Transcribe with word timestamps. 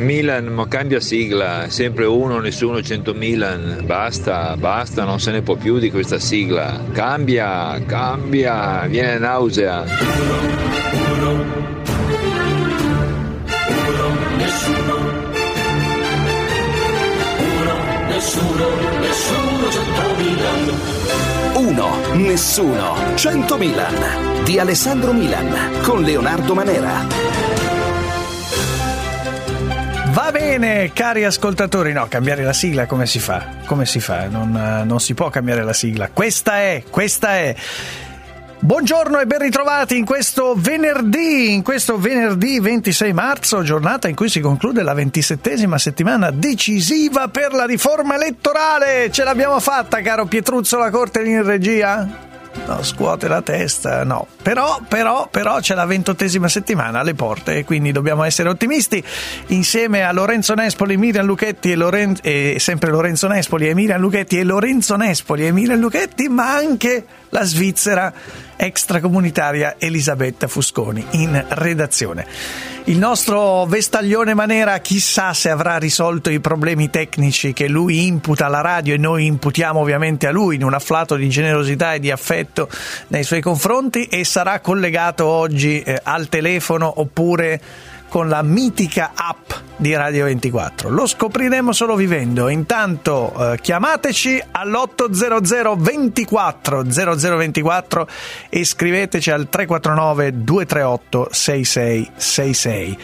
Milan, 0.00 0.46
ma 0.46 0.66
cambia 0.66 0.98
sigla, 0.98 1.68
sempre 1.68 2.04
uno, 2.04 2.40
nessuno, 2.40 2.82
100 2.82 3.14
Milan, 3.14 3.82
basta, 3.84 4.56
basta, 4.56 5.04
non 5.04 5.20
se 5.20 5.30
ne 5.30 5.42
può 5.42 5.54
più 5.54 5.78
di 5.78 5.90
questa 5.90 6.18
sigla. 6.18 6.80
Cambia, 6.92 7.80
cambia, 7.86 8.86
viene 8.86 9.18
nausea. 9.18 9.84
Uno, 21.54 21.88
nessuno, 22.14 22.94
100 23.14 23.56
Milan 23.58 24.42
di 24.44 24.58
Alessandro 24.58 25.12
Milan 25.12 25.80
con 25.82 26.02
Leonardo 26.02 26.54
Manera. 26.54 27.33
Va 30.14 30.30
bene, 30.30 30.92
cari 30.92 31.24
ascoltatori, 31.24 31.92
no, 31.92 32.06
cambiare 32.08 32.44
la 32.44 32.52
sigla 32.52 32.86
come 32.86 33.04
si 33.04 33.18
fa? 33.18 33.46
Come 33.66 33.84
si 33.84 33.98
fa? 33.98 34.28
Non, 34.28 34.56
eh, 34.56 34.84
non 34.84 35.00
si 35.00 35.12
può 35.12 35.28
cambiare 35.28 35.64
la 35.64 35.72
sigla. 35.72 36.08
Questa 36.12 36.58
è, 36.58 36.84
questa 36.88 37.34
è. 37.34 37.56
Buongiorno 38.60 39.18
e 39.18 39.26
ben 39.26 39.40
ritrovati 39.40 39.98
in 39.98 40.04
questo 40.04 40.54
venerdì, 40.56 41.52
in 41.52 41.64
questo 41.64 41.98
venerdì 41.98 42.60
26 42.60 43.12
marzo, 43.12 43.64
giornata 43.64 44.06
in 44.06 44.14
cui 44.14 44.28
si 44.28 44.38
conclude 44.38 44.84
la 44.84 44.94
ventisettesima 44.94 45.78
settimana 45.78 46.30
decisiva 46.30 47.26
per 47.26 47.52
la 47.52 47.64
riforma 47.64 48.14
elettorale. 48.14 49.10
Ce 49.10 49.24
l'abbiamo 49.24 49.58
fatta, 49.58 50.00
caro 50.00 50.26
Pietruzzo, 50.26 50.78
la 50.78 50.90
corte 50.90 51.24
in 51.24 51.42
regia? 51.42 52.23
No, 52.66 52.82
scuote 52.82 53.28
la 53.28 53.42
testa, 53.42 54.04
no. 54.04 54.26
Però, 54.42 54.80
però, 54.88 55.28
però 55.30 55.60
c'è 55.60 55.74
la 55.74 55.84
ventottesima 55.84 56.48
settimana 56.48 57.00
alle 57.00 57.14
porte 57.14 57.58
e 57.58 57.64
quindi 57.64 57.92
dobbiamo 57.92 58.24
essere 58.24 58.48
ottimisti. 58.48 59.02
Insieme 59.48 60.02
a 60.02 60.12
Lorenzo 60.12 60.54
Nespoli, 60.54 60.96
Miriam 60.96 61.26
Luchetti 61.26 61.72
e, 61.72 61.74
Loren- 61.74 62.18
e 62.22 62.56
sempre 62.58 62.90
Lorenzo 62.90 63.28
Nespoli 63.28 63.68
e 63.68 63.74
Miriam 63.74 64.00
Luchetti 64.00 64.38
e 64.38 64.44
Lorenzo 64.44 64.96
Nespoli 64.96 65.46
e 65.46 65.52
Miriam 65.52 65.78
Luchetti, 65.78 66.28
ma 66.28 66.54
anche 66.54 67.04
la 67.28 67.44
Svizzera 67.44 68.12
extracomunitaria 68.56 69.74
Elisabetta 69.78 70.46
Fusconi 70.46 71.04
in 71.10 71.44
redazione. 71.48 72.26
Il 72.86 72.98
nostro 72.98 73.64
vestaglione 73.64 74.34
Manera 74.34 74.78
chissà 74.78 75.32
se 75.32 75.48
avrà 75.48 75.78
risolto 75.78 76.28
i 76.28 76.38
problemi 76.38 76.90
tecnici 76.90 77.54
che 77.54 77.66
lui 77.66 78.06
imputa 78.06 78.44
alla 78.44 78.60
radio 78.60 78.92
e 78.92 78.98
noi 78.98 79.24
imputiamo 79.24 79.80
ovviamente 79.80 80.26
a 80.26 80.30
lui 80.30 80.56
in 80.56 80.64
un 80.64 80.74
afflato 80.74 81.16
di 81.16 81.28
generosità 81.30 81.94
e 81.94 81.98
di 81.98 82.10
affetto 82.10 82.43
nei 83.08 83.24
suoi 83.24 83.40
confronti 83.40 84.04
e 84.04 84.24
sarà 84.24 84.60
collegato 84.60 85.26
oggi 85.26 85.80
eh, 85.82 86.00
al 86.02 86.28
telefono 86.28 86.92
oppure 87.00 87.60
con 88.08 88.28
la 88.28 88.42
mitica 88.42 89.10
app 89.14 89.50
di 89.76 89.92
Radio 89.92 90.26
24. 90.26 90.88
Lo 90.88 91.04
scopriremo 91.04 91.72
solo 91.72 91.96
vivendo. 91.96 92.48
Intanto 92.48 93.52
eh, 93.52 93.58
chiamateci 93.60 94.40
all'800 94.52 95.76
24 95.76 96.84
0024 96.88 98.08
e 98.50 98.64
scriveteci 98.64 99.32
al 99.32 99.48
349 99.48 100.44
238 100.44 101.28
6666. 101.32 102.98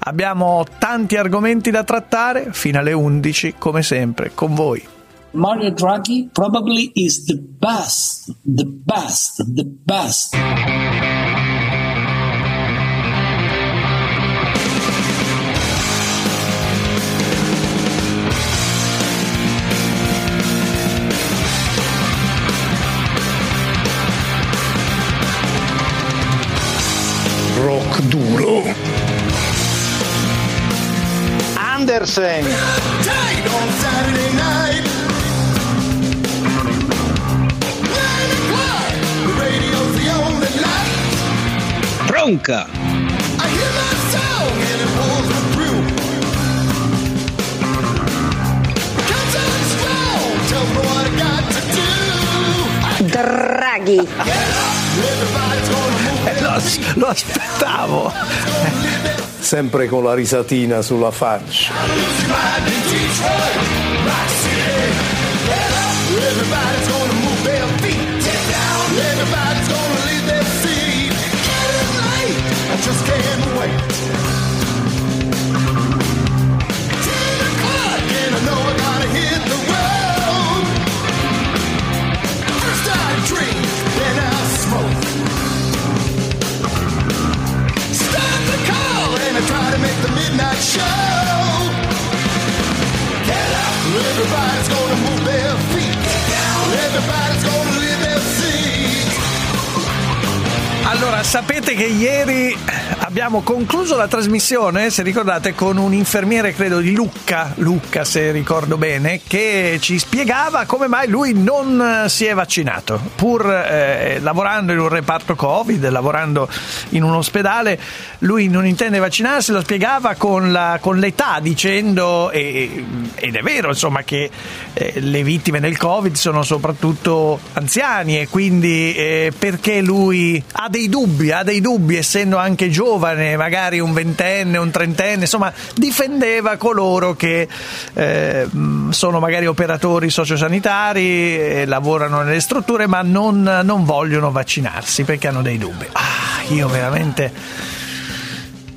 Abbiamo 0.00 0.64
tanti 0.78 1.16
argomenti 1.16 1.72
da 1.72 1.82
trattare 1.82 2.50
fino 2.52 2.78
alle 2.78 2.92
11 2.92 3.56
come 3.58 3.82
sempre 3.82 4.30
con 4.32 4.54
voi. 4.54 4.97
Mario 5.32 5.70
Draghi 5.70 6.32
probably 6.34 6.92
is 6.96 7.26
the 7.26 7.36
best, 7.36 8.30
the 8.44 8.64
best, 8.64 9.38
the 9.38 9.64
best. 9.64 10.34
rock 27.60 28.00
duro. 28.08 28.62
Andersen. 31.58 32.44
Bronca. 42.28 42.66
Draghi. 52.98 53.96
Eh, 56.26 56.40
lo, 56.42 56.62
lo 56.96 57.06
aspettavo. 57.06 58.12
sempre 59.40 59.88
con 59.88 60.04
la 60.04 60.12
risatina 60.12 60.82
sulla 60.82 61.10
faccia. 61.10 61.72
just. 72.88 73.27
Abbiamo 103.28 103.44
concluso 103.44 103.94
la 103.94 104.08
trasmissione, 104.08 104.88
se 104.88 105.02
ricordate, 105.02 105.54
con 105.54 105.76
un 105.76 105.92
infermiere, 105.92 106.54
credo 106.54 106.78
di 106.78 106.94
Lucca, 106.94 107.52
Lucca 107.56 108.02
se 108.02 108.30
ricordo 108.32 108.78
bene, 108.78 109.20
che 109.26 109.76
ci 109.82 109.98
spiegava 109.98 110.64
come 110.64 110.88
mai 110.88 111.08
lui 111.08 111.34
non 111.34 112.04
eh, 112.04 112.08
si 112.08 112.24
è 112.24 112.32
vaccinato. 112.32 112.98
Pur 113.16 113.44
eh, 113.50 114.18
lavorando 114.22 114.72
in 114.72 114.78
un 114.78 114.88
reparto 114.88 115.34
Covid, 115.34 115.86
lavorando 115.90 116.48
in 116.90 117.02
un 117.02 117.12
ospedale, 117.12 117.78
lui 118.20 118.48
non 118.48 118.66
intende 118.66 118.98
vaccinarsi, 118.98 119.52
lo 119.52 119.60
spiegava 119.60 120.14
con, 120.14 120.50
la- 120.50 120.78
con 120.80 120.96
l'età, 120.98 121.38
dicendo, 121.42 122.30
e- 122.30 122.82
ed 123.16 123.34
è 123.36 123.42
vero, 123.42 123.68
insomma, 123.68 124.04
che 124.04 124.30
eh, 124.72 124.92
le 125.00 125.22
vittime 125.22 125.60
del 125.60 125.76
Covid 125.76 126.14
sono 126.14 126.42
soprattutto 126.44 127.38
anziani 127.52 128.20
e 128.20 128.26
quindi 128.28 128.94
eh, 128.94 129.32
perché 129.38 129.82
lui 129.82 130.42
ha 130.52 130.70
dei 130.70 130.88
dubbi, 130.88 131.30
ha 131.30 131.42
dei 131.42 131.60
dubbi, 131.60 131.96
essendo 131.96 132.38
anche 132.38 132.70
giovane, 132.70 133.16
magari 133.36 133.80
un 133.80 133.92
ventenne, 133.92 134.58
un 134.58 134.70
trentenne, 134.70 135.22
insomma, 135.22 135.52
difendeva 135.74 136.56
coloro 136.56 137.14
che 137.14 137.48
eh, 137.94 138.46
sono 138.90 139.18
magari 139.18 139.46
operatori 139.46 140.10
sociosanitari, 140.10 141.38
e 141.38 141.64
lavorano 141.66 142.22
nelle 142.22 142.40
strutture, 142.40 142.86
ma 142.86 143.02
non, 143.02 143.60
non 143.64 143.84
vogliono 143.84 144.30
vaccinarsi 144.30 145.04
perché 145.04 145.28
hanno 145.28 145.42
dei 145.42 145.58
dubbi. 145.58 145.86
Ah, 145.92 146.52
io 146.52 146.68
veramente. 146.68 147.76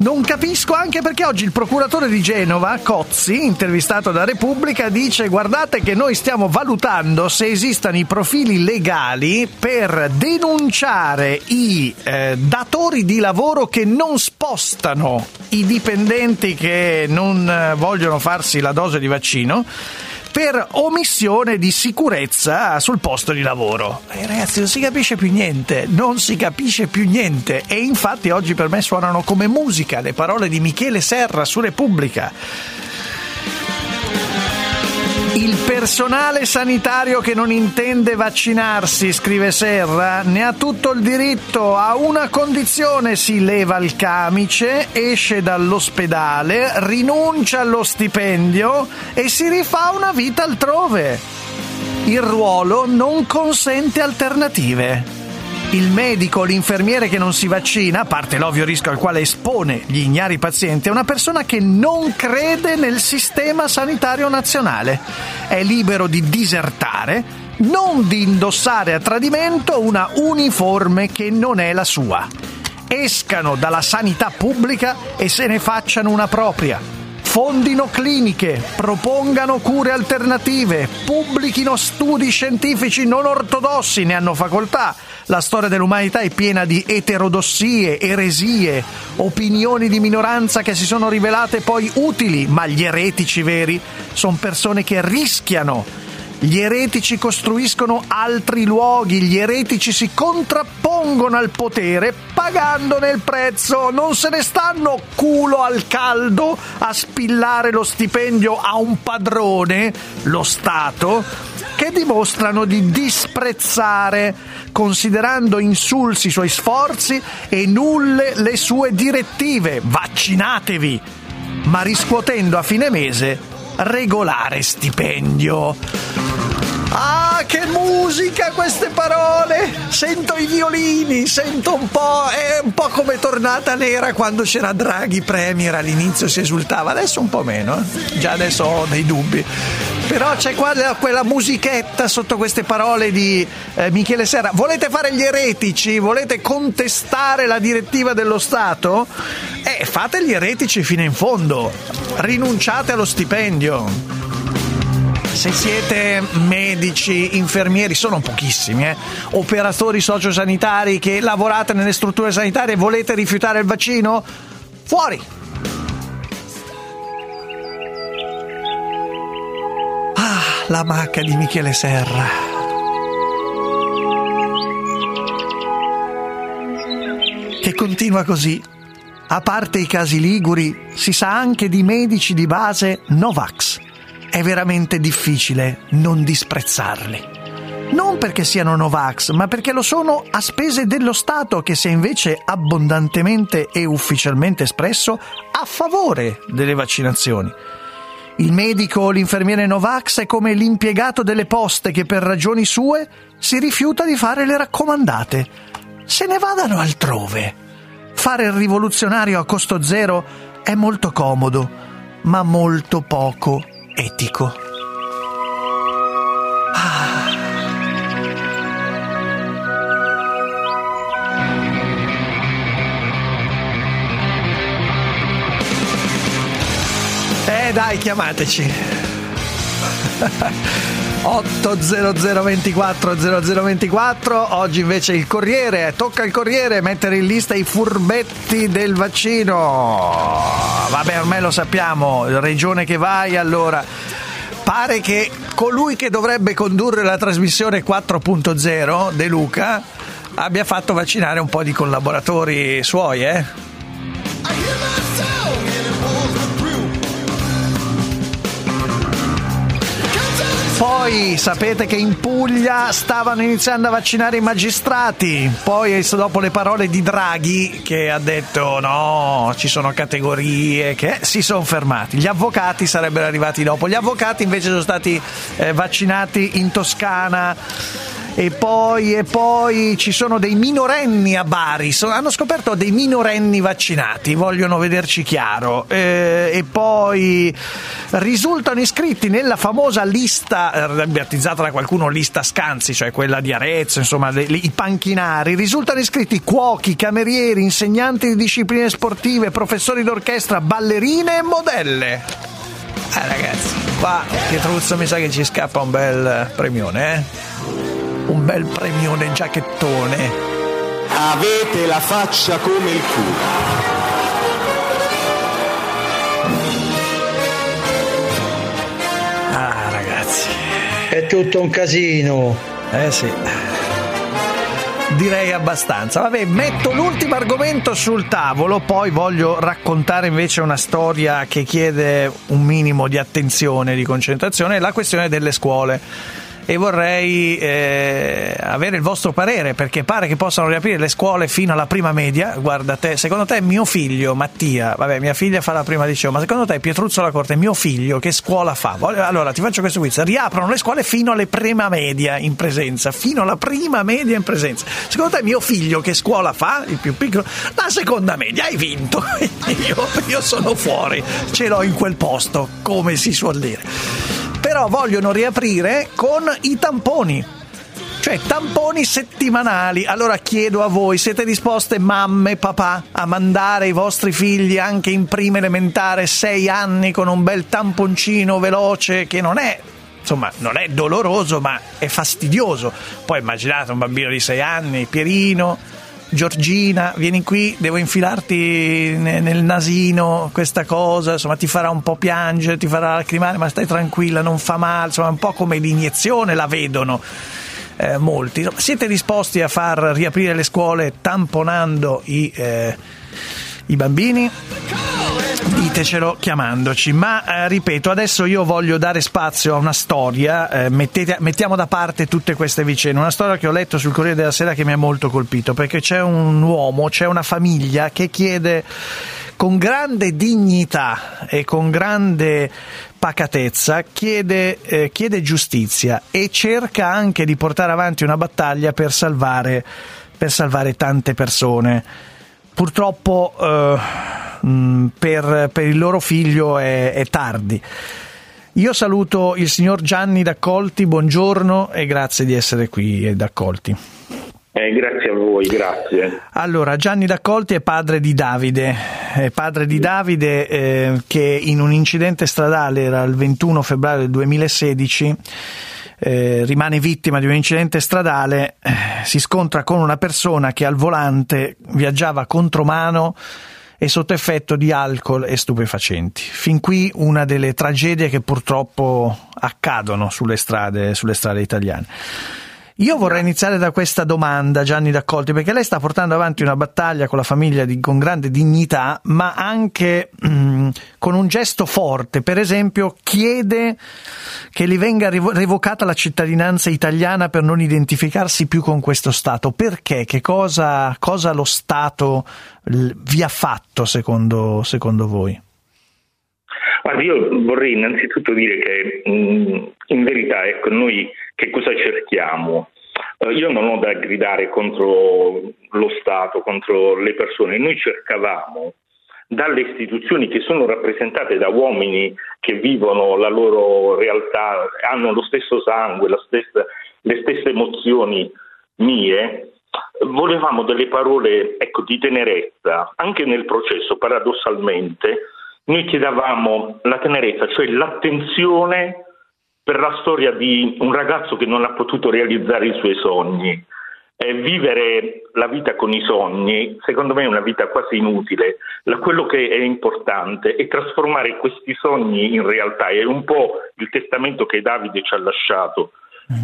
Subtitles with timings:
[0.02, 5.82] Non capisco anche perché oggi il procuratore di Genova, Cozzi, intervistato da Repubblica, dice guardate
[5.82, 13.20] che noi stiamo valutando se esistano i profili legali per denunciare i eh, datori di
[13.20, 19.64] lavoro che non spostano i dipendenti che non eh, vogliono farsi la dose di vaccino
[20.32, 24.02] per omissione di sicurezza sul posto di lavoro.
[24.10, 27.64] E ragazzi, non si capisce più niente, non si capisce più niente.
[27.68, 32.32] E infatti oggi per me suonano come musica le parole di Michele Serra su Repubblica.
[35.74, 42.28] Personale sanitario che non intende vaccinarsi, scrive Serra, ne ha tutto il diritto, a una
[42.28, 50.44] condizione si leva il camice, esce dall'ospedale, rinuncia allo stipendio e si rifà una vita
[50.44, 51.18] altrove.
[52.04, 55.21] Il ruolo non consente alternative.
[55.74, 59.84] Il medico o l'infermiere che non si vaccina, a parte l'ovvio rischio al quale espone
[59.86, 65.00] gli ignari pazienti, è una persona che non crede nel sistema sanitario nazionale.
[65.48, 67.24] È libero di disertare,
[67.60, 72.28] non di indossare a tradimento una uniforme che non è la sua.
[72.86, 77.01] Escano dalla sanità pubblica e se ne facciano una propria
[77.32, 84.94] fondino cliniche, propongano cure alternative, pubblichino studi scientifici non ortodossi, ne hanno facoltà.
[85.28, 88.84] La storia dell'umanità è piena di eterodossie, eresie,
[89.16, 93.80] opinioni di minoranza che si sono rivelate poi utili, ma gli eretici veri
[94.12, 95.86] sono persone che rischiano
[96.44, 104.16] gli eretici costruiscono altri luoghi, gli eretici si contrappongono al potere pagandone il prezzo, non
[104.16, 109.94] se ne stanno culo al caldo a spillare lo stipendio a un padrone,
[110.24, 111.24] lo Stato,
[111.76, 114.34] che dimostrano di disprezzare,
[114.72, 119.80] considerando insulsi i suoi sforzi e nulle le sue direttive.
[119.84, 121.02] Vaccinatevi!
[121.66, 123.38] Ma riscuotendo a fine mese
[123.76, 126.21] regolare stipendio.
[126.94, 129.72] Ah, che musica queste parole!
[129.88, 132.28] Sento i violini, sento un po'.
[132.28, 137.30] È un po' come tornata nera quando c'era Draghi Premier all'inizio si esultava, adesso un
[137.30, 138.20] po' meno, eh?
[138.20, 139.44] già adesso ho dei dubbi.
[140.10, 144.52] Però c'è qua quella musichetta sotto queste parole di eh, Michele Serra.
[144.54, 145.98] Volete fare gli eretici?
[145.98, 149.08] Volete contestare la direttiva dello Stato?
[149.64, 151.72] Eh, fate gli eretici fino in fondo.
[152.18, 154.21] Rinunciate allo stipendio
[155.34, 158.96] se siete medici, infermieri, sono pochissimi, eh,
[159.32, 164.24] operatori sociosanitari che lavorate nelle strutture sanitarie e volete rifiutare il vaccino,
[164.84, 165.22] fuori!
[170.16, 172.50] Ah, la macca di Michele Serra.
[177.62, 178.62] Che continua così.
[179.28, 183.90] A parte i casi liguri, si sa anche di medici di base Novax
[184.32, 187.40] è veramente difficile non disprezzarli.
[187.92, 191.92] Non perché siano Novax, ma perché lo sono a spese dello Stato che si è
[191.92, 197.52] invece abbondantemente e ufficialmente espresso a favore delle vaccinazioni.
[198.38, 203.60] Il medico o l'infermiere Novax è come l'impiegato delle poste che per ragioni sue si
[203.60, 205.48] rifiuta di fare le raccomandate.
[206.06, 207.54] Se ne vadano altrove.
[208.14, 210.24] Fare il rivoluzionario a costo zero
[210.64, 211.70] è molto comodo,
[212.22, 213.66] ma molto poco
[214.04, 214.54] etico.
[216.74, 217.36] Ah.
[227.46, 228.74] Eh dai, chiamateci.
[231.24, 238.68] 800 24 0024 oggi invece il Corriere tocca al Corriere mettere in lista i furbetti
[238.70, 239.56] del vaccino.
[240.90, 243.86] Vabbè ormai lo sappiamo regione che vai allora
[244.64, 249.84] pare che colui che dovrebbe condurre la trasmissione 4.0 De Luca
[250.36, 253.71] abbia fatto vaccinare un po' di collaboratori suoi eh
[261.02, 265.52] Poi sapete che in Puglia stavano iniziando a vaccinare i magistrati.
[265.64, 271.42] Poi dopo le parole di Draghi che ha detto no, ci sono categorie che si
[271.42, 272.18] sono fermati.
[272.18, 273.90] Gli avvocati sarebbero arrivati dopo.
[273.90, 275.20] Gli avvocati invece sono stati
[275.56, 277.56] eh, vaccinati in Toscana
[278.34, 283.60] e poi, e poi ci sono dei minorenni a Bari, sono, hanno scoperto dei minorenni
[283.60, 287.54] vaccinati, vogliono vederci chiaro, eh, e poi
[288.12, 294.00] risultano iscritti nella famosa lista, eh, battezzata da qualcuno lista Scanzi, cioè quella di Arezzo,
[294.00, 300.62] insomma le, le, i panchinari, risultano iscritti cuochi, camerieri, insegnanti di discipline sportive, professori d'orchestra,
[300.62, 302.24] ballerine e modelle.
[303.14, 308.01] Eh ragazzi, qua Pietruzzo mi sa che ci scappa un bel premione, eh?
[308.32, 310.32] Un bel premione giacchettone.
[311.34, 313.36] Avete la faccia come il culo.
[319.52, 320.50] Ah, ragazzi.
[321.10, 322.56] È tutto un casino.
[322.92, 323.30] Eh sì.
[325.18, 326.22] Direi abbastanza.
[326.22, 332.64] Vabbè, metto l'ultimo argomento sul tavolo, poi voglio raccontare invece una storia che chiede un
[332.64, 339.32] minimo di attenzione, di concentrazione, la questione delle scuole e vorrei eh, avere il vostro
[339.32, 342.56] parere perché pare che possano riaprire le scuole fino alla prima media.
[342.58, 346.40] Guarda te, secondo te mio figlio Mattia, vabbè, mia figlia fa la prima liceo, ma
[346.40, 348.98] secondo te Pietruzzo la Corte, mio figlio che scuola fa?
[349.00, 353.42] Allora ti faccio questo quiz: riaprono le scuole fino alla prima media in presenza, fino
[353.42, 354.86] alla prima media in presenza.
[355.08, 357.46] Secondo te mio figlio che scuola fa, il più piccolo?
[357.76, 359.24] La seconda media, hai vinto.
[359.88, 365.32] io, io sono fuori, ce l'ho in quel posto, come si suol dire però vogliono
[365.32, 367.44] riaprire con i tamponi.
[368.22, 370.06] Cioè tamponi settimanali.
[370.06, 375.26] Allora chiedo a voi, siete disposte mamme, papà, a mandare i vostri figli anche in
[375.26, 379.80] prima elementare, sei anni, con un bel tamponcino veloce che non è
[380.22, 382.94] insomma, non è doloroso, ma è fastidioso.
[383.26, 385.78] Poi immaginate un bambino di sei anni, Pierino,
[386.34, 392.78] Giorgina, vieni qui, devo infilarti nel nasino questa cosa, insomma ti farà un po' piangere,
[392.78, 396.68] ti farà lacrimare, ma stai tranquilla, non fa male, insomma un po' come l'iniezione la
[396.68, 397.22] vedono.
[397.98, 398.66] Eh, molti.
[398.78, 402.96] Siete disposti a far riaprire le scuole tamponando i, eh,
[403.88, 404.50] i bambini?
[405.92, 407.12] ditecelo chiamandoci.
[407.12, 410.70] Ma eh, ripeto, adesso io voglio dare spazio a una storia.
[410.70, 413.20] Eh, mettete, mettiamo da parte tutte queste vicende.
[413.20, 416.00] Una storia che ho letto sul Corriere della Sera che mi ha molto colpito perché
[416.00, 418.84] c'è un uomo, c'è una famiglia che chiede
[419.58, 422.72] con grande dignità e con grande
[423.20, 429.84] pacatezza chiede, eh, chiede giustizia e cerca anche di portare avanti una battaglia per salvare,
[430.38, 432.30] per salvare tante persone.
[432.74, 437.82] Purtroppo eh, Mm, per, per, il loro figlio è, è tardi.
[438.74, 443.96] Io saluto il signor Gianni D'Accolti, buongiorno e grazie di essere qui D'Accolti.
[444.74, 446.44] Eh, grazie a voi, grazie.
[446.54, 448.96] Allora, Gianni D'Accolti è padre di Davide,
[449.36, 454.30] è padre di Davide eh, che in un incidente stradale era il 21 febbraio del
[454.30, 455.36] 2016
[456.24, 458.92] eh, rimane vittima di un incidente stradale, eh,
[459.24, 463.36] si scontra con una persona che al volante viaggiava contromano
[463.98, 466.44] e sotto effetto di alcol e stupefacenti.
[466.44, 472.06] Fin qui una delle tragedie che purtroppo accadono sulle strade, sulle strade italiane.
[473.02, 477.28] Io vorrei iniziare da questa domanda, Gianni D'Accolti, perché lei sta portando avanti una battaglia
[477.28, 482.44] con la famiglia di, con grande dignità, ma anche mh, con un gesto forte.
[482.44, 483.98] Per esempio, chiede
[484.70, 489.72] che gli venga revocata la cittadinanza italiana per non identificarsi più con questo Stato.
[489.72, 490.24] Perché?
[490.24, 492.46] Che cosa, cosa lo Stato
[492.84, 495.60] vi ha fatto, secondo, secondo voi?
[497.02, 502.90] Guardi, io vorrei innanzitutto dire che mh, in verità, ecco, noi che cosa cerchiamo?
[503.38, 508.94] Uh, io non ho da gridare contro lo Stato, contro le persone, noi cercavamo
[509.48, 515.82] dalle istituzioni che sono rappresentate da uomini che vivono la loro realtà, hanno lo stesso
[515.82, 516.86] sangue, stessa,
[517.22, 518.50] le stesse emozioni
[518.98, 519.72] mie,
[520.22, 523.12] volevamo delle parole ecco, di tenerezza.
[523.16, 525.38] Anche nel processo, paradossalmente,
[525.86, 529.26] noi chiedevamo la tenerezza, cioè l'attenzione
[529.84, 533.84] per la storia di un ragazzo che non ha potuto realizzare i suoi sogni.
[534.38, 538.78] Eh, vivere la vita con i sogni, secondo me è una vita quasi inutile.
[539.04, 543.08] La, quello che è importante è trasformare questi sogni in realtà.
[543.08, 546.14] È un po' il testamento che Davide ci ha lasciato.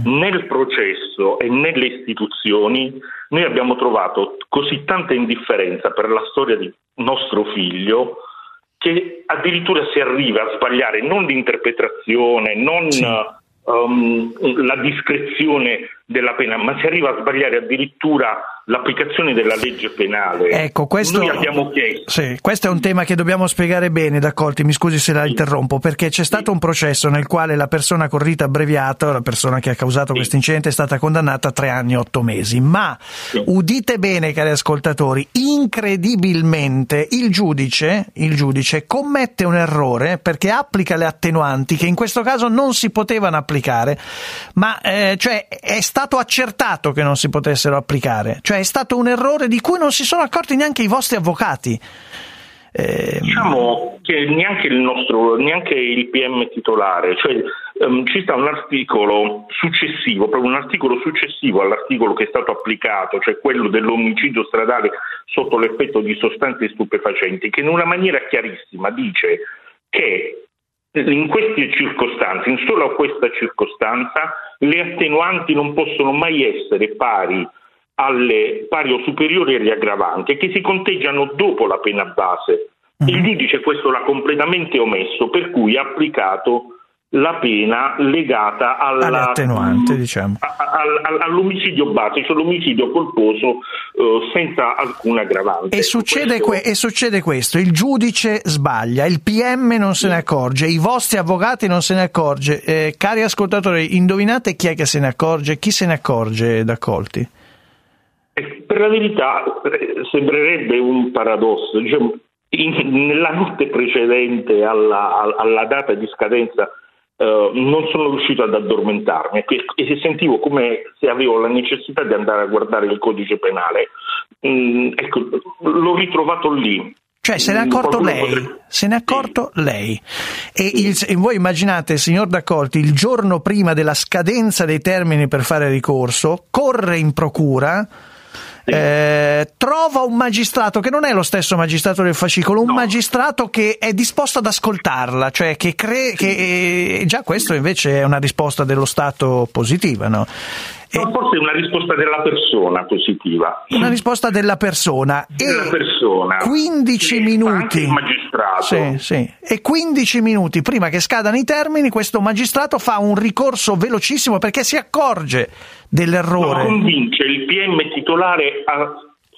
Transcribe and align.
Nel 0.03 0.47
processo 0.47 1.39
e 1.39 1.50
nelle 1.50 1.86
istituzioni 1.86 3.00
noi 3.29 3.43
abbiamo 3.43 3.75
trovato 3.75 4.38
così 4.50 4.83
tanta 4.83 5.13
indifferenza 5.13 5.91
per 5.91 6.09
la 6.09 6.24
storia 6.31 6.57
di 6.57 6.74
nostro 6.95 7.45
figlio 7.53 8.17
che 8.77 9.24
addirittura 9.25 9.86
si 9.91 10.00
arriva 10.00 10.43
a 10.43 10.55
sbagliare 10.55 11.01
non 11.01 11.25
l'interpretazione, 11.25 12.55
non 12.55 12.91
sì. 12.91 13.05
um, 13.63 14.65
la 14.65 14.75
discrezione 14.77 15.89
della 16.09 16.35
pena, 16.35 16.55
ma 16.55 16.79
si 16.79 16.85
arriva 16.85 17.09
a 17.09 17.17
sbagliare 17.19 17.57
addirittura 17.57 18.41
l'applicazione 18.69 19.33
della 19.33 19.55
legge 19.55 19.89
penale. 19.89 20.49
Ecco, 20.49 20.87
questo, 20.87 21.17
Noi 21.17 21.29
abbiamo 21.29 21.69
chiesto. 21.69 22.09
Sì, 22.09 22.37
questo 22.41 22.67
è 22.67 22.69
un 22.69 22.79
tema 22.79 23.03
che 23.03 23.15
dobbiamo 23.15 23.45
spiegare 23.47 23.91
bene, 23.91 24.19
d'accordo? 24.19 24.63
Mi 24.63 24.71
scusi 24.71 24.99
se 24.99 25.11
la 25.11 25.23
sì. 25.23 25.29
interrompo, 25.29 25.79
perché 25.79 26.07
c'è 26.07 26.23
stato 26.23 26.45
sì. 26.45 26.51
un 26.51 26.59
processo 26.59 27.09
nel 27.09 27.27
quale 27.27 27.57
la 27.57 27.67
persona 27.67 28.07
con 28.07 28.19
rito 28.19 28.45
abbreviato, 28.45 29.11
la 29.11 29.21
persona 29.21 29.59
che 29.59 29.71
ha 29.71 29.75
causato 29.75 30.13
questo 30.13 30.37
incidente, 30.37 30.69
è 30.69 30.71
stata 30.71 30.97
condannata 30.97 31.49
a 31.49 31.51
tre 31.51 31.69
anni 31.69 31.93
e 31.93 31.97
otto 31.97 32.21
mesi. 32.21 32.61
Ma 32.61 32.97
udite 33.45 33.97
bene, 33.97 34.31
cari 34.31 34.51
ascoltatori, 34.51 35.27
incredibilmente 35.33 37.05
il 37.11 37.31
giudice, 37.31 38.11
il 38.13 38.35
giudice 38.35 38.85
commette 38.85 39.43
un 39.43 39.55
errore 39.55 40.19
perché 40.19 40.51
applica 40.51 40.95
le 40.95 41.05
attenuanti 41.05 41.75
che 41.75 41.85
in 41.85 41.95
questo 41.95 42.21
caso 42.21 42.47
non 42.47 42.73
si 42.73 42.91
potevano 42.91 43.35
applicare, 43.35 43.97
ma 44.53 44.79
eh, 44.81 45.15
cioè 45.17 45.47
è 45.47 45.81
stato 45.81 45.96
stato 45.97 46.17
accertato 46.17 46.91
che 46.91 47.01
non 47.01 47.15
si 47.15 47.27
potessero 47.27 47.75
applicare, 47.75 48.37
cioè 48.43 48.59
è 48.59 48.63
stato 48.63 48.97
un 48.97 49.07
errore 49.07 49.47
di 49.47 49.59
cui 49.59 49.79
non 49.79 49.91
si 49.91 50.03
sono 50.03 50.21
accorti 50.21 50.55
neanche 50.55 50.83
i 50.83 50.87
vostri 50.87 51.17
avvocati. 51.17 51.73
Eh... 52.71 53.17
Diciamo 53.19 53.97
che 54.03 54.25
neanche 54.29 54.67
il 54.67 54.75
nostro, 54.75 55.37
neanche 55.37 55.73
il 55.73 56.07
PM 56.09 56.47
titolare, 56.49 57.17
cioè 57.17 57.41
um, 57.87 58.05
ci 58.05 58.21
sta 58.21 58.35
un 58.35 58.45
articolo 58.45 59.47
successivo, 59.49 60.29
proprio 60.29 60.51
un 60.51 60.57
articolo 60.57 60.99
successivo 60.99 61.61
all'articolo 61.61 62.13
che 62.13 62.25
è 62.25 62.29
stato 62.29 62.51
applicato, 62.51 63.17
cioè 63.17 63.39
quello 63.39 63.67
dell'omicidio 63.67 64.45
stradale 64.45 64.91
sotto 65.25 65.57
l'effetto 65.57 66.01
di 66.01 66.15
sostanze 66.19 66.69
stupefacenti, 66.69 67.49
che 67.49 67.61
in 67.61 67.69
una 67.69 67.85
maniera 67.85 68.19
chiarissima 68.29 68.91
dice 68.91 69.39
che 69.89 70.46
in 70.94 71.27
queste 71.27 71.72
circostanze, 71.72 72.50
in 72.50 72.58
solo 72.67 72.96
questa 72.96 73.29
circostanza, 73.32 74.34
le 74.60 74.79
attenuanti 74.79 75.53
non 75.53 75.74
possono 75.74 76.12
mai 76.12 76.44
essere 76.44 76.96
pari 76.96 77.48
alle 78.00 78.65
pari 78.70 78.91
o 78.91 79.01
superiori 79.03 79.56
alle 79.56 79.72
aggravanti 79.72 80.38
che 80.38 80.51
si 80.53 80.62
conteggiano 80.62 81.32
dopo 81.36 81.65
la 81.65 81.79
pena 81.79 82.06
base. 82.06 82.70
Il 83.06 83.24
giudice 83.24 83.60
questo 83.62 83.91
l'ha 83.91 84.01
completamente 84.01 84.79
omesso, 84.79 85.29
per 85.29 85.51
cui 85.51 85.77
ha 85.77 85.82
applicato 85.82 86.76
la 87.11 87.35
pena 87.35 87.95
legata 87.99 88.77
alla, 88.77 89.05
All'attenuante, 89.07 89.95
diciamo. 89.95 90.35
all'omicidio 91.21 91.91
base, 91.91 92.23
cioè 92.25 92.35
l'omicidio 92.35 92.91
colposo 92.91 93.59
eh, 93.93 94.29
senza 94.33 94.75
alcuna 94.75 95.21
aggravante. 95.21 95.77
E 95.77 95.83
succede, 95.83 96.39
Questo- 96.41 96.45
que- 96.47 96.61
e 96.63 96.75
succede 96.75 97.21
questo, 97.21 97.57
il 97.59 97.71
giudice 97.71 98.41
sbaglia, 98.43 99.05
il 99.05 99.21
PM 99.21 99.75
non 99.79 99.95
se 99.95 100.07
ne 100.09 100.15
accorge, 100.17 100.67
i 100.67 100.77
vostri 100.77 101.17
avvocati 101.17 101.67
non 101.67 101.81
se 101.81 101.95
ne 101.95 102.01
accorge. 102.01 102.61
Eh, 102.63 102.95
cari 102.97 103.21
ascoltatori, 103.21 103.95
indovinate 103.95 104.55
chi 104.55 104.67
è 104.67 104.75
che 104.75 104.85
se 104.85 104.99
ne 104.99 105.07
accorge? 105.07 105.57
Chi 105.59 105.71
se 105.71 105.85
ne 105.85 105.93
accorge 105.93 106.63
da 106.65 106.77
colti? 106.77 107.25
Eh, 108.33 108.63
Per 108.67 108.79
la 108.79 108.89
verità 108.89 109.43
eh, 109.63 110.01
sembrerebbe 110.11 110.77
un 110.77 111.11
paradosso. 111.11 111.79
Diciamo, 111.79 112.13
in- 112.49 113.07
nella 113.07 113.29
notte 113.31 113.67
precedente 113.67 114.63
alla, 114.63 115.19
al- 115.21 115.35
alla 115.37 115.65
data 115.65 115.93
di 115.93 116.05
scadenza 116.07 116.69
eh, 117.17 117.51
non 117.53 117.88
sono 117.91 118.12
riuscito 118.12 118.43
ad 118.43 118.53
addormentarmi 118.53 119.43
e, 119.75 120.00
sentivo 120.01 120.39
come 120.39 120.83
se 121.00 121.07
avevo 121.09 121.39
la 121.39 121.47
necessità 121.47 122.03
di 122.03 122.13
andare 122.13 122.43
a 122.43 122.47
guardare 122.47 122.86
il 122.86 122.97
codice 123.00 123.38
penale. 123.38 123.89
Mm, 124.47 124.91
ecco, 124.95 125.19
l'ho 125.62 125.95
ritrovato 125.95 126.51
lì. 126.53 126.93
Cioè, 127.19 127.39
se 127.39 127.51
ne 127.51 127.59
è 127.59 127.65
Mm, 127.65 127.69
accorto 127.71 127.97
qualcuno 127.97 128.09
lei, 128.13 128.19
potrebbe- 128.29 128.59
se 128.69 128.88
ne 128.88 128.93
è 128.95 128.97
accorto 129.00 129.51
lei. 129.55 130.01
E, 130.53 130.63
il- 130.74 131.05
e 131.09 131.15
voi 131.15 131.36
immaginate, 131.36 131.97
signor 131.97 132.27
D'Accolti, 132.27 132.79
il 132.79 132.93
giorno 132.93 133.41
prima 133.41 133.74
della 133.74 133.93
scadenza 133.95 134.63
dei 134.63 134.79
termini 134.79 135.27
per 135.27 135.41
fare 135.41 135.69
ricorso, 135.69 136.45
corre 136.50 136.97
in 136.97 137.12
procura, 137.13 137.86
eh, 138.75 139.53
trova 139.57 140.01
un 140.01 140.15
magistrato 140.15 140.79
che 140.81 140.89
non 140.89 141.05
è 141.05 141.13
lo 141.13 141.24
stesso 141.24 141.55
magistrato 141.55 142.03
del 142.03 142.13
fascicolo, 142.15 142.59
un 142.62 142.67
No. 142.67 142.74
magistrato 142.74 143.50
che 143.50 143.77
è 143.79 143.93
disposto 143.93 144.39
ad 144.39 144.45
ascoltarla, 144.45 145.29
cioè 145.31 145.55
che 145.55 145.74
cree 145.75 146.13
che 146.13 147.00
eh, 147.00 147.03
già 147.05 147.21
questo 147.24 147.53
invece 147.53 148.00
è 148.00 148.03
una 148.03 148.17
risposta 148.17 148.63
dello 148.65 148.86
Stato 148.86 149.47
positiva, 149.51 150.07
no? 150.09 150.27
No, 150.94 151.12
forse 151.12 151.36
è 151.38 151.39
una 151.39 151.51
risposta 151.51 151.96
della 151.96 152.22
persona 152.22 152.86
positiva. 152.86 153.65
una 153.70 153.89
risposta 153.89 154.29
della 154.29 154.58
persona 154.58 155.25
Della 155.29 155.63
e 155.65 155.70
persona. 155.70 156.38
15 156.38 157.06
Sì, 157.06 157.20
minuti 157.22 157.82
il 157.82 157.89
magistrato. 157.89 158.62
Sì, 158.63 158.96
sì. 158.98 159.34
e 159.41 159.62
15 159.62 160.22
minuti 160.22 160.62
prima 160.62 160.89
che 160.89 161.00
scadano 161.00 161.36
i 161.38 161.44
termini 161.44 161.89
questo 161.89 162.22
magistrato 162.22 162.79
fa 162.79 162.98
un 163.00 163.15
ricorso 163.15 163.75
velocissimo 163.75 164.38
perché 164.38 164.63
si 164.63 164.75
accorge 164.77 165.50
dell'errore 165.89 166.65
convince 166.65 167.24
il 167.24 167.46
PM 167.46 167.77
titolare 167.94 168.63
a 168.65 168.94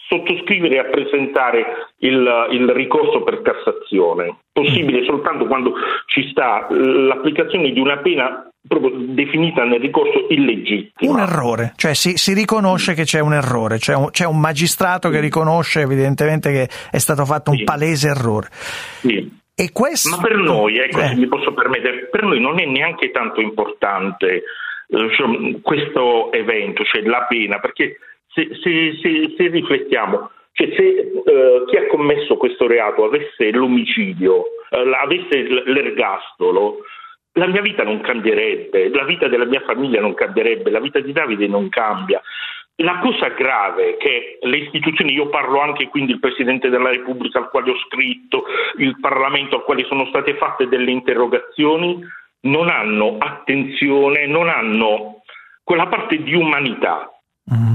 sottoscrivere 0.09 0.75
e 0.75 0.79
a 0.79 0.83
presentare 0.85 1.65
il, 1.99 2.47
il 2.51 2.69
ricorso 2.71 3.21
per 3.23 3.41
Cassazione. 3.41 4.39
Possibile 4.51 5.05
soltanto 5.05 5.45
quando 5.45 5.73
ci 6.07 6.27
sta 6.31 6.67
l'applicazione 6.69 7.71
di 7.71 7.79
una 7.79 7.97
pena 7.99 8.43
proprio 8.67 8.91
definita 8.97 9.63
nel 9.63 9.79
ricorso 9.79 10.25
illegittima. 10.29 11.13
un 11.13 11.19
errore, 11.19 11.73
cioè 11.77 11.93
si, 11.93 12.17
si 12.17 12.33
riconosce 12.33 12.93
che 12.93 13.03
c'è 13.03 13.19
un 13.19 13.33
errore, 13.33 13.77
c'è 13.77 13.95
un, 13.95 14.09
c'è 14.11 14.25
un 14.25 14.39
magistrato 14.39 15.09
che 15.09 15.19
riconosce 15.21 15.81
evidentemente 15.81 16.51
che 16.51 16.69
è 16.91 16.97
stato 16.97 17.23
fatto 17.25 17.51
un 17.51 17.57
Sì. 17.57 17.63
palese 17.63 18.09
errore. 18.09 18.47
Sì. 18.51 19.37
E 19.55 19.71
questo, 19.71 20.15
Ma 20.15 20.21
per 20.21 20.35
noi, 20.37 20.77
ecco, 20.77 20.99
Eh, 21.01 21.15
mi 21.15 21.27
posso 21.27 21.53
permettere, 21.53 22.07
per 22.09 22.23
noi 22.23 22.39
non 22.39 22.59
è 22.59 22.65
neanche 22.65 23.11
tanto 23.11 23.41
importante 23.41 24.43
eh, 24.87 25.09
cioè, 25.15 25.59
questo 25.61 26.31
evento, 26.31 26.83
cioè 26.83 27.01
la 27.03 27.25
pena, 27.27 27.59
perché 27.59 27.97
se, 28.39 28.55
se- 28.61 28.99
se- 29.01 29.33
se 29.35 29.47
riflettiamo, 29.47 30.31
cioè 30.53 30.69
se 30.75 31.11
eh, 31.25 31.63
chi 31.67 31.75
ha 31.75 31.87
commesso 31.87 32.37
questo 32.37 32.67
reato 32.67 33.03
avesse 33.03 33.51
l'omicidio, 33.51 34.43
eh, 34.69 34.91
avesse 34.95 35.41
l'ergastolo, 35.65 36.77
la 37.33 37.47
mia 37.47 37.61
vita 37.61 37.83
non 37.83 38.01
cambierebbe, 38.01 38.89
la 38.89 39.03
vita 39.03 39.27
della 39.27 39.45
mia 39.45 39.61
famiglia 39.61 40.01
non 40.01 40.13
cambierebbe, 40.13 40.71
la 40.71 40.79
vita 40.79 40.99
di 40.99 41.11
Davide 41.11 41.47
non 41.47 41.69
cambia. 41.69 42.21
La 42.81 42.99
cosa 42.99 43.27
grave 43.29 43.95
è 43.95 43.97
che 43.97 44.39
le 44.41 44.57
istituzioni, 44.57 45.11
io 45.11 45.27
parlo 45.27 45.59
anche 45.59 45.89
quindi 45.89 46.13
il 46.13 46.19
Presidente 46.19 46.69
della 46.69 46.89
Repubblica 46.89 47.39
al 47.39 47.49
quale 47.49 47.71
ho 47.71 47.77
scritto, 47.87 48.45
il 48.77 48.97
Parlamento 49.01 49.57
al 49.57 49.63
quale 49.63 49.83
sono 49.83 50.05
state 50.05 50.35
fatte 50.35 50.67
delle 50.69 50.89
interrogazioni, 50.89 51.99
non 52.41 52.69
hanno 52.69 53.17
attenzione, 53.19 54.27
non 54.27 54.47
hanno 54.47 55.23
quella 55.61 55.87
parte 55.87 56.23
di 56.23 56.33
umanità 56.33 57.18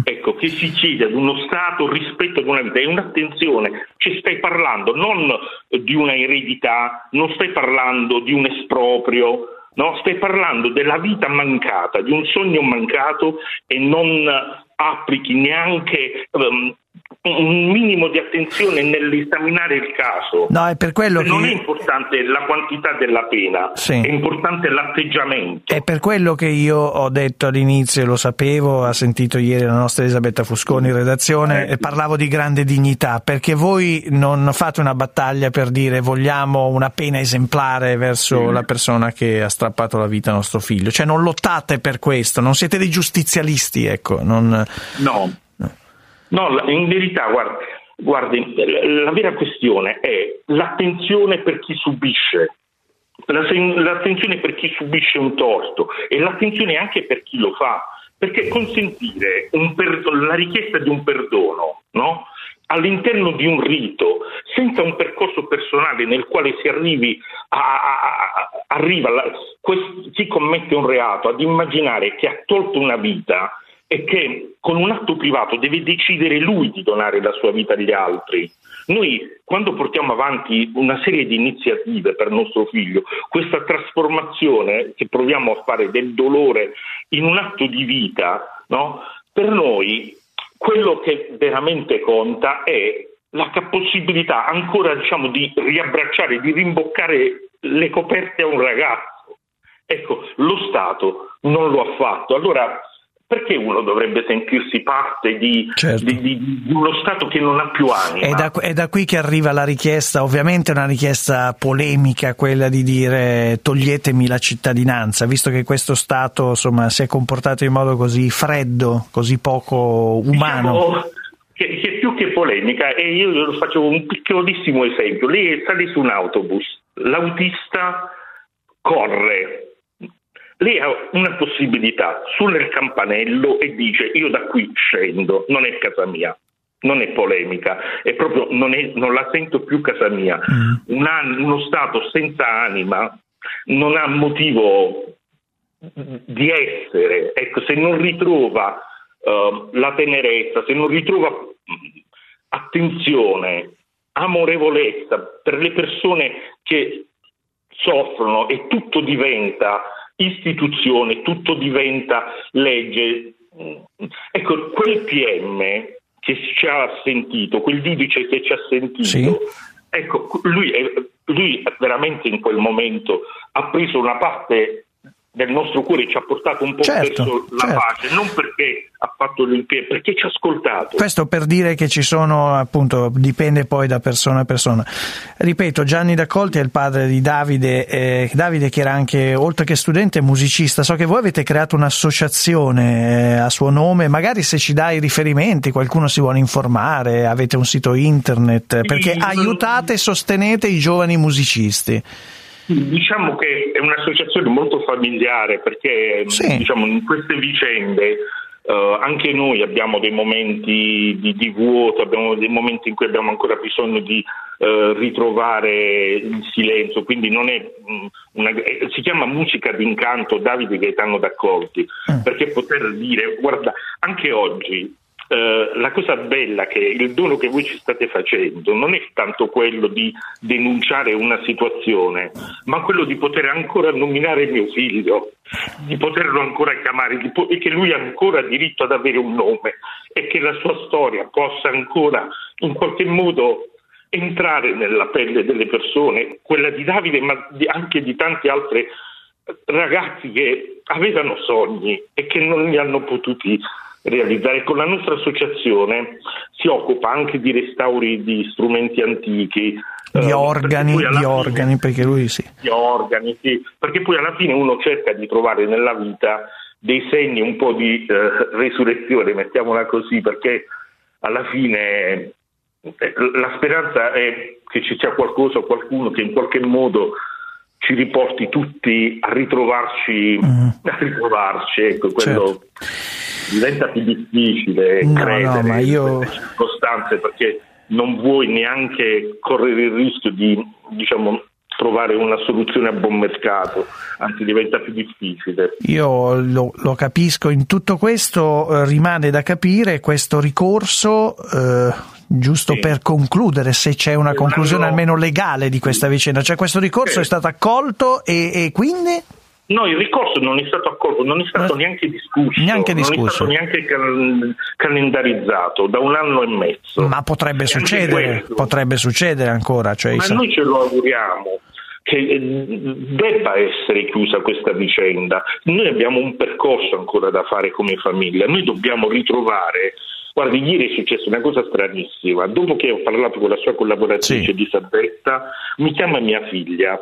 ecco, 0.04 0.34
che 0.34 0.48
si 0.48 0.70
chiede 0.70 1.04
ad 1.04 1.12
uno 1.12 1.36
Stato 1.46 1.90
rispetto 1.90 2.40
ad 2.40 2.46
una 2.46 2.62
vita 2.62 2.78
e 2.78 2.86
un'attenzione, 2.86 3.88
ci 3.96 4.18
stai 4.18 4.38
parlando 4.38 4.94
non 4.94 5.32
di 5.68 5.94
una 5.94 6.14
eredità, 6.14 7.08
non 7.12 7.30
stai 7.34 7.50
parlando 7.50 8.20
di 8.20 8.32
un 8.32 8.46
esproprio, 8.46 9.68
no? 9.74 9.96
stai 10.00 10.16
parlando 10.16 10.68
della 10.68 10.98
vita 10.98 11.28
mancata, 11.28 12.00
di 12.00 12.12
un 12.12 12.24
sogno 12.26 12.62
mancato 12.62 13.38
e 13.66 13.78
non 13.78 14.62
applichi 14.76 15.34
neanche 15.34 16.26
ehm, 16.30 16.74
un 17.22 17.70
minimo 17.70 18.08
di 18.08 18.18
attenzione 18.18 18.82
nell'esaminare 18.82 19.76
il 19.76 19.94
caso. 19.96 20.46
No, 20.50 20.68
è 20.68 20.76
per 20.76 20.92
quello 20.92 21.22
Non 21.22 21.44
è 21.44 21.48
che 21.48 21.54
importante 21.54 22.22
la 22.22 22.44
quantità 22.44 22.92
della 22.98 23.24
pena, 23.24 23.70
Sì. 23.74 23.94
è 23.94 24.08
importante 24.10 24.68
l'atteggiamento. 24.68 25.74
È 25.74 25.82
per 25.82 26.00
quello 26.00 26.34
che 26.34 26.48
io 26.48 26.76
ho 26.76 27.08
detto 27.08 27.46
all'inizio, 27.46 28.04
lo 28.04 28.16
sapevo, 28.16 28.84
ha 28.84 28.92
sentito 28.92 29.38
ieri 29.38 29.64
la 29.64 29.72
nostra 29.72 30.02
Elisabetta 30.02 30.44
Fusconi 30.44 30.88
in 30.88 30.94
redazione, 30.94 31.66
e 31.66 31.78
parlavo 31.78 32.16
di 32.16 32.28
grande 32.28 32.62
dignità, 32.64 33.20
perché 33.24 33.54
voi 33.54 34.04
non 34.10 34.50
fate 34.52 34.80
una 34.80 34.94
battaglia 34.94 35.48
per 35.50 35.70
dire 35.70 36.00
vogliamo 36.00 36.68
una 36.68 36.90
pena 36.90 37.20
esemplare 37.20 37.96
verso 37.96 38.50
la 38.50 38.62
persona 38.64 39.12
che 39.12 39.42
ha 39.42 39.48
strappato 39.48 39.96
la 39.98 40.06
vita 40.06 40.30
a 40.30 40.34
nostro 40.34 40.60
figlio, 40.60 40.90
cioè 40.90 41.06
non 41.06 41.22
lottate 41.22 41.78
per 41.78 41.98
questo, 41.98 42.40
non 42.42 42.54
siete 42.54 42.76
dei 42.76 42.90
giustizialisti, 42.90 43.86
ecco, 43.86 44.22
non... 44.22 44.64
No, 44.98 45.32
no, 46.28 46.48
la- 46.50 46.70
in 46.70 46.88
verità, 46.88 47.26
guardi, 47.28 47.64
guardi, 47.96 48.54
la 49.04 49.10
vera 49.12 49.32
questione 49.34 49.98
è 50.00 50.40
l'attenzione 50.46 51.38
per 51.38 51.58
chi 51.60 51.74
subisce, 51.74 52.54
l'attenzione 53.26 54.38
per 54.38 54.54
chi 54.54 54.72
subisce 54.76 55.18
un 55.18 55.34
torto 55.36 55.88
e 56.08 56.18
l'attenzione 56.18 56.76
anche 56.76 57.04
per 57.04 57.22
chi 57.22 57.38
lo 57.38 57.52
fa, 57.54 57.82
perché 58.16 58.48
consentire 58.48 59.48
un 59.52 59.74
perdo- 59.74 60.12
la 60.14 60.34
richiesta 60.34 60.78
di 60.78 60.88
un 60.88 61.02
perdono, 61.04 61.82
no? 61.92 62.26
all'interno 62.66 63.32
di 63.32 63.44
un 63.46 63.60
rito, 63.60 64.20
senza 64.54 64.82
un 64.82 64.96
percorso 64.96 65.46
personale 65.46 66.06
nel 66.06 66.24
quale 66.24 66.56
si 66.62 66.68
arrivi 66.68 67.20
a, 67.50 67.58
a- 67.58 68.00
a- 68.34 68.50
arriva 68.68 69.10
la- 69.10 69.30
quest- 69.60 70.10
chi 70.12 70.26
commette 70.26 70.74
un 70.74 70.86
reato 70.86 71.28
ad 71.28 71.40
immaginare 71.40 72.14
che 72.16 72.26
ha 72.26 72.42
tolto 72.46 72.78
una 72.78 72.96
vita 72.96 73.52
e 73.94 74.02
che 74.02 74.56
con 74.58 74.74
un 74.74 74.90
atto 74.90 75.14
privato 75.14 75.56
deve 75.56 75.84
decidere 75.84 76.40
lui 76.40 76.72
di 76.72 76.82
donare 76.82 77.22
la 77.22 77.30
sua 77.34 77.52
vita 77.52 77.74
agli 77.74 77.92
altri. 77.92 78.50
Noi 78.86 79.20
quando 79.44 79.74
portiamo 79.74 80.14
avanti 80.14 80.72
una 80.74 81.00
serie 81.04 81.26
di 81.26 81.36
iniziative 81.36 82.16
per 82.16 82.30
nostro 82.30 82.64
figlio, 82.64 83.04
questa 83.28 83.62
trasformazione 83.62 84.94
che 84.96 85.06
proviamo 85.06 85.52
a 85.52 85.62
fare 85.62 85.92
del 85.92 86.12
dolore 86.14 86.72
in 87.10 87.24
un 87.24 87.38
atto 87.38 87.66
di 87.66 87.84
vita, 87.84 88.64
no? 88.66 89.00
per 89.32 89.48
noi 89.48 90.16
quello 90.58 90.98
che 90.98 91.28
veramente 91.38 92.00
conta 92.00 92.64
è 92.64 93.06
la 93.30 93.48
possibilità 93.70 94.46
ancora 94.46 94.96
diciamo, 94.96 95.28
di 95.28 95.52
riabbracciare, 95.54 96.40
di 96.40 96.50
rimboccare 96.50 97.50
le 97.60 97.90
coperte 97.90 98.42
a 98.42 98.46
un 98.46 98.60
ragazzo. 98.60 99.38
Ecco, 99.86 100.26
lo 100.36 100.66
Stato 100.68 101.36
non 101.42 101.70
lo 101.70 101.82
ha 101.82 101.96
fatto. 101.96 102.34
Allora, 102.34 102.80
perché 103.34 103.56
uno 103.56 103.80
dovrebbe 103.82 104.24
sentirsi 104.28 104.80
parte 104.80 105.36
di, 105.38 105.68
Certo. 105.74 106.04
di- 106.04 106.20
di- 106.20 106.62
di 106.64 106.72
uno 106.72 106.94
Stato 107.00 107.26
che 107.26 107.40
non 107.40 107.58
ha 107.58 107.70
più 107.70 107.86
anima? 107.88 108.26
È 108.26 108.30
da, 108.30 108.52
è 108.60 108.72
da 108.72 108.88
qui 108.88 109.04
che 109.04 109.16
arriva 109.16 109.50
la 109.52 109.64
richiesta, 109.64 110.22
ovviamente 110.22 110.70
una 110.70 110.86
richiesta 110.86 111.54
polemica, 111.58 112.34
quella 112.34 112.68
di 112.68 112.82
dire 112.82 113.58
toglietemi 113.62 114.26
la 114.26 114.38
cittadinanza, 114.38 115.26
visto 115.26 115.50
che 115.50 115.64
questo 115.64 115.94
Stato 115.94 116.50
insomma, 116.50 116.88
si 116.90 117.02
è 117.02 117.06
comportato 117.06 117.64
in 117.64 117.72
modo 117.72 117.96
così 117.96 118.30
freddo, 118.30 119.06
così 119.10 119.38
poco 119.40 120.20
umano. 120.24 120.72
Diciamo 120.72 121.02
che, 121.54 121.80
che 121.80 121.98
più 122.00 122.14
che 122.14 122.32
polemica, 122.32 122.94
e 122.94 123.14
io 123.14 123.52
faccio 123.54 123.80
un 123.80 124.06
piccolissimo 124.06 124.84
esempio. 124.84 125.28
Lei 125.28 125.62
sale 125.66 125.88
su 125.92 126.00
un 126.00 126.10
autobus, 126.10 126.64
l'autista 126.94 128.10
corre, 128.80 129.73
lei 130.64 130.78
ha 130.80 130.88
una 131.12 131.34
possibilità, 131.36 132.22
suona 132.36 132.56
il 132.56 132.68
campanello 132.68 133.60
e 133.60 133.74
dice 133.74 134.10
io 134.14 134.28
da 134.30 134.40
qui 134.46 134.70
scendo, 134.74 135.44
non 135.48 135.66
è 135.66 135.76
casa 135.78 136.06
mia. 136.06 136.36
Non 136.80 137.00
è 137.00 137.08
polemica, 137.12 138.02
è 138.02 138.12
proprio 138.12 138.46
non, 138.50 138.74
è- 138.74 138.92
non 138.94 139.14
la 139.14 139.26
sento 139.32 139.60
più 139.60 139.80
casa 139.80 140.10
mia. 140.10 140.38
Un 140.88 141.06
an- 141.06 141.40
uno 141.40 141.60
Stato 141.60 142.10
senza 142.10 142.46
anima 142.46 143.18
non 143.66 143.96
ha 143.96 144.06
motivo 144.06 145.16
di 145.78 146.50
essere, 146.50 147.34
ecco, 147.34 147.62
se 147.66 147.74
non 147.74 147.98
ritrova 147.98 148.78
uh, 149.18 149.70
la 149.72 149.94
tenerezza, 149.94 150.62
se 150.66 150.74
non 150.74 150.88
ritrova 150.88 151.30
attenzione, 152.48 153.70
amorevolezza 154.12 155.40
per 155.42 155.58
le 155.58 155.72
persone 155.72 156.32
che 156.62 157.06
soffrono 157.70 158.48
e 158.48 158.66
tutto 158.68 159.00
diventa 159.00 159.82
istituzione, 160.16 161.22
tutto 161.22 161.54
diventa 161.54 162.24
legge. 162.52 163.34
Ecco, 164.30 164.70
quel 164.70 165.00
PM 165.00 165.58
che 166.20 166.36
ci 166.56 166.66
ha 166.66 167.00
sentito, 167.04 167.60
quel 167.60 167.82
giudice 167.82 168.26
che 168.26 168.42
ci 168.42 168.52
ha 168.52 168.58
sentito, 168.68 169.02
sì. 169.04 169.30
ecco, 169.90 170.40
lui, 170.44 170.72
lui 171.26 171.62
veramente 171.78 172.28
in 172.28 172.40
quel 172.40 172.56
momento 172.56 173.22
ha 173.52 173.70
preso 173.70 173.98
una 173.98 174.16
parte 174.16 174.83
del 175.34 175.50
nostro 175.50 175.82
cuore 175.82 176.08
ci 176.08 176.16
ha 176.16 176.22
portato 176.26 176.62
un 176.62 176.76
po' 176.76 176.82
certo, 176.84 177.24
verso 177.24 177.46
la 177.50 177.58
certo. 177.58 177.74
pace, 177.74 178.14
non 178.14 178.30
perché 178.32 178.90
ha 178.96 179.14
fatto 179.16 179.44
l'impiego, 179.44 179.86
perché 179.88 180.14
ci 180.14 180.24
ha 180.24 180.28
ascoltato. 180.28 180.96
Questo 180.96 181.26
per 181.26 181.44
dire 181.44 181.74
che 181.74 181.88
ci 181.88 182.02
sono, 182.02 182.54
appunto, 182.54 183.10
dipende 183.12 183.64
poi 183.64 183.88
da 183.88 183.98
persona 183.98 184.40
a 184.40 184.44
persona. 184.44 184.86
Ripeto, 185.36 185.82
Gianni 185.82 186.14
D'Accolti 186.14 186.58
è 186.58 186.62
il 186.62 186.70
padre 186.70 187.08
di 187.08 187.20
Davide, 187.20 187.84
eh, 187.86 188.30
Davide 188.32 188.68
che 188.68 188.80
era 188.80 188.92
anche, 188.92 189.34
oltre 189.34 189.64
che 189.64 189.74
studente, 189.74 190.20
musicista. 190.20 190.84
So 190.84 190.94
che 190.94 191.04
voi 191.04 191.18
avete 191.18 191.42
creato 191.42 191.74
un'associazione 191.74 193.32
eh, 193.32 193.36
a 193.38 193.50
suo 193.50 193.70
nome, 193.70 194.06
magari 194.06 194.44
se 194.44 194.56
ci 194.56 194.72
dai 194.72 195.00
riferimenti, 195.00 195.72
qualcuno 195.72 196.06
si 196.06 196.20
vuole 196.20 196.38
informare, 196.38 197.26
avete 197.26 197.56
un 197.56 197.64
sito 197.64 197.94
internet, 197.94 198.82
perché 198.86 199.14
Sì, 199.14 199.18
aiutate 199.18 199.94
e 199.94 199.98
sostenete 199.98 200.68
i 200.68 200.78
giovani 200.78 201.16
musicisti. 201.16 202.00
Diciamo 202.66 203.36
che 203.36 203.72
è 203.74 203.78
un'associazione 203.78 204.48
molto 204.48 204.80
familiare 204.80 205.60
perché 205.60 206.24
Sì. 206.26 206.56
diciamo, 206.56 206.86
in 206.86 207.04
queste 207.04 207.34
vicende 207.34 208.18
eh, 208.66 208.98
anche 209.00 209.32
noi 209.32 209.60
abbiamo 209.60 209.98
dei 209.98 210.10
momenti 210.10 211.18
di, 211.20 211.34
di 211.36 211.50
vuoto, 211.50 212.00
abbiamo 212.00 212.34
dei 212.34 212.48
momenti 212.48 212.88
in 212.88 212.94
cui 212.94 213.06
abbiamo 213.06 213.28
ancora 213.28 213.56
bisogno 213.56 214.00
di 214.00 214.24
eh, 214.58 214.94
ritrovare 214.96 216.14
il 216.14 216.42
silenzio, 216.52 217.04
quindi 217.04 217.28
non 217.28 217.50
è 217.50 217.58
mh, 217.60 218.06
una, 218.40 218.50
si 218.94 219.02
chiama 219.02 219.26
musica 219.26 219.72
d'incanto 219.72 220.38
Davide 220.38 220.78
Gaetano 220.78 221.18
D'Accolti, 221.18 221.86
perché 222.22 222.46
poter 222.52 222.94
dire 222.94 223.36
guarda 223.38 223.72
anche 223.98 224.32
oggi 224.32 224.96
eh, 225.28 225.70
la 225.74 225.90
cosa 225.92 226.16
bella 226.16 226.66
che 226.66 226.78
il 226.78 227.14
dono 227.14 227.36
che 227.36 227.48
voi 227.48 227.64
ci 227.64 227.76
state 227.78 228.08
facendo 228.08 228.74
non 228.74 228.94
è 228.94 229.02
tanto 229.12 229.48
quello 229.48 229.86
di 229.86 230.12
denunciare 230.40 231.14
una 231.14 231.40
situazione, 231.44 232.30
ma 232.66 232.82
quello 232.82 233.04
di 233.04 233.16
poter 233.16 233.46
ancora 233.46 233.90
nominare 233.90 234.46
mio 234.46 234.66
figlio, 234.66 235.32
di 235.86 235.96
poterlo 235.96 236.40
ancora 236.40 236.78
chiamare 236.80 237.16
po- 237.32 237.48
e 237.48 237.58
che 237.58 237.70
lui 237.70 237.92
ha 237.92 237.96
ancora 237.96 238.42
diritto 238.42 238.84
ad 238.84 238.92
avere 238.92 239.18
un 239.18 239.34
nome 239.34 239.78
e 240.12 240.26
che 240.26 240.38
la 240.40 240.52
sua 240.60 240.84
storia 240.86 241.28
possa 241.32 241.68
ancora 241.68 242.28
in 242.58 242.74
qualche 242.74 243.04
modo 243.04 243.68
entrare 244.10 244.74
nella 244.74 245.06
pelle 245.06 245.44
delle 245.44 245.66
persone, 245.66 246.38
quella 246.42 246.70
di 246.70 246.84
Davide, 246.84 247.20
ma 247.20 247.48
di- 247.50 247.66
anche 247.66 248.02
di 248.02 248.14
tanti 248.14 248.48
altri 248.48 248.86
ragazzi 249.66 250.30
che 250.32 250.80
avevano 250.84 251.36
sogni 251.36 252.02
e 252.14 252.26
che 252.26 252.40
non 252.40 252.70
li 252.70 252.76
hanno 252.76 253.02
potuti 253.02 253.58
realizzare. 254.04 254.64
Con 254.64 254.76
la 254.76 254.86
nostra 254.86 255.14
associazione 255.14 256.18
si 256.52 256.68
occupa 256.68 257.10
anche 257.10 257.40
di 257.40 257.52
restauri 257.52 258.22
di 258.22 258.48
strumenti 258.52 259.00
antichi, 259.00 259.78
Di 260.12 260.28
eh, 260.28 260.32
organi, 260.32 260.96
di 260.96 261.04
fine- 261.04 261.24
organi, 261.24 261.76
perché 261.78 262.04
lui 262.04 262.28
sì. 262.28 262.44
di 262.60 262.68
organi, 262.68 263.36
sì, 263.40 263.62
perché 263.78 264.02
poi 264.02 264.16
alla 264.16 264.34
fine 264.36 264.52
uno 264.52 264.78
cerca 264.80 265.12
di 265.12 265.26
trovare 265.26 265.66
nella 265.66 265.94
vita 265.94 266.48
dei 266.78 267.06
segni 267.10 267.40
un 267.40 267.56
po' 267.56 267.72
di 267.72 268.06
eh, 268.06 268.48
resurrezione, 268.52 269.32
mettiamola 269.32 269.86
così, 269.86 270.20
perché 270.20 270.66
alla 271.20 271.44
fine 271.44 272.32
eh, 272.80 273.14
la 273.34 273.54
speranza 273.56 274.12
è 274.12 274.58
che 274.66 274.82
ci 274.82 274.96
sia 274.98 275.12
qualcosa 275.12 275.58
o 275.58 275.62
qualcuno 275.62 276.10
che 276.10 276.20
in 276.20 276.32
qualche 276.32 276.60
modo 276.60 277.12
ci 277.78 277.94
riporti 277.94 278.48
tutti 278.48 279.18
a 279.20 279.32
ritrovarci, 279.32 280.38
a 280.42 280.96
ritrovarci, 280.98 281.80
ecco, 281.82 282.12
quello 282.12 282.60
diventa 283.54 283.86
più 283.88 284.02
difficile 284.02 285.02
No, 285.04 285.12
no, 285.12 285.24
credere 285.24 285.62
ma 285.62 285.78
io- 285.78 286.06
in 286.06 286.16
queste 286.18 286.34
circostanze 286.40 287.16
perché 287.16 287.60
non 287.88 288.16
vuoi 288.16 288.48
neanche 288.48 289.36
correre 289.40 289.82
il 289.82 289.92
rischio 289.92 290.30
di 290.32 290.56
diciamo, 290.90 291.42
trovare 291.76 292.14
una 292.14 292.36
soluzione 292.46 292.88
a 292.88 292.92
buon 292.92 293.18
mercato, 293.18 293.86
anzi 294.18 294.44
diventa 294.44 294.78
più 294.78 294.92
difficile. 294.92 295.76
Io 295.86 296.34
lo, 296.40 296.70
lo 296.74 296.94
capisco, 296.94 297.50
in 297.50 297.66
tutto 297.66 297.96
questo 297.96 298.68
eh, 298.82 298.86
rimane 298.86 299.30
da 299.30 299.42
capire 299.42 300.00
questo 300.00 300.40
ricorso, 300.40 301.36
eh, 301.36 301.92
giusto 302.26 302.72
Sì. 302.74 302.78
per 302.78 303.00
concludere, 303.02 303.72
se 303.72 303.94
c'è 303.94 304.14
una 304.14 304.34
conclusione 304.34 304.84
no. 304.84 304.88
almeno 304.90 305.16
legale 305.16 305.68
di 305.68 305.78
questa 305.80 306.06
vicenda, 306.08 306.42
cioè 306.42 306.56
questo 306.56 306.78
ricorso 306.78 307.14
Sì. 307.14 307.20
è 307.20 307.24
stato 307.24 307.48
accolto 307.48 308.24
e, 308.24 308.50
e 308.66 308.72
quindi? 308.72 309.20
No, 309.66 309.86
il 309.86 309.96
ricorso 309.96 310.40
non 310.40 310.58
è 310.58 310.66
stato 310.66 310.90
accolto, 310.90 311.24
non 311.24 311.40
è 311.40 311.44
stato 311.46 311.74
neanche 311.74 312.06
discusso, 312.08 312.60
neanche 312.60 312.92
non 312.92 313.02
è 313.02 313.06
discusso. 313.08 313.30
stato 313.34 313.50
neanche 313.50 313.84
cal- 313.86 314.54
calendarizzato 314.76 315.86
da 315.86 315.98
un 316.00 316.14
anno 316.14 316.42
e 316.42 316.46
mezzo. 316.48 317.06
Ma 317.08 317.22
potrebbe 317.22 317.64
E 317.64 317.66
succedere, 317.66 318.44
potrebbe 318.54 318.96
succedere 318.96 319.50
ancora. 319.50 319.94
Cioè, 319.94 320.16
Ma 320.16 320.22
sa- 320.22 320.34
noi 320.34 320.52
ce 320.52 320.62
lo 320.62 320.82
auguriamo 320.82 321.60
che 322.02 322.16
eh, 322.18 322.38
debba 322.38 323.56
essere 323.56 324.04
chiusa 324.10 324.40
questa 324.40 324.72
vicenda. 324.72 325.42
Noi 325.64 325.86
abbiamo 325.88 326.18
un 326.18 326.36
percorso 326.36 326.98
ancora 326.98 327.30
da 327.30 327.42
fare 327.44 327.70
come 327.70 327.96
famiglia, 327.96 328.46
noi 328.46 328.62
dobbiamo 328.64 329.08
ritrovare. 329.08 329.94
Guardi, 330.34 330.58
ieri 330.62 330.90
è 330.90 330.94
successa 330.96 331.24
una 331.28 331.40
cosa 331.40 331.64
stranissima. 331.68 332.46
Dopo 332.48 332.76
che 332.76 332.90
ho 332.90 333.00
parlato 333.02 333.38
con 333.38 333.48
la 333.48 333.56
sua 333.56 333.74
collaboratrice 333.74 334.44
Sì. 334.44 334.54
di 334.54 334.68
Sabetta, 334.70 335.50
mi 335.78 335.92
chiama 335.92 336.18
mia 336.18 336.46
figlia, 336.48 336.98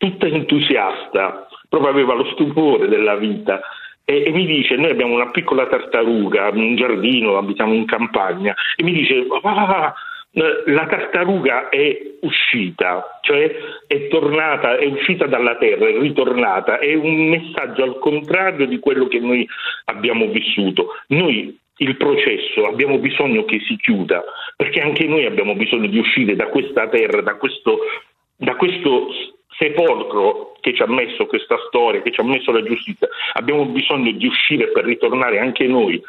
tutta 0.00 0.26
entusiasta, 0.26 1.46
proprio 1.68 1.90
aveva 1.90 2.14
lo 2.14 2.24
stupore 2.32 2.88
della 2.88 3.16
vita. 3.16 3.60
E, 4.02 4.24
e 4.26 4.30
mi 4.30 4.46
dice: 4.46 4.76
Noi 4.76 4.90
abbiamo 4.90 5.14
una 5.14 5.30
piccola 5.30 5.66
tartaruga, 5.66 6.48
un 6.48 6.74
giardino, 6.74 7.36
abitiamo 7.36 7.74
in 7.74 7.84
campagna. 7.84 8.54
E 8.76 8.82
mi 8.82 8.92
dice: 8.92 9.26
"Ah, 9.42 9.92
eh, 10.32 10.62
la 10.72 10.86
tartaruga 10.86 11.68
è 11.68 12.00
uscita, 12.20 13.18
cioè 13.20 13.54
è 13.86 14.08
tornata, 14.08 14.78
è 14.78 14.86
uscita 14.86 15.26
dalla 15.26 15.56
terra, 15.56 15.86
è 15.86 15.98
ritornata, 15.98 16.78
è 16.78 16.94
un 16.94 17.28
messaggio 17.28 17.82
al 17.82 17.98
contrario 17.98 18.66
di 18.66 18.78
quello 18.78 19.06
che 19.06 19.20
noi 19.20 19.46
abbiamo 19.84 20.28
vissuto. 20.28 20.94
Noi 21.08 21.58
il 21.76 21.96
processo 21.96 22.66
abbiamo 22.66 22.98
bisogno 22.98 23.44
che 23.44 23.60
si 23.66 23.76
chiuda, 23.76 24.24
perché 24.56 24.80
anche 24.80 25.06
noi 25.06 25.26
abbiamo 25.26 25.54
bisogno 25.54 25.88
di 25.88 25.98
uscire 25.98 26.36
da 26.36 26.46
questa 26.46 26.88
terra, 26.88 27.20
da 27.20 27.34
questo, 27.34 27.78
da 28.36 28.54
questo 28.54 29.08
sepolcro 29.60 30.56
che 30.60 30.74
ci 30.74 30.82
ha 30.82 30.86
messo 30.86 31.26
questa 31.26 31.56
storia, 31.68 32.00
che 32.00 32.10
ci 32.10 32.20
ha 32.20 32.24
messo 32.24 32.50
la 32.50 32.62
giustizia. 32.62 33.08
Abbiamo 33.34 33.66
bisogno 33.66 34.10
di 34.12 34.26
uscire 34.26 34.68
per 34.68 34.84
ritornare 34.84 35.38
anche 35.38 35.66
noi 35.66 36.02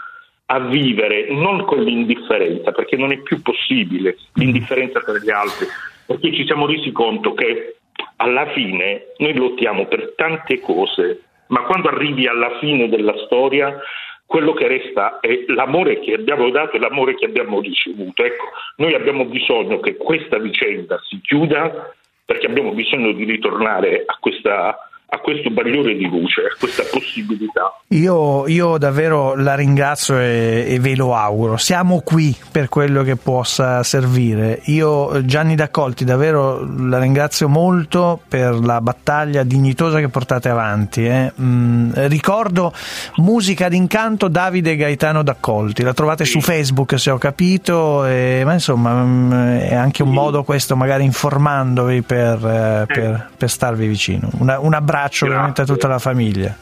a 0.46 0.60
vivere 0.60 1.28
non 1.32 1.66
con 1.66 1.82
l'indifferenza, 1.82 2.72
perché 2.72 2.96
non 2.96 3.12
è 3.12 3.18
più 3.20 3.42
possibile 3.42 4.18
l'indifferenza 4.34 5.00
per 5.02 5.22
gli 5.22 5.30
altri, 5.30 5.68
perché 6.06 6.34
ci 6.34 6.46
siamo 6.46 6.66
resi 6.66 6.92
conto 6.92 7.34
che 7.34 7.76
alla 8.18 8.48
fine 8.52 9.08
noi 9.18 9.34
lottiamo 9.34 9.86
per 9.86 10.14
tante 10.16 10.60
cose, 10.60 11.24
ma 11.48 11.62
quando 11.64 11.90
arrivi 11.90 12.28
alla 12.28 12.58
fine 12.60 12.90
della 12.90 13.16
storia 13.26 13.78
quello 14.26 14.54
che 14.54 14.68
resta 14.68 15.20
è 15.20 15.44
l'amore 15.48 16.00
che 16.00 16.14
abbiamo 16.14 16.50
dato 16.52 16.78
e 16.78 16.80
l'amore 16.80 17.16
che 17.16 17.26
abbiamo 17.26 17.60
ricevuto. 17.60 18.24
Ecco, 18.24 18.46
noi 18.78 18.94
abbiamo 18.94 19.26
bisogno 19.26 19.82
che 19.82 19.98
questa 19.98 20.38
vicenda 20.38 20.98
si 21.04 21.20
chiuda 21.22 21.94
perché 22.32 22.48
abbiamo 22.48 22.72
bisogno 22.72 23.12
di 23.12 23.26
ritornare 23.26 24.06
a 24.06 24.16
questa 24.18 24.90
a 25.14 25.20
questo 25.20 25.50
bagliore 25.50 25.94
di 25.98 26.08
luce, 26.08 26.40
a 26.42 26.56
questa 26.58 26.84
possibilità. 26.90 27.76
Io, 27.90 28.48
io 28.48 28.78
davvero 28.78 29.36
la 29.36 29.56
ringrazio 29.56 30.18
e, 30.18 30.64
e 30.66 30.80
ve 30.80 30.96
lo 30.96 31.14
auguro. 31.14 31.58
Siamo 31.58 32.00
qui 32.00 32.34
per 32.50 32.70
quello 32.70 33.04
che 33.04 33.18
possa 33.18 33.84
servire. 33.84 34.62
Io, 34.68 35.26
Gianni 35.26 35.56
D'Accolti, 35.56 36.06
davvero 36.06 36.66
la 36.88 36.98
ringrazio 36.98 37.50
molto 37.50 38.22
per 38.26 38.54
la 38.64 38.80
battaglia 38.80 39.44
dignitosa 39.44 40.00
che 40.00 40.08
portate 40.08 40.48
avanti. 40.48 41.06
eh. 41.06 41.34
Mm, 41.42 41.92
ricordo 42.08 42.72
Musica 43.18 43.68
d'incanto 43.68 44.30
Davide 44.30 44.78
Gaetano 44.78 45.24
D'Accolti. 45.24 45.84
La 45.84 45.94
trovate 45.94 46.24
su 46.24 46.40
Facebook, 46.40 46.98
se 46.98 47.12
ho 47.12 47.18
capito, 47.18 48.06
e- 48.06 48.44
ma 48.46 48.54
insomma 48.54 48.94
mm, 49.04 49.32
è 49.58 49.76
anche 49.76 50.04
un 50.04 50.12
modo 50.12 50.44
questo, 50.44 50.78
magari 50.78 51.04
informandovi 51.04 52.02
per, 52.02 52.46
eh, 52.46 52.86
per, 52.88 53.30
per 53.36 53.50
starvi 53.50 53.88
vicino. 53.88 54.30
Un 54.40 54.74
abbraccio 54.74 55.00
veramente 55.10 55.62
a 55.62 55.66
tutta 55.66 55.88
la 55.88 56.00
famiglia. 56.00 56.56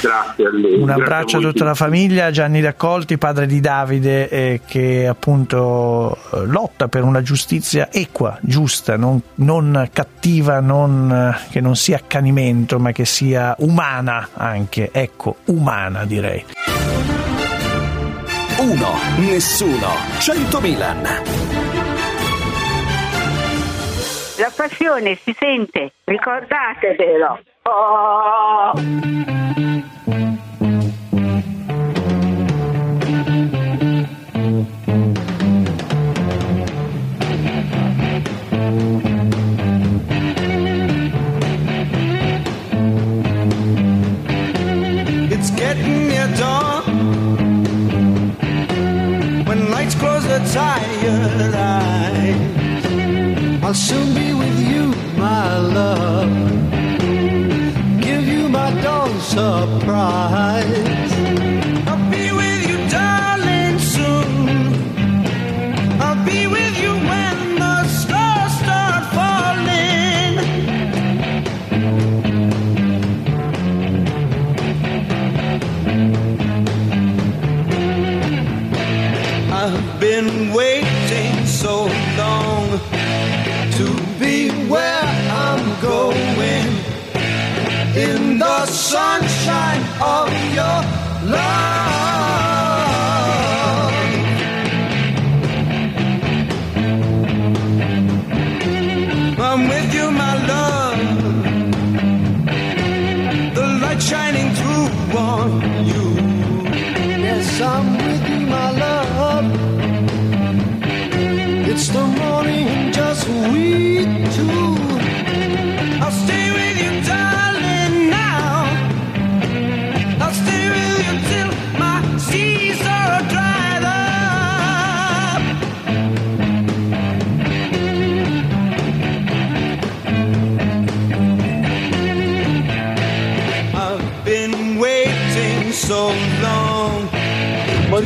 Grazie 0.00 0.46
a 0.46 0.50
lei. 0.50 0.74
Un 0.74 0.86
grazie 0.86 1.02
abbraccio 1.02 1.36
a 1.38 1.40
tutta 1.40 1.64
la 1.64 1.74
famiglia, 1.74 2.30
Gianni 2.30 2.60
D'Accolti, 2.60 3.18
padre 3.18 3.46
di 3.46 3.60
Davide, 3.60 4.28
eh, 4.28 4.60
che 4.66 5.06
appunto 5.06 6.16
eh, 6.32 6.46
lotta 6.46 6.88
per 6.88 7.04
una 7.04 7.22
giustizia 7.22 7.90
equa, 7.92 8.38
giusta, 8.40 8.96
non, 8.96 9.20
non 9.36 9.88
cattiva, 9.92 10.60
non, 10.60 11.12
eh, 11.12 11.48
che 11.50 11.60
non 11.60 11.76
sia 11.76 11.96
accanimento, 11.96 12.78
ma 12.78 12.92
che 12.92 13.04
sia 13.04 13.54
umana 13.58 14.30
anche, 14.34 14.90
ecco, 14.92 15.36
umana 15.46 16.04
direi. 16.04 16.44
Uno, 18.58 18.92
nessuno, 19.18 19.88
100 20.18 20.60
Milan. 20.60 21.02
La 24.38 24.52
passione 24.54 25.18
si 25.22 25.34
sente, 25.38 25.92
ricordatevelo. 26.04 27.40
It's 27.62 27.72
getting 45.50 46.08
near 46.08 46.26
dawn. 46.36 46.84
When 49.44 49.70
lights 49.70 49.94
close 49.96 50.24
the 50.24 50.38
tired 50.52 51.54
eyes, 51.54 52.84
I'll 53.62 53.74
soon 53.74 54.14
be 54.14 54.32
with 54.32 54.58
you, 54.60 54.94
my 55.18 55.58
love. 55.58 56.59
Surprise. 59.30 60.90
Of 90.02 90.29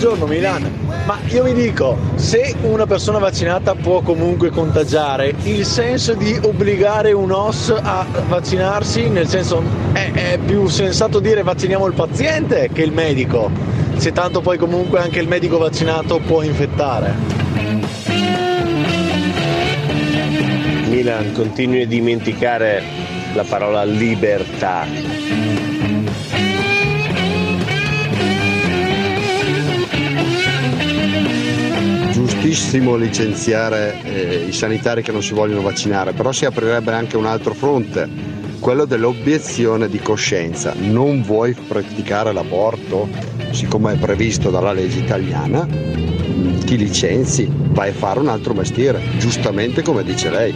Buongiorno 0.04 0.30
Milano, 0.34 0.68
ma 1.06 1.18
io 1.28 1.42
mi 1.44 1.54
dico, 1.54 1.96
se 2.16 2.54
una 2.60 2.84
persona 2.84 3.16
vaccinata 3.16 3.74
può 3.74 4.02
comunque 4.02 4.50
contagiare, 4.50 5.34
il 5.44 5.64
senso 5.64 6.12
di 6.12 6.38
obbligare 6.42 7.12
un 7.12 7.32
OS 7.32 7.70
a 7.70 8.04
vaccinarsi, 8.28 9.08
nel 9.08 9.26
senso 9.28 9.62
è, 9.94 10.10
è 10.12 10.38
più 10.44 10.68
sensato 10.68 11.20
dire 11.20 11.42
vacciniamo 11.42 11.86
il 11.86 11.94
paziente 11.94 12.68
che 12.70 12.82
il 12.82 12.92
medico, 12.92 13.50
se 13.96 14.12
tanto 14.12 14.42
poi 14.42 14.58
comunque 14.58 14.98
anche 14.98 15.20
il 15.20 15.26
medico 15.26 15.56
vaccinato 15.56 16.18
può 16.18 16.42
infettare. 16.42 17.14
Milan, 20.84 21.32
continui 21.32 21.80
a 21.80 21.86
dimenticare 21.86 22.82
la 23.32 23.44
parola 23.44 23.84
libertà. 23.84 25.63
Giustissimo 32.54 32.94
licenziare 32.94 34.00
eh, 34.04 34.44
i 34.46 34.52
sanitari 34.52 35.02
che 35.02 35.10
non 35.10 35.24
si 35.24 35.34
vogliono 35.34 35.60
vaccinare, 35.60 36.12
però 36.12 36.30
si 36.30 36.44
aprirebbe 36.44 36.92
anche 36.92 37.16
un 37.16 37.26
altro 37.26 37.52
fronte, 37.52 38.08
quello 38.60 38.84
dell'obiezione 38.84 39.88
di 39.88 39.98
coscienza. 39.98 40.72
Non 40.78 41.22
vuoi 41.22 41.52
praticare 41.54 42.32
l'aborto, 42.32 43.08
siccome 43.50 43.94
è 43.94 43.96
previsto 43.96 44.50
dalla 44.50 44.72
legge 44.72 45.00
italiana, 45.00 45.66
ti 46.64 46.76
licenzi, 46.76 47.50
vai 47.50 47.88
a 47.88 47.92
fare 47.92 48.20
un 48.20 48.28
altro 48.28 48.54
mestiere, 48.54 49.02
giustamente 49.18 49.82
come 49.82 50.04
dice 50.04 50.30
lei. 50.30 50.54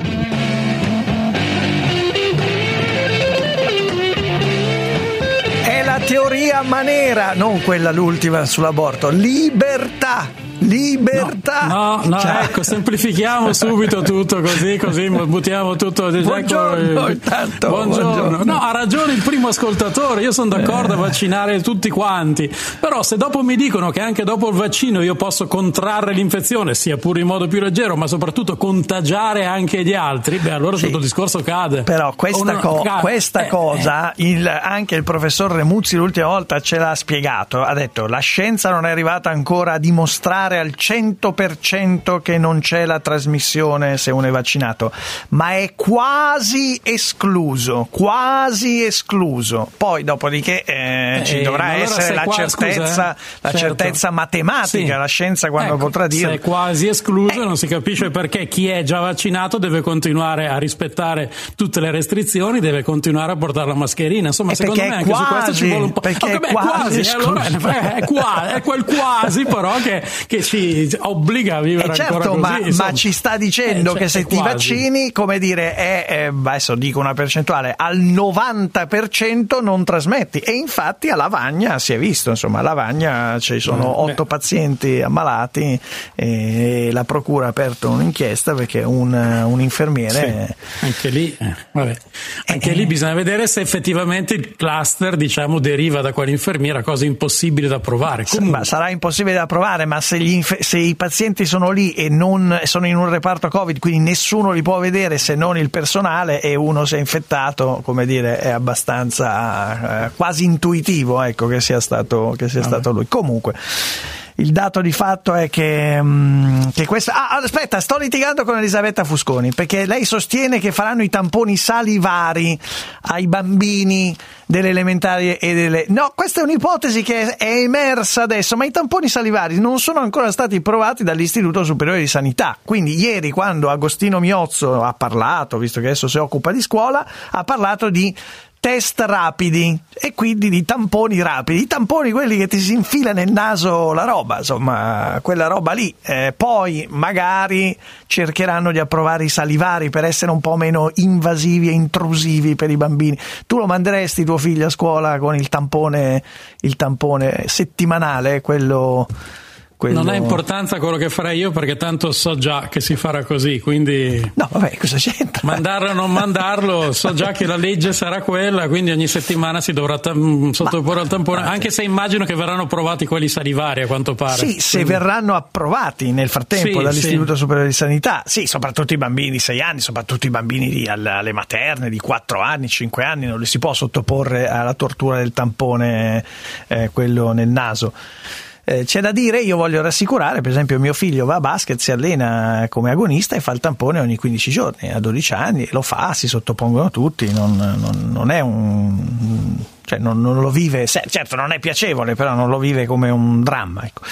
Teoria 6.06 6.62
manera, 6.62 7.34
non 7.34 7.60
quella 7.60 7.90
l'ultima 7.92 8.46
sull'aborto. 8.46 9.10
Libertà. 9.10 10.47
Libertà. 10.60 11.66
No, 11.66 12.00
no, 12.04 12.18
Cioè- 12.20 12.40
ecco, 12.42 12.62
semplifichiamo 12.62 13.52
subito 13.52 14.02
tutto 14.02 14.40
così, 14.40 14.76
così 14.76 15.08
buttiamo 15.08 15.76
tutto. 15.76 16.10
Buongiorno, 16.10 17.00
ecco, 17.00 17.08
intanto, 17.10 17.68
buongiorno. 17.68 18.10
buongiorno. 18.12 18.44
No, 18.52 18.60
ha 18.60 18.72
ragione 18.72 19.12
il 19.12 19.22
primo 19.22 19.48
ascoltatore, 19.48 20.22
io 20.22 20.32
sono 20.32 20.50
d'accordo 20.50 20.94
a 20.94 20.96
Eh. 20.96 21.00
vaccinare 21.00 21.60
tutti 21.62 21.88
quanti, 21.90 22.50
però 22.80 23.02
se 23.02 23.16
dopo 23.16 23.42
mi 23.42 23.56
dicono 23.56 23.90
che 23.90 24.00
anche 24.00 24.24
dopo 24.24 24.48
il 24.48 24.54
vaccino 24.56 25.02
io 25.02 25.14
posso 25.14 25.46
contrarre 25.46 26.12
l'infezione, 26.12 26.74
sia 26.74 26.96
pure 26.96 27.20
in 27.20 27.26
modo 27.26 27.46
più 27.46 27.60
leggero, 27.60 27.96
ma 27.96 28.06
soprattutto 28.06 28.56
contagiare 28.56 29.44
anche 29.44 29.84
gli 29.84 29.94
altri, 29.94 30.38
beh 30.38 30.50
allora 30.52 30.76
tutto 30.76 30.96
il 30.96 31.02
discorso 31.02 31.42
cade. 31.42 31.82
Però 31.82 32.12
questa, 32.16 32.56
co- 32.56 32.80
cade. 32.82 33.00
questa 33.00 33.44
Eh, 33.44 33.48
cosa, 33.48 34.12
il- 34.16 34.46
anche 34.48 34.94
il 34.96 35.04
professor 35.04 35.50
Remuzzi 35.52 35.96
l'ultima 35.96 36.26
volta 36.26 36.60
ce 36.60 36.78
l'ha 36.78 36.94
spiegato, 36.94 37.62
ha 37.62 37.74
detto 37.74 38.06
la 38.06 38.18
scienza 38.18 38.70
non 38.70 38.84
è 38.86 38.90
arrivata 38.90 39.30
ancora 39.30 39.74
a 39.74 39.78
dimostrare 39.78 40.47
al 40.56 40.72
100% 40.76 42.20
che 42.22 42.38
non 42.38 42.60
c'è 42.60 42.84
la 42.86 43.00
trasmissione 43.00 43.98
se 43.98 44.10
uno 44.10 44.26
è 44.26 44.30
vaccinato, 44.30 44.92
ma 45.30 45.56
è 45.56 45.72
quasi 45.74 46.78
escluso, 46.82 47.86
quasi 47.90 48.84
escluso. 48.84 49.70
Poi 49.76 50.04
dopodiché 50.04 50.62
eh, 50.64 51.22
ci 51.24 51.40
Eh, 51.40 51.42
dovrà 51.42 51.64
ma 51.64 51.72
allora 51.74 51.84
essere 51.84 52.14
la 52.14 52.22
qua- 52.22 52.34
certezza, 52.34 52.86
scusa, 52.86 53.12
eh? 53.14 53.16
la 53.40 53.50
Certo. 53.50 53.58
certezza 53.58 54.10
matematica, 54.10 54.66
Sì. 54.94 54.98
la 54.98 55.06
scienza 55.06 55.50
quando 55.50 55.74
Ecco, 55.74 55.84
potrà 55.84 56.02
Se 56.04 56.08
dire. 56.08 56.32
è 56.34 56.38
quasi 56.40 56.88
escluso, 56.88 57.44
non 57.44 57.56
si 57.56 57.66
capisce 57.66 58.10
perché 58.10 58.46
chi 58.48 58.68
è 58.68 58.82
già 58.82 59.00
vaccinato 59.00 59.58
deve 59.58 59.80
continuare 59.80 60.48
a 60.48 60.58
rispettare 60.58 61.30
tutte 61.56 61.80
le 61.80 61.90
restrizioni, 61.90 62.60
deve 62.60 62.82
continuare 62.82 63.32
a 63.32 63.36
portare 63.36 63.66
la 63.68 63.74
mascherina. 63.74 64.28
Insomma, 64.28 64.52
Eh, 64.52 64.56
secondo 64.56 64.80
me 64.82 64.88
è 64.88 64.92
anche 64.92 65.04
su 65.04 65.10
questo 65.10 65.34
quasi, 65.34 65.52
ci 65.54 65.66
vuole 65.68 65.84
un 65.84 65.92
po'. 65.92 66.00
perché 66.00 66.24
Ok, 66.26 66.30
è 66.32 66.38
beh, 66.38 66.52
quasi 66.52 67.00
eh, 67.00 67.10
allora, 67.10 67.42
è, 67.44 67.94
è 67.96 68.04
qua- 68.04 68.54
è 68.54 68.62
quel 68.62 68.84
quasi, 68.84 69.44
però, 69.44 69.74
che, 69.80 70.02
che 70.26 70.37
ci 70.42 70.88
obbliga 71.00 71.56
a 71.56 71.60
vivere 71.60 71.92
Eh 71.92 71.94
certo, 71.94 72.14
ancora 72.32 72.54
così. 72.56 72.70
ma, 72.76 72.84
ma 72.86 72.92
ci 72.92 73.12
sta 73.12 73.36
dicendo 73.36 73.90
Eh, 73.90 73.92
cioè, 73.92 74.02
che 74.02 74.08
se 74.08 74.20
è 74.20 74.26
ti 74.26 74.36
quasi. 74.36 74.50
vaccini, 74.52 75.12
come 75.12 75.38
dire, 75.38 75.74
è, 75.74 76.06
è- 76.06 76.30
adesso 76.32 76.74
dico 76.74 76.98
una 77.00 77.14
percentuale, 77.14 77.74
al 77.76 77.98
90% 77.98 79.62
non 79.62 79.84
trasmetti. 79.84 80.38
E 80.38 80.52
infatti 80.52 81.08
a 81.10 81.16
Lavagna 81.16 81.78
si 81.78 81.92
è 81.92 81.98
visto, 81.98 82.30
insomma, 82.30 82.58
a 82.60 82.62
Lavagna 82.62 83.38
ci 83.38 83.60
sono 83.60 83.84
Eh, 84.06 84.10
otto 84.10 84.24
pazienti 84.24 85.00
ammalati 85.02 85.78
e 86.14 86.90
la 86.92 87.04
procura 87.04 87.46
ha 87.46 87.48
aperto 87.50 87.90
un'inchiesta 87.90 88.54
perché 88.54 88.82
un, 88.82 89.12
un 89.12 89.60
infermiere... 89.60 90.56
Sì, 90.80 90.84
anche 90.86 91.08
lì, 91.10 91.36
eh. 91.38 91.96
Anche 92.46 92.72
lì 92.72 92.86
bisogna 92.86 93.14
vedere 93.14 93.46
se 93.46 93.60
effettivamente 93.60 94.34
il 94.34 94.54
cluster 94.56 95.16
diciamo, 95.16 95.58
deriva 95.58 96.00
da 96.00 96.12
quell'infermiera, 96.12 96.82
cosa 96.82 97.04
impossibile 97.04 97.68
da 97.68 97.80
provare. 97.80 98.24
Ma 98.40 98.64
sarà 98.64 98.90
impossibile 98.90 99.34
da 99.36 99.46
provare, 99.46 99.84
ma 99.84 100.00
se, 100.00 100.18
gli 100.18 100.27
inf- 100.34 100.60
se 100.60 100.78
i 100.78 100.94
pazienti 100.94 101.44
sono 101.46 101.70
lì 101.70 101.92
e 101.92 102.08
non 102.08 102.60
sono 102.64 102.86
in 102.86 102.96
un 102.96 103.08
reparto 103.08 103.48
Covid, 103.48 103.78
quindi 103.78 104.00
nessuno 104.00 104.52
li 104.52 104.62
può 104.62 104.78
vedere 104.78 105.18
se 105.18 105.34
non 105.34 105.56
il 105.58 105.70
personale 105.70 106.40
e 106.40 106.54
uno 106.54 106.84
si 106.84 106.96
è 106.96 106.98
infettato, 106.98 107.80
come 107.84 108.06
dire, 108.06 108.38
è 108.38 108.50
abbastanza 108.50 110.06
eh, 110.06 110.10
quasi 110.16 110.44
intuitivo 110.44 111.22
ecco, 111.22 111.46
che 111.46 111.60
sia 111.60 111.80
stato, 111.80 112.34
che 112.36 112.48
sia 112.48 112.62
stato 112.62 112.92
lui. 112.92 113.06
Comunque. 113.06 113.54
Il 114.40 114.52
dato 114.52 114.80
di 114.80 114.92
fatto 114.92 115.34
è 115.34 115.50
che, 115.50 115.98
mm, 116.00 116.68
che 116.72 116.86
questa... 116.86 117.28
Ah, 117.28 117.36
aspetta, 117.38 117.80
sto 117.80 117.98
litigando 117.98 118.44
con 118.44 118.56
Elisabetta 118.56 119.02
Fusconi 119.02 119.52
perché 119.52 119.84
lei 119.84 120.04
sostiene 120.04 120.60
che 120.60 120.70
faranno 120.70 121.02
i 121.02 121.08
tamponi 121.08 121.56
salivari 121.56 122.58
ai 123.02 123.26
bambini 123.26 124.16
delle 124.46 124.68
elementari 124.68 125.34
e 125.34 125.54
delle... 125.54 125.86
No, 125.88 126.12
questa 126.14 126.40
è 126.40 126.42
un'ipotesi 126.44 127.02
che 127.02 127.36
è 127.36 127.62
emersa 127.62 128.22
adesso, 128.22 128.56
ma 128.56 128.64
i 128.64 128.70
tamponi 128.70 129.08
salivari 129.08 129.58
non 129.58 129.80
sono 129.80 129.98
ancora 129.98 130.30
stati 130.30 130.60
provati 130.60 131.02
dall'Istituto 131.02 131.64
Superiore 131.64 131.98
di 131.98 132.06
Sanità. 132.06 132.56
Quindi 132.62 132.96
ieri 132.96 133.30
quando 133.30 133.70
Agostino 133.70 134.20
Miozzo 134.20 134.84
ha 134.84 134.92
parlato, 134.92 135.58
visto 135.58 135.80
che 135.80 135.86
adesso 135.86 136.06
si 136.06 136.18
occupa 136.18 136.52
di 136.52 136.62
scuola, 136.62 137.04
ha 137.30 137.42
parlato 137.42 137.90
di 137.90 138.14
test 138.60 139.00
rapidi 139.00 139.78
e 139.94 140.14
quindi 140.14 140.48
di 140.48 140.64
tamponi 140.64 141.20
rapidi, 141.22 141.62
i 141.62 141.66
tamponi 141.66 142.10
quelli 142.10 142.36
che 142.36 142.46
ti 142.46 142.58
si 142.58 142.72
infila 142.72 143.12
nel 143.12 143.30
naso 143.30 143.92
la 143.92 144.04
roba, 144.04 144.38
insomma, 144.38 145.18
quella 145.22 145.46
roba 145.46 145.72
lì. 145.72 145.94
Eh, 146.02 146.34
poi 146.36 146.86
magari 146.90 147.76
cercheranno 148.06 148.72
di 148.72 148.78
approvare 148.78 149.24
i 149.24 149.28
salivari 149.28 149.90
per 149.90 150.04
essere 150.04 150.30
un 150.30 150.40
po' 150.40 150.56
meno 150.56 150.90
invasivi 150.94 151.68
e 151.68 151.72
intrusivi 151.72 152.54
per 152.54 152.70
i 152.70 152.76
bambini. 152.76 153.18
Tu 153.46 153.58
lo 153.58 153.66
manderesti 153.66 154.24
tuo 154.24 154.38
figlio 154.38 154.66
a 154.66 154.70
scuola 154.70 155.18
con 155.18 155.34
il 155.34 155.48
tampone, 155.48 156.22
il 156.60 156.76
tampone 156.76 157.44
settimanale, 157.46 158.40
quello 158.40 159.06
quello... 159.78 160.02
Non 160.02 160.08
ha 160.08 160.16
importanza 160.16 160.78
quello 160.80 160.96
che 160.96 161.08
farei 161.08 161.38
io 161.38 161.52
perché 161.52 161.76
tanto 161.76 162.10
so 162.10 162.36
già 162.36 162.68
che 162.68 162.80
si 162.80 162.96
farà 162.96 163.24
così, 163.24 163.60
quindi... 163.60 164.20
No, 164.34 164.48
vabbè, 164.50 164.76
cosa 164.76 164.96
c'entra? 164.96 165.40
Mandarlo 165.44 165.90
o 165.90 165.92
non 165.92 166.12
mandarlo, 166.12 166.92
so 166.92 167.14
già 167.14 167.30
che 167.30 167.46
la 167.46 167.56
legge 167.56 167.92
sarà 167.92 168.20
quella, 168.20 168.66
quindi 168.66 168.90
ogni 168.90 169.06
settimana 169.06 169.60
si 169.60 169.72
dovrà 169.72 170.00
tam- 170.00 170.50
sottoporre 170.50 170.96
ma, 170.96 171.02
al 171.02 171.08
tampone, 171.08 171.42
ma, 171.42 171.50
anche 171.50 171.70
se 171.70 171.84
immagino 171.84 172.24
che 172.24 172.34
verranno 172.34 172.62
approvati 172.62 173.06
quelli 173.06 173.28
salivari 173.28 173.82
a 173.82 173.86
quanto 173.86 174.16
pare. 174.16 174.36
Sì, 174.36 174.44
quindi... 174.44 174.60
se 174.60 174.84
verranno 174.84 175.36
approvati 175.36 176.10
nel 176.10 176.28
frattempo 176.28 176.78
Sì, 176.78 176.84
dall'Istituto 176.84 177.34
sì. 177.34 177.38
Superiore 177.38 177.68
di 177.68 177.74
Sanità, 177.74 178.22
sì, 178.26 178.46
soprattutto 178.46 178.94
i 178.94 178.98
bambini 178.98 179.30
di 179.30 179.38
6 179.38 179.60
anni, 179.60 179.80
soprattutto 179.80 180.26
i 180.26 180.30
bambini 180.30 180.68
di, 180.70 180.86
alle, 180.86 181.10
alle 181.10 181.32
materne 181.32 181.88
di 181.88 181.98
4 181.98 182.40
anni, 182.40 182.66
5 182.66 183.04
anni, 183.04 183.26
non 183.26 183.38
li 183.38 183.46
si 183.46 183.60
può 183.60 183.72
sottoporre 183.72 184.48
alla 184.48 184.74
tortura 184.74 185.18
del 185.18 185.32
tampone, 185.32 186.24
eh, 186.66 186.90
quello 186.92 187.30
nel 187.30 187.48
naso. 187.48 187.92
Eh, 188.70 188.84
c'è 188.84 189.00
da 189.00 189.12
dire, 189.12 189.40
io 189.40 189.56
voglio 189.56 189.80
rassicurare, 189.80 190.42
per 190.42 190.50
esempio 190.50 190.78
mio 190.78 190.92
figlio 190.92 191.24
va 191.24 191.36
a 191.36 191.40
basket, 191.40 191.80
si 191.80 191.90
allena 191.90 192.66
come 192.68 192.90
agonista 192.90 193.34
e 193.34 193.40
fa 193.40 193.52
il 193.52 193.60
tampone 193.60 193.98
ogni 193.98 194.16
15 194.16 194.50
giorni, 194.50 194.92
a 194.92 195.00
12 195.00 195.32
anni, 195.32 195.68
lo 195.70 195.80
fa, 195.80 196.12
si 196.12 196.28
sottopongono 196.28 196.90
tutti, 196.90 197.32
non, 197.32 197.56
non- 197.56 198.10
non 198.12 198.30
è 198.30 198.40
un... 198.40 199.56
Cioè 199.88 199.98
non, 199.98 200.20
non 200.20 200.40
lo 200.40 200.50
vive, 200.50 200.86
certo 200.86 201.34
non 201.34 201.50
è 201.52 201.58
piacevole, 201.60 202.14
però 202.14 202.34
non 202.34 202.50
lo 202.50 202.58
vive 202.58 202.84
come 202.84 203.08
un 203.08 203.42
dramma. 203.42 203.84
Ecco. 203.84 204.02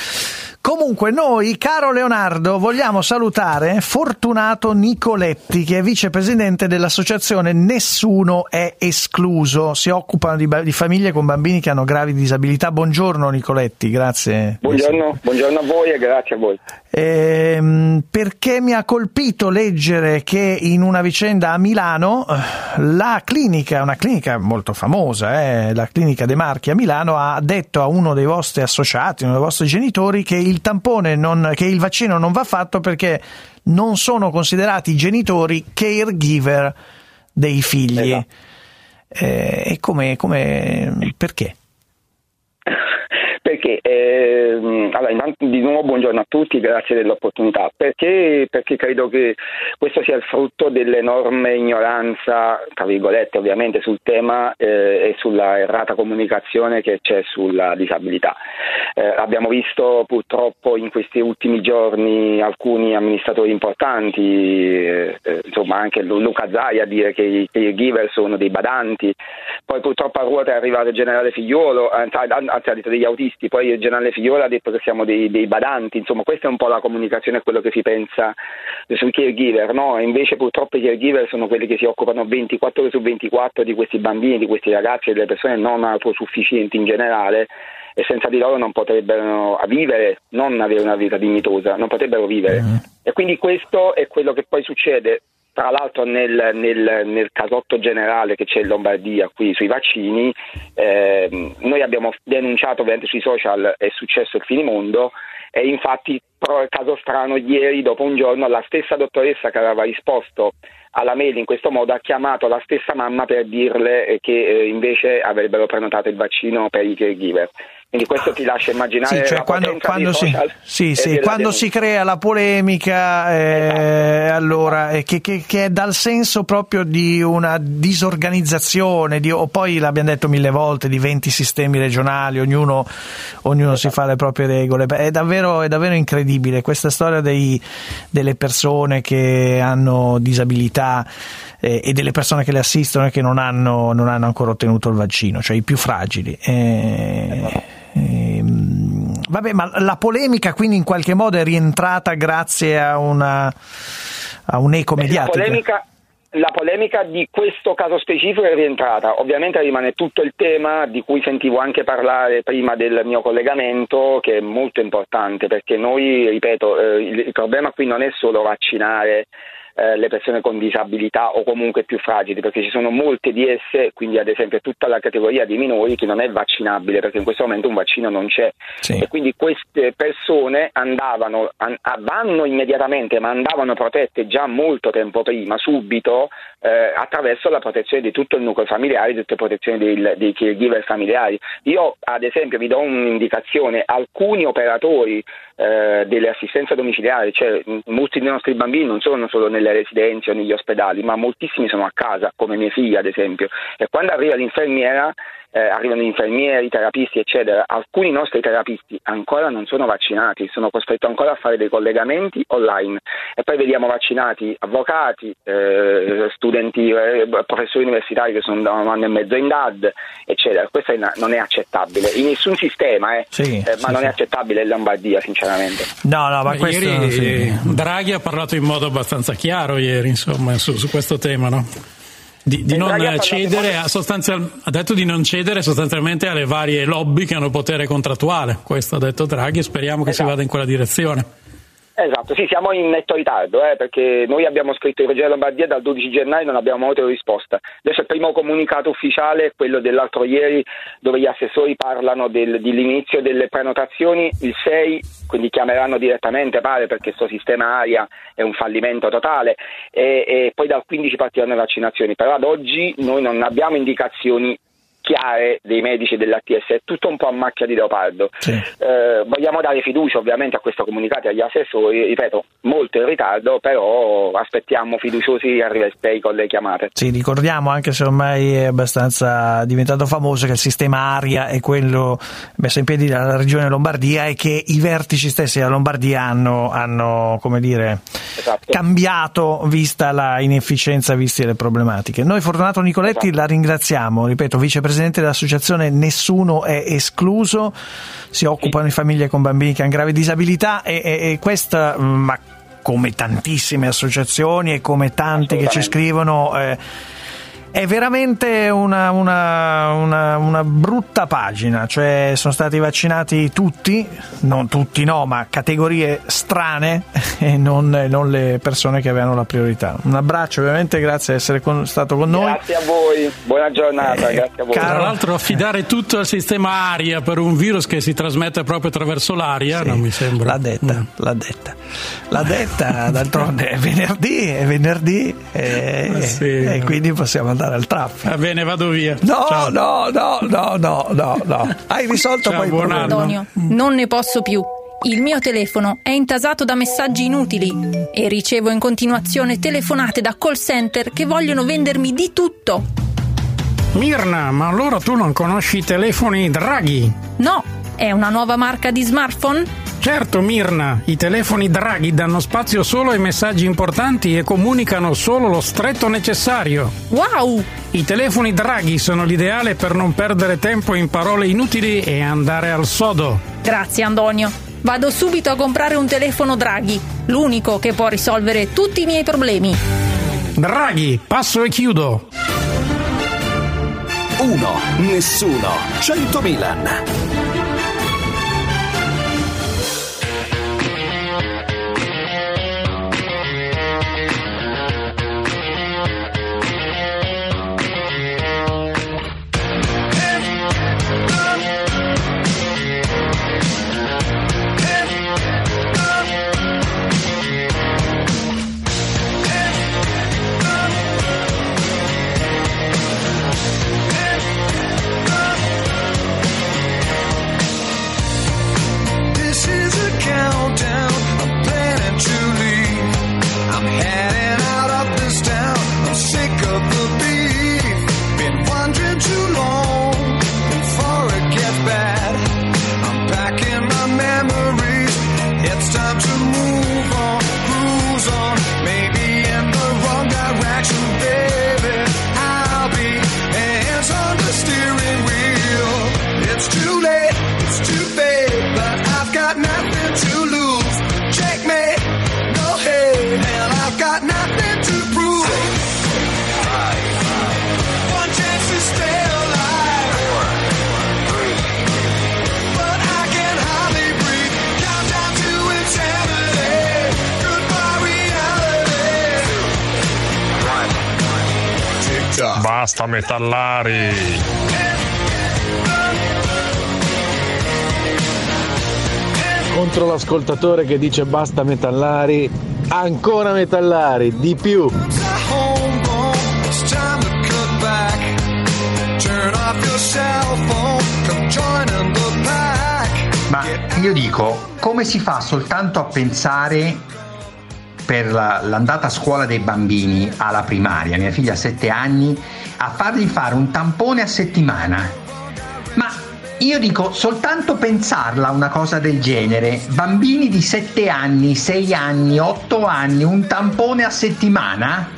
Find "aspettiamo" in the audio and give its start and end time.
274.33-274.99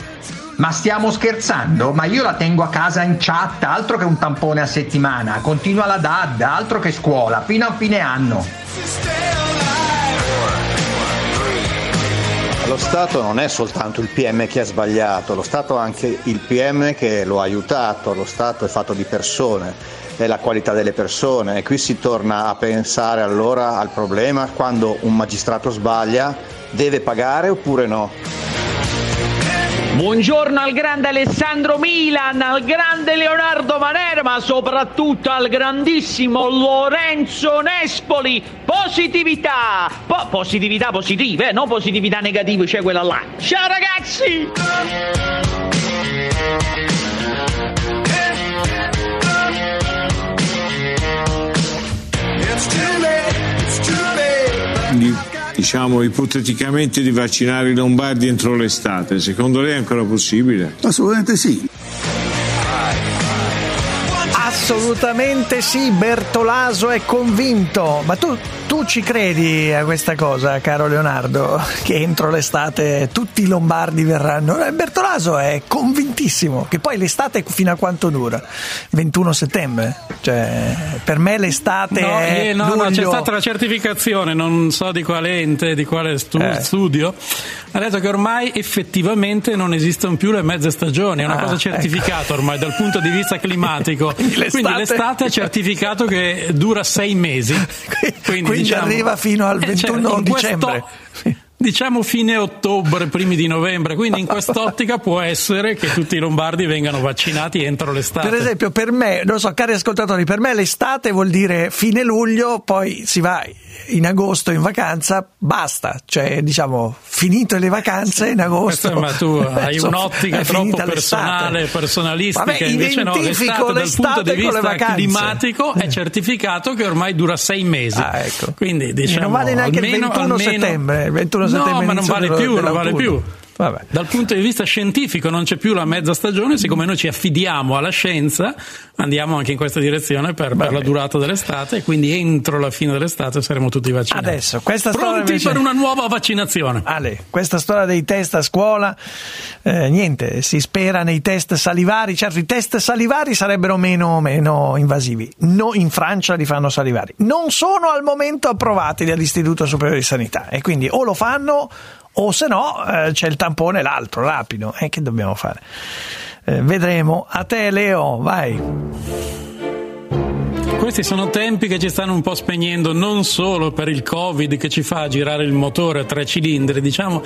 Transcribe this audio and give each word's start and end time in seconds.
Ma 0.56 0.72
stiamo 0.72 1.12
scherzando? 1.12 1.92
Ma 1.92 2.04
io 2.06 2.24
la 2.24 2.34
tengo 2.34 2.64
a 2.64 2.68
casa 2.68 3.02
in 3.02 3.16
chat, 3.18 3.62
altro 3.62 3.96
che 3.96 4.04
un 4.04 4.18
tampone 4.18 4.60
a 4.60 4.66
settimana. 4.66 5.38
Continua 5.40 5.86
la 5.86 5.98
DAD, 5.98 6.40
altro 6.40 6.80
che 6.80 6.90
scuola, 6.90 7.42
fino 7.42 7.66
a 7.66 7.74
fine 7.74 8.00
anno. 8.00 9.47
Lo 12.68 12.76
Stato 12.76 13.22
non 13.22 13.40
è 13.40 13.48
soltanto 13.48 14.02
il 14.02 14.08
PM 14.08 14.46
che 14.46 14.60
ha 14.60 14.64
sbagliato, 14.64 15.34
lo 15.34 15.42
Stato 15.42 15.76
è 15.76 15.80
anche 15.80 16.18
il 16.24 16.38
PM 16.38 16.94
che 16.94 17.24
lo 17.24 17.40
ha 17.40 17.44
aiutato, 17.44 18.12
lo 18.12 18.26
Stato 18.26 18.66
è 18.66 18.68
fatto 18.68 18.92
di 18.92 19.04
persone 19.04 19.74
è 20.18 20.26
la 20.26 20.38
qualità 20.38 20.72
delle 20.72 20.92
persone 20.92 21.58
e 21.58 21.62
qui 21.62 21.78
si 21.78 22.00
torna 22.00 22.46
a 22.46 22.56
pensare 22.56 23.22
allora 23.22 23.78
al 23.78 23.90
problema 23.90 24.48
quando 24.52 24.98
un 25.02 25.14
magistrato 25.14 25.70
sbaglia 25.70 26.36
deve 26.70 27.00
pagare 27.00 27.48
oppure 27.48 27.86
no. 27.86 28.57
Buongiorno 29.98 30.60
al 30.60 30.72
grande 30.74 31.08
Alessandro 31.08 31.76
Milan, 31.76 32.40
al 32.40 32.62
grande 32.62 33.16
Leonardo 33.16 33.78
Manera, 33.78 34.22
ma 34.22 34.38
soprattutto 34.38 35.28
al 35.28 35.48
grandissimo 35.48 36.48
Lorenzo 36.48 37.60
Nespoli. 37.60 38.40
Positività! 38.64 39.90
Po- 40.06 40.28
positività 40.30 40.92
positive, 40.92 41.48
eh, 41.48 41.52
non 41.52 41.66
positività 41.66 42.20
negative, 42.20 42.64
cioè 42.64 42.80
quella 42.80 43.02
là. 43.02 43.22
Ciao 43.38 43.66
ragazzi! 43.66 44.46
di, 54.98 55.14
diciamo 55.58 56.02
ipoteticamente 56.02 57.02
di 57.02 57.10
vaccinare 57.10 57.70
i 57.70 57.74
lombardi 57.74 58.28
entro 58.28 58.54
l'estate. 58.54 59.18
Secondo 59.18 59.60
lei 59.60 59.72
è 59.72 59.76
ancora 59.76 60.04
possibile? 60.04 60.76
Assolutamente 60.82 61.36
sì. 61.36 61.68
Assolutamente 64.30 65.60
sì, 65.60 65.90
Bertolaso 65.90 66.90
è 66.90 67.00
convinto. 67.04 68.02
Ma 68.06 68.14
tu, 68.14 68.38
tu 68.68 68.84
ci 68.84 69.00
credi 69.00 69.72
a 69.72 69.84
questa 69.84 70.14
cosa, 70.14 70.60
caro 70.60 70.86
Leonardo? 70.88 71.58
Che 71.82 71.94
entro 71.94 72.30
l'estate 72.30 73.08
tutti 73.10 73.42
i 73.42 73.46
lombardi 73.46 74.04
verranno? 74.04 74.62
Eh, 74.62 74.72
Bertolaso 74.72 75.38
è 75.38 75.62
convintissimo 75.66 76.66
che 76.68 76.78
poi 76.78 76.98
l'estate 76.98 77.42
fino 77.46 77.72
a 77.72 77.76
quanto 77.76 78.10
dura? 78.10 78.42
21 78.90 79.32
settembre? 79.32 79.96
Cioè, 80.20 80.76
per 81.02 81.18
me 81.18 81.38
l'estate 81.38 82.00
No, 82.02 82.18
è 82.18 82.48
eh, 82.48 82.52
no, 82.52 82.74
no, 82.74 82.84
c'è 82.90 83.04
stata 83.04 83.30
la 83.30 83.40
certificazione, 83.40 84.34
non 84.34 84.70
so 84.70 84.92
di 84.92 85.02
quale 85.02 85.40
ente, 85.40 85.74
di 85.74 85.84
quale 85.86 86.18
stu- 86.18 86.38
Eh. 86.40 86.60
studio, 86.60 87.14
ha 87.72 87.78
detto 87.78 87.98
che 88.00 88.08
ormai 88.08 88.52
effettivamente 88.54 89.56
non 89.56 89.72
esistono 89.72 90.16
più 90.16 90.30
le 90.30 90.42
mezze 90.42 90.70
stagioni, 90.70 91.22
è 91.22 91.24
una 91.24 91.36
Ah, 91.38 91.42
cosa 91.44 91.56
certificata 91.56 92.34
ormai 92.34 92.58
dal 92.58 92.74
punto 92.76 93.00
di 93.00 93.08
vista 93.08 93.38
climatico. 93.38 94.12
L'estate- 94.18 94.50
Quindi 94.50 94.72
l'estate 94.74 95.24
è 95.24 95.30
certificato 95.30 96.04
che 96.04 96.48
dura 96.52 96.82
sei 96.84 97.14
mesi. 97.14 97.54
Quindi, 98.28 98.42
Quindi 98.50 98.57
arriva 98.74 99.16
fino 99.16 99.46
al 99.46 99.62
eh, 99.62 99.76
cioè, 99.76 99.90
21 99.92 100.16
in 100.18 100.24
questo- 100.24 100.34
dicembre. 100.56 100.84
Diciamo 101.60 102.04
fine 102.04 102.36
ottobre, 102.36 103.08
primi 103.08 103.34
di 103.34 103.48
novembre, 103.48 103.96
quindi 103.96 104.20
in 104.20 104.26
quest'ottica 104.26 104.98
può 104.98 105.20
essere 105.20 105.74
che 105.74 105.92
tutti 105.92 106.14
i 106.14 106.20
lombardi 106.20 106.66
vengano 106.66 107.00
vaccinati 107.00 107.64
entro 107.64 107.90
l'estate. 107.90 108.28
Per 108.28 108.38
esempio, 108.38 108.70
per 108.70 108.92
me, 108.92 109.22
non 109.24 109.40
so, 109.40 109.52
cari 109.54 109.72
ascoltatori, 109.72 110.22
per 110.22 110.38
me 110.38 110.54
l'estate 110.54 111.10
vuol 111.10 111.30
dire 111.30 111.70
fine 111.72 112.04
luglio, 112.04 112.60
poi 112.60 113.02
si 113.06 113.18
va 113.18 113.44
in 113.86 114.06
agosto 114.06 114.52
in 114.52 114.60
vacanza, 114.60 115.26
basta, 115.36 116.00
cioè 116.04 116.42
diciamo 116.42 116.94
finito 117.00 117.56
le 117.58 117.68
vacanze 117.68 118.28
in 118.28 118.40
agosto. 118.40 118.92
Questo, 118.92 119.00
ma 119.00 119.12
tu 119.12 119.36
hai 119.58 119.78
un'ottica 119.78 120.44
troppo 120.44 120.76
personale, 120.76 121.66
personalistica, 121.66 122.44
Vabbè, 122.44 122.64
invece 122.64 123.02
no, 123.02 123.16
l'estate, 123.16 123.72
l'estate 123.72 123.72
dal 123.72 123.90
punto 123.94 124.22
di 124.22 124.40
vista 124.40 124.94
climatico 124.94 125.74
è 125.74 125.86
eh. 125.86 125.88
certificato 125.88 126.74
che 126.74 126.84
ormai 126.84 127.16
dura 127.16 127.36
sei 127.36 127.64
mesi. 127.64 127.98
Ah, 127.98 128.18
ecco. 128.18 128.52
Quindi 128.56 128.92
diciamo, 128.92 129.18
e 129.18 129.22
non 129.22 129.32
vale 129.32 129.54
neanche 129.54 129.78
almeno, 129.78 129.96
il 129.96 130.12
21 130.12 130.34
almeno, 130.34 130.50
settembre. 130.50 131.10
21 131.10 131.47
cosa 131.48 131.70
no, 131.70 131.82
ma 131.82 131.92
non 131.92 132.04
vale 132.04 132.30
più, 132.32 132.60
non 132.60 132.72
vale 132.72 132.92
più 132.92 133.22
più. 133.66 133.86
Dal 133.88 134.06
punto 134.06 134.34
di 134.34 134.40
vista 134.40 134.62
scientifico 134.64 135.30
non 135.30 135.42
c'è 135.44 135.56
più 135.56 135.74
la 135.74 135.84
mezza 135.84 136.14
stagione, 136.14 136.56
siccome 136.56 136.84
noi 136.84 136.96
ci 136.96 137.08
affidiamo 137.08 137.76
alla 137.76 137.90
scienza, 137.90 138.54
andiamo 138.96 139.36
anche 139.36 139.52
in 139.52 139.56
questa 139.56 139.80
direzione 139.80 140.32
per, 140.32 140.54
per 140.54 140.72
la 140.72 140.80
durata 140.80 141.18
dell'estate 141.18 141.78
e 141.78 141.82
quindi 141.82 142.12
entro 142.12 142.58
la 142.60 142.70
fine 142.70 142.92
dell'estate 142.92 143.42
saremo 143.42 143.68
tutti 143.68 143.90
vaccinati. 143.90 144.28
Adesso, 144.28 144.60
questa 144.62 144.90
storia 144.90 145.08
Pronti 145.08 145.30
invece- 145.32 145.48
per 145.48 145.58
una 145.58 145.72
nuova 145.72 146.06
vaccinazione. 146.06 146.82
Ale, 146.84 147.24
questa 147.30 147.58
storia 147.58 147.84
dei 147.84 148.04
test 148.04 148.34
a 148.34 148.42
scuola, 148.42 148.96
eh, 149.62 149.88
niente, 149.88 150.42
si 150.42 150.60
spera 150.60 151.02
nei 151.02 151.20
test 151.20 151.54
salivari. 151.54 152.14
Certo, 152.14 152.38
i 152.38 152.46
test 152.46 152.76
salivari 152.76 153.34
sarebbero 153.34 153.76
meno, 153.76 154.20
meno 154.20 154.76
invasivi. 154.76 155.30
No, 155.38 155.72
in 155.74 155.90
Francia 155.90 156.34
li 156.34 156.44
fanno 156.44 156.68
salivari. 156.68 157.14
Non 157.18 157.50
sono 157.50 157.90
al 157.90 158.02
momento 158.02 158.48
approvati 158.48 159.04
dall'Istituto 159.04 159.66
Superiore 159.66 159.98
di 159.98 160.04
Sanità 160.04 160.48
e 160.48 160.60
quindi 160.62 160.88
o 160.88 161.02
lo 161.02 161.14
fanno 161.14 161.68
o 162.20 162.32
se 162.32 162.46
no 162.46 162.84
eh, 162.84 163.12
c'è 163.12 163.28
il 163.28 163.36
tampone 163.36 163.82
l'altro, 163.82 164.22
rapido. 164.22 164.74
E 164.78 164.88
che 164.88 165.02
dobbiamo 165.02 165.34
fare? 165.34 165.60
Eh, 166.44 166.62
vedremo. 166.62 167.26
A 167.28 167.44
te, 167.44 167.70
Leo, 167.70 168.18
vai. 168.18 168.60
Questi 170.78 171.02
sono 171.02 171.28
tempi 171.28 171.66
che 171.66 171.78
ci 171.78 171.88
stanno 171.88 172.14
un 172.14 172.22
po' 172.22 172.36
spegnendo 172.36 172.92
non 172.92 173.24
solo 173.24 173.72
per 173.72 173.88
il 173.88 174.02
Covid 174.02 174.56
che 174.56 174.68
ci 174.68 174.82
fa 174.82 175.08
girare 175.08 175.44
il 175.44 175.52
motore 175.52 176.00
a 176.00 176.04
tre 176.04 176.24
cilindri, 176.24 176.80
diciamo, 176.80 177.22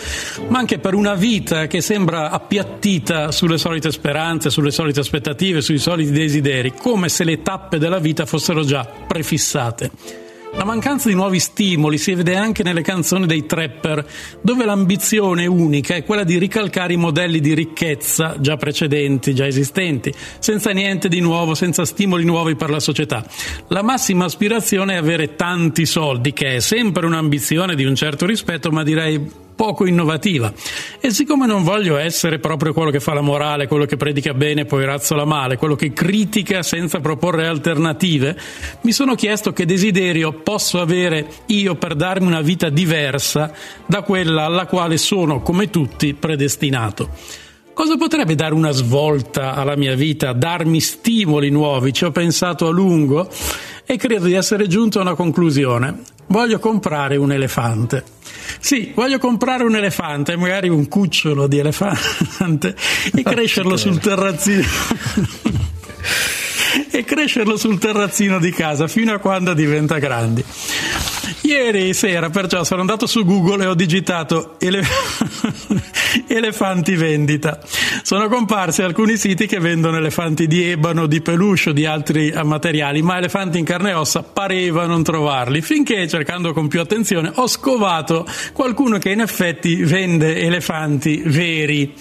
ma 0.48 0.58
anche 0.58 0.78
per 0.78 0.94
una 0.94 1.14
vita 1.14 1.66
che 1.66 1.82
sembra 1.82 2.30
appiattita 2.30 3.30
sulle 3.30 3.58
solite 3.58 3.92
speranze, 3.92 4.48
sulle 4.48 4.70
solite 4.70 5.00
aspettative, 5.00 5.60
sui 5.60 5.78
soliti 5.78 6.10
desideri, 6.12 6.72
come 6.72 7.10
se 7.10 7.24
le 7.24 7.42
tappe 7.42 7.78
della 7.78 7.98
vita 7.98 8.24
fossero 8.24 8.64
già 8.64 8.88
prefissate. 9.06 9.90
La 10.54 10.64
mancanza 10.64 11.08
di 11.08 11.14
nuovi 11.14 11.40
stimoli 11.40 11.96
si 11.96 12.14
vede 12.14 12.36
anche 12.36 12.62
nelle 12.62 12.82
canzoni 12.82 13.26
dei 13.26 13.46
trapper, 13.46 14.06
dove 14.42 14.66
l'ambizione 14.66 15.46
unica 15.46 15.94
è 15.94 16.04
quella 16.04 16.24
di 16.24 16.36
ricalcare 16.36 16.92
i 16.92 16.98
modelli 16.98 17.40
di 17.40 17.54
ricchezza 17.54 18.36
già 18.38 18.56
precedenti, 18.58 19.34
già 19.34 19.46
esistenti, 19.46 20.12
senza 20.38 20.70
niente 20.70 21.08
di 21.08 21.20
nuovo, 21.20 21.54
senza 21.54 21.86
stimoli 21.86 22.24
nuovi 22.24 22.54
per 22.54 22.68
la 22.68 22.80
società. 22.80 23.26
La 23.68 23.82
massima 23.82 24.26
aspirazione 24.26 24.92
è 24.92 24.98
avere 24.98 25.36
tanti 25.36 25.86
soldi, 25.86 26.34
che 26.34 26.56
è 26.56 26.60
sempre 26.60 27.06
un'ambizione 27.06 27.74
di 27.74 27.84
un 27.84 27.94
certo 27.94 28.26
rispetto, 28.26 28.70
ma 28.70 28.82
direi 28.82 29.20
poco 29.62 29.86
innovativa. 29.86 30.52
E 30.98 31.12
siccome 31.12 31.46
non 31.46 31.62
voglio 31.62 31.96
essere 31.96 32.40
proprio 32.40 32.72
quello 32.72 32.90
che 32.90 32.98
fa 32.98 33.14
la 33.14 33.20
morale, 33.20 33.68
quello 33.68 33.84
che 33.84 33.96
predica 33.96 34.34
bene 34.34 34.62
e 34.62 34.64
poi 34.64 34.84
razzola 34.84 35.24
male, 35.24 35.56
quello 35.56 35.76
che 35.76 35.92
critica 35.92 36.64
senza 36.64 36.98
proporre 36.98 37.46
alternative, 37.46 38.36
mi 38.80 38.90
sono 38.90 39.14
chiesto 39.14 39.52
che 39.52 39.64
desiderio 39.64 40.32
posso 40.32 40.80
avere 40.80 41.28
io 41.46 41.76
per 41.76 41.94
darmi 41.94 42.26
una 42.26 42.40
vita 42.40 42.70
diversa 42.70 43.52
da 43.86 44.02
quella 44.02 44.46
alla 44.46 44.66
quale 44.66 44.96
sono, 44.96 45.42
come 45.42 45.70
tutti, 45.70 46.12
predestinato. 46.12 47.10
Cosa 47.72 47.96
potrebbe 47.96 48.34
dare 48.34 48.54
una 48.54 48.72
svolta 48.72 49.54
alla 49.54 49.76
mia 49.76 49.94
vita, 49.94 50.32
darmi 50.32 50.80
stimoli 50.80 51.50
nuovi? 51.50 51.92
Ci 51.92 52.04
ho 52.04 52.10
pensato 52.10 52.66
a 52.66 52.72
lungo 52.72 53.28
e 53.86 53.96
credo 53.96 54.24
di 54.24 54.32
essere 54.32 54.66
giunto 54.66 54.98
a 54.98 55.02
una 55.02 55.14
conclusione. 55.14 56.00
Voglio 56.26 56.58
comprare 56.58 57.16
un 57.16 57.30
elefante. 57.30 58.21
Sì, 58.58 58.92
voglio 58.94 59.18
comprare 59.18 59.64
un 59.64 59.76
elefante, 59.76 60.36
magari 60.36 60.68
un 60.68 60.88
cucciolo 60.88 61.46
di 61.46 61.58
elefante, 61.58 62.74
e 63.14 63.22
crescerlo 63.22 63.76
sul 63.76 63.98
terrazzino. 63.98 64.62
e 66.90 67.04
crescerlo 67.04 67.56
sul 67.56 67.78
terrazzino 67.78 68.38
di 68.38 68.50
casa 68.50 68.86
fino 68.86 69.12
a 69.12 69.18
quando 69.18 69.54
diventa 69.54 69.98
grande. 69.98 70.44
Ieri 71.44 71.92
sera 71.92 72.30
perciò 72.30 72.62
sono 72.62 72.80
andato 72.82 73.06
su 73.06 73.24
Google 73.24 73.64
e 73.64 73.66
ho 73.66 73.74
digitato 73.74 74.54
ele- 74.60 74.86
elefanti 76.28 76.94
vendita. 76.94 77.58
Sono 78.02 78.28
comparsi 78.28 78.82
alcuni 78.82 79.16
siti 79.16 79.46
che 79.46 79.58
vendono 79.58 79.96
elefanti 79.96 80.46
di 80.46 80.62
ebano, 80.62 81.06
di 81.06 81.20
peluche 81.20 81.70
o 81.70 81.72
di 81.72 81.84
altri 81.84 82.30
eh, 82.30 82.44
materiali, 82.44 83.02
ma 83.02 83.18
elefanti 83.18 83.58
in 83.58 83.64
carne 83.64 83.90
e 83.90 83.94
ossa 83.94 84.22
pareva 84.22 84.86
non 84.86 85.02
trovarli, 85.02 85.62
finché 85.62 86.06
cercando 86.06 86.52
con 86.52 86.68
più 86.68 86.80
attenzione 86.80 87.32
ho 87.34 87.48
scovato 87.48 88.24
qualcuno 88.52 88.98
che 88.98 89.10
in 89.10 89.20
effetti 89.20 89.82
vende 89.82 90.40
elefanti 90.40 91.22
veri. 91.26 91.92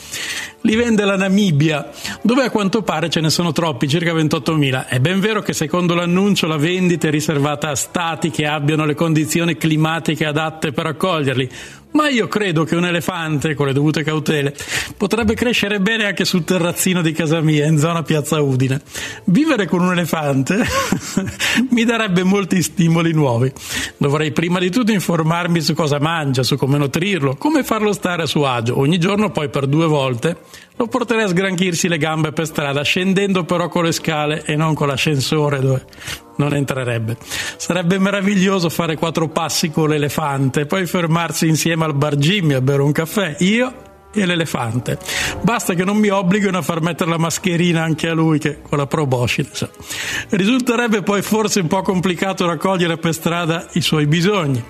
Li 0.64 0.76
vende 0.76 1.05
la 1.05 1.16
Namibia, 1.16 1.89
dove 2.22 2.43
a 2.43 2.51
quanto 2.51 2.84
pare 2.84 3.09
ce 3.09 3.20
ne 3.20 3.32
sono 3.32 3.51
troppi, 3.51 3.88
circa 3.88 4.14
28.000. 4.14 4.86
È 4.86 4.99
ben 4.99 5.20
vero 5.20 5.41
che 5.41 5.53
secondo 5.53 5.95
l'annuncio 5.95 6.45
la 6.45 6.57
vendita 6.57 7.07
è 7.07 7.12
riservata 7.12 7.70
a 7.70 7.76
stati 7.76 8.30
che 8.30 8.45
abbiano 8.45 8.86
le 8.86 8.93
condizioni 8.93 9.57
climatiche 9.57 10.26
adatte 10.26 10.72
per 10.72 10.86
accoglierli, 10.86 11.49
Ma 11.91 12.07
io 12.07 12.27
credo 12.27 12.63
che 12.63 12.75
un 12.75 12.85
elefante, 12.85 13.53
con 13.53 13.67
le 13.67 13.73
dovute 13.73 14.03
cautele, 14.03 14.55
potrebbe 14.95 15.33
crescere 15.33 15.81
bene 15.81 16.05
anche 16.05 16.23
sul 16.23 16.45
terrazzino 16.45 17.01
di 17.01 17.11
casa 17.11 17.41
mia, 17.41 17.65
in 17.65 17.77
zona 17.77 18.01
Piazza 18.03 18.39
Udine. 18.39 18.81
Vivere 19.25 19.67
con 19.67 19.81
un 19.81 19.91
elefante 19.91 20.63
mi 21.71 21.83
darebbe 21.83 22.23
molti 22.23 22.61
stimoli 22.61 23.11
nuovi. 23.11 23.51
Dovrei 23.97 24.31
prima 24.31 24.59
di 24.59 24.69
tutto 24.69 24.91
informarmi 24.91 25.59
su 25.59 25.73
cosa 25.73 25.99
mangia, 25.99 26.43
su 26.43 26.55
come 26.55 26.77
nutrirlo, 26.77 27.35
come 27.35 27.63
farlo 27.63 27.91
stare 27.91 28.23
a 28.23 28.27
suo 28.27 28.47
agio. 28.47 28.79
Ogni 28.79 28.97
giorno 28.97 29.31
poi 29.31 29.49
per 29.49 29.67
due 29.67 29.85
volte 29.85 30.37
lo 30.77 30.87
porterei 30.87 31.25
a 31.25 31.27
sgranchirsi 31.27 31.87
le 31.87 31.97
gambe 31.97 32.31
per 32.31 32.47
strada, 32.47 32.81
scendendo 32.83 33.43
però 33.43 33.67
con 33.67 33.83
le 33.83 33.91
scale 33.91 34.43
e 34.45 34.55
non 34.55 34.73
con 34.73 34.87
l'ascensore 34.87 35.59
dove 35.59 35.85
non 36.37 36.55
entrerebbe. 36.55 37.17
Sarebbe 37.57 37.99
meraviglioso 37.99 38.69
fare 38.69 38.95
quattro 38.95 39.29
passi 39.29 39.69
con 39.69 39.89
l'elefante, 39.89 40.65
poi 40.65 40.87
fermarsi 40.87 41.47
insieme 41.47 41.80
al 41.86 41.93
bar 41.93 42.15
Jimmy 42.15 42.53
a 42.53 42.61
bere 42.61 42.82
un 42.82 42.91
caffè, 42.91 43.36
io 43.39 43.89
e 44.13 44.25
l'elefante. 44.25 44.97
Basta 45.41 45.73
che 45.73 45.84
non 45.84 45.97
mi 45.97 46.09
obblighino 46.09 46.57
a 46.57 46.61
far 46.61 46.82
mettere 46.82 47.09
la 47.09 47.17
mascherina 47.17 47.84
anche 47.84 48.09
a 48.09 48.13
lui, 48.13 48.39
che 48.39 48.61
con 48.61 48.77
la 48.77 48.88
proboscide. 48.88 49.49
So. 49.51 49.69
Risulterebbe 50.29 51.01
poi 51.01 51.21
forse 51.21 51.61
un 51.61 51.67
po' 51.67 51.82
complicato 51.82 52.45
raccogliere 52.45 52.97
per 52.97 53.13
strada 53.13 53.67
i 53.73 53.82
suoi 53.82 54.07
bisogni. 54.07 54.63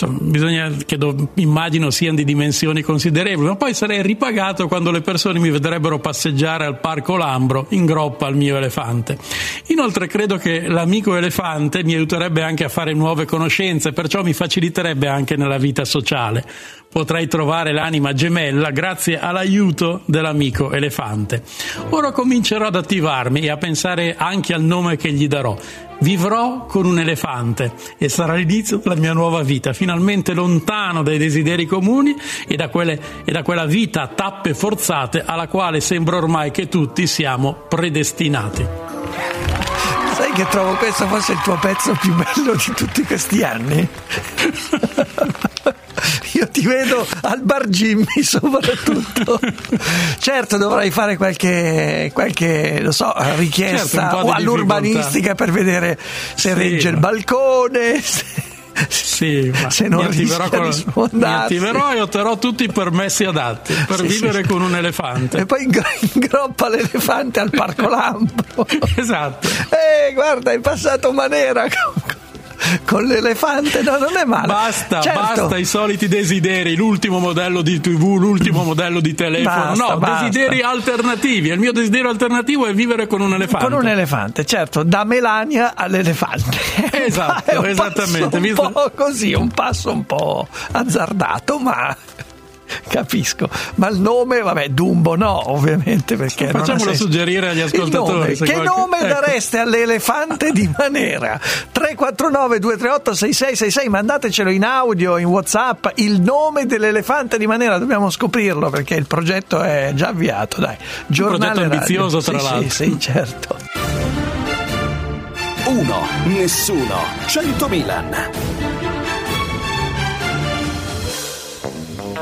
Insomma, 0.00 0.18
bisogna 0.20 0.70
che 0.86 0.96
do, 0.96 1.30
immagino 1.34 1.90
siano 1.90 2.14
di 2.14 2.24
dimensioni 2.24 2.82
considerevoli, 2.82 3.48
ma 3.48 3.56
poi 3.56 3.74
sarei 3.74 4.00
ripagato 4.00 4.68
quando 4.68 4.92
le 4.92 5.00
persone 5.00 5.40
mi 5.40 5.50
vedrebbero 5.50 5.98
passeggiare 5.98 6.66
al 6.66 6.78
parco 6.78 7.16
Lambro 7.16 7.66
in 7.70 7.84
groppa 7.84 8.26
al 8.26 8.36
mio 8.36 8.56
elefante. 8.56 9.18
Inoltre 9.66 10.06
credo 10.06 10.36
che 10.36 10.68
l'amico 10.68 11.16
elefante 11.16 11.82
mi 11.82 11.94
aiuterebbe 11.94 12.44
anche 12.44 12.62
a 12.62 12.68
fare 12.68 12.92
nuove 12.92 13.24
conoscenze, 13.24 13.92
perciò 13.92 14.22
mi 14.22 14.34
faciliterebbe 14.34 15.08
anche 15.08 15.34
nella 15.34 15.58
vita 15.58 15.84
sociale. 15.84 16.44
Potrei 16.88 17.26
trovare 17.26 17.72
l'anima 17.72 18.12
gemella 18.12 18.70
grazie 18.70 19.18
all'aiuto 19.18 20.02
dell'amico 20.04 20.70
elefante. 20.70 21.42
Ora 21.90 22.12
comincerò 22.12 22.66
ad 22.66 22.76
attivarmi 22.76 23.40
e 23.40 23.50
a 23.50 23.56
pensare 23.56 24.14
anche 24.16 24.54
al 24.54 24.62
nome 24.62 24.96
che 24.96 25.10
gli 25.10 25.26
darò. 25.26 25.58
Vivrò 26.00 26.66
con 26.66 26.86
un 26.86 26.98
elefante 27.00 27.72
e 27.98 28.08
sarà 28.08 28.34
l'inizio 28.34 28.76
della 28.78 28.94
mia 28.94 29.12
nuova 29.12 29.42
vita, 29.42 29.72
finalmente 29.72 30.32
lontano 30.32 31.02
dai 31.02 31.18
desideri 31.18 31.66
comuni 31.66 32.14
e 32.46 32.54
da, 32.54 32.68
quelle, 32.68 33.00
e 33.24 33.32
da 33.32 33.42
quella 33.42 33.66
vita 33.66 34.02
a 34.02 34.08
tappe 34.08 34.54
forzate 34.54 35.24
alla 35.24 35.48
quale 35.48 35.80
sembra 35.80 36.16
ormai 36.16 36.52
che 36.52 36.68
tutti 36.68 37.06
siamo 37.06 37.52
predestinati. 37.68 38.66
Sai 40.14 40.32
che 40.32 40.46
trovo 40.48 40.74
questo 40.74 41.06
fosse 41.06 41.32
il 41.32 41.40
tuo 41.40 41.58
pezzo 41.60 41.96
più 42.00 42.14
bello 42.14 42.54
di 42.54 42.72
tutti 42.74 43.02
questi 43.02 43.42
anni? 43.42 43.88
Io 46.38 46.48
ti 46.48 46.60
vedo 46.66 47.06
al 47.22 47.40
bar 47.42 47.66
Jimmy 47.66 48.22
soprattutto. 48.22 49.40
certo 50.18 50.56
dovrai 50.56 50.90
fare 50.90 51.16
qualche, 51.16 52.10
qualche 52.12 52.86
so, 52.90 53.12
Certo, 53.16 53.40
richiesta 53.40 54.20
di 54.22 54.30
all'urbanistica 54.30 55.34
per 55.34 55.50
vedere 55.50 55.98
se 56.34 56.52
Sì, 56.52 56.54
regge 56.54 56.88
il 56.90 56.96
balcone. 56.98 58.00
Se... 58.00 58.24
Sì, 58.88 59.50
ma 59.60 59.68
Se 59.70 59.88
non 59.88 60.04
mi 60.04 60.06
attiverò, 60.06 60.48
mi 61.10 61.24
attiverò 61.24 61.92
e 61.94 62.00
otterrò 62.00 62.38
tutti 62.38 62.62
i 62.62 62.70
permessi 62.70 63.24
adatti 63.24 63.74
per 63.88 63.96
Sì, 63.96 64.06
vivere 64.06 64.42
sì. 64.44 64.48
con 64.48 64.62
un 64.62 64.76
elefante. 64.76 65.38
E 65.38 65.46
poi 65.46 65.64
ingro- 65.64 65.82
ingroppa 66.14 66.68
l'elefante 66.68 67.40
al 67.40 67.50
parco 67.50 67.88
Lambro. 67.88 68.66
esatto. 68.94 69.48
Eh, 69.48 70.12
guarda, 70.14 70.52
è 70.52 70.60
passato 70.60 71.10
Manera 71.10 71.66
con, 72.84 73.04
l'elefante. 73.04 73.82
No, 73.82 73.98
non 73.98 74.16
è 74.16 74.24
male. 74.24 74.46
Basta, 74.46 75.00
Certo. 75.00 75.20
basta 75.20 75.56
i 75.56 75.64
soliti 75.64 76.08
desideri, 76.08 76.74
l'ultimo 76.76 77.18
modello 77.18 77.62
di 77.62 77.80
TV, 77.80 78.16
l'ultimo 78.18 78.62
modello 78.64 79.00
di 79.00 79.14
telefono. 79.14 79.74
Basta, 79.74 79.92
no, 79.92 79.98
basta. 79.98 80.26
desideri 80.26 80.60
alternativi. 80.60 81.48
Il 81.48 81.58
mio 81.58 81.72
desiderio 81.72 82.10
alternativo 82.10 82.66
è 82.66 82.74
vivere 82.74 83.06
con 83.06 83.20
un 83.20 83.34
elefante. 83.34 83.64
Con 83.66 83.74
un 83.74 83.86
elefante, 83.86 84.44
certo, 84.44 84.82
da 84.82 85.04
Melania 85.04 85.72
all'elefante. 85.74 86.56
Esatto, 87.08 87.64
esattamente, 87.64 88.38
passo 88.38 88.62
Un 88.66 88.72
po' 88.72 88.92
così, 88.94 89.32
un 89.32 89.48
passo 89.48 89.90
un 89.90 90.04
po' 90.04 90.46
azzardato, 90.72 91.58
ma 91.58 91.96
capisco. 92.88 93.48
Ma 93.76 93.88
il 93.88 94.00
nome, 94.00 94.40
vabbè, 94.40 94.68
Dumbo 94.70 95.16
no, 95.16 95.50
ovviamente, 95.52 96.16
perché 96.16 96.48
Facciamolo 96.48 96.94
suggerire 96.94 97.48
agli 97.50 97.60
ascoltatori. 97.60 98.12
nome. 98.12 98.26
Che 98.34 98.44
qualche- 98.44 98.62
nome 98.64 98.96
Ecco. 98.98 99.06
dareste 99.06 99.58
all'elefante 99.58 100.50
di 100.52 100.70
Manera? 100.76 101.38
349 101.72 102.58
238 102.58 103.14
6666 103.14 103.88
mandatecelo 103.88 104.50
in 104.50 104.64
audio, 104.64 105.16
in 105.18 105.26
whatsapp, 105.26 105.86
il 105.96 106.20
nome 106.20 106.66
dell'elefante 106.66 107.38
di 107.38 107.46
Manera, 107.46 107.78
dobbiamo 107.78 108.10
scoprirlo 108.10 108.70
perché 108.70 108.94
il 108.94 109.06
progetto 109.06 109.60
è 109.60 109.92
già 109.94 110.08
avviato, 110.08 110.60
dai. 110.60 110.76
Giornale 111.06 111.38
progetto 111.38 111.60
radio. 111.60 111.74
ambizioso, 111.78 112.20
tra 112.20 112.38
Sì, 112.38 112.44
l'altro. 112.44 112.68
Sì, 112.70 112.84
sì, 112.84 113.00
certo. 113.00 113.56
1. 115.66 116.06
Nessuno. 116.24 116.96
100 117.26 117.68
Milan. 117.68 118.06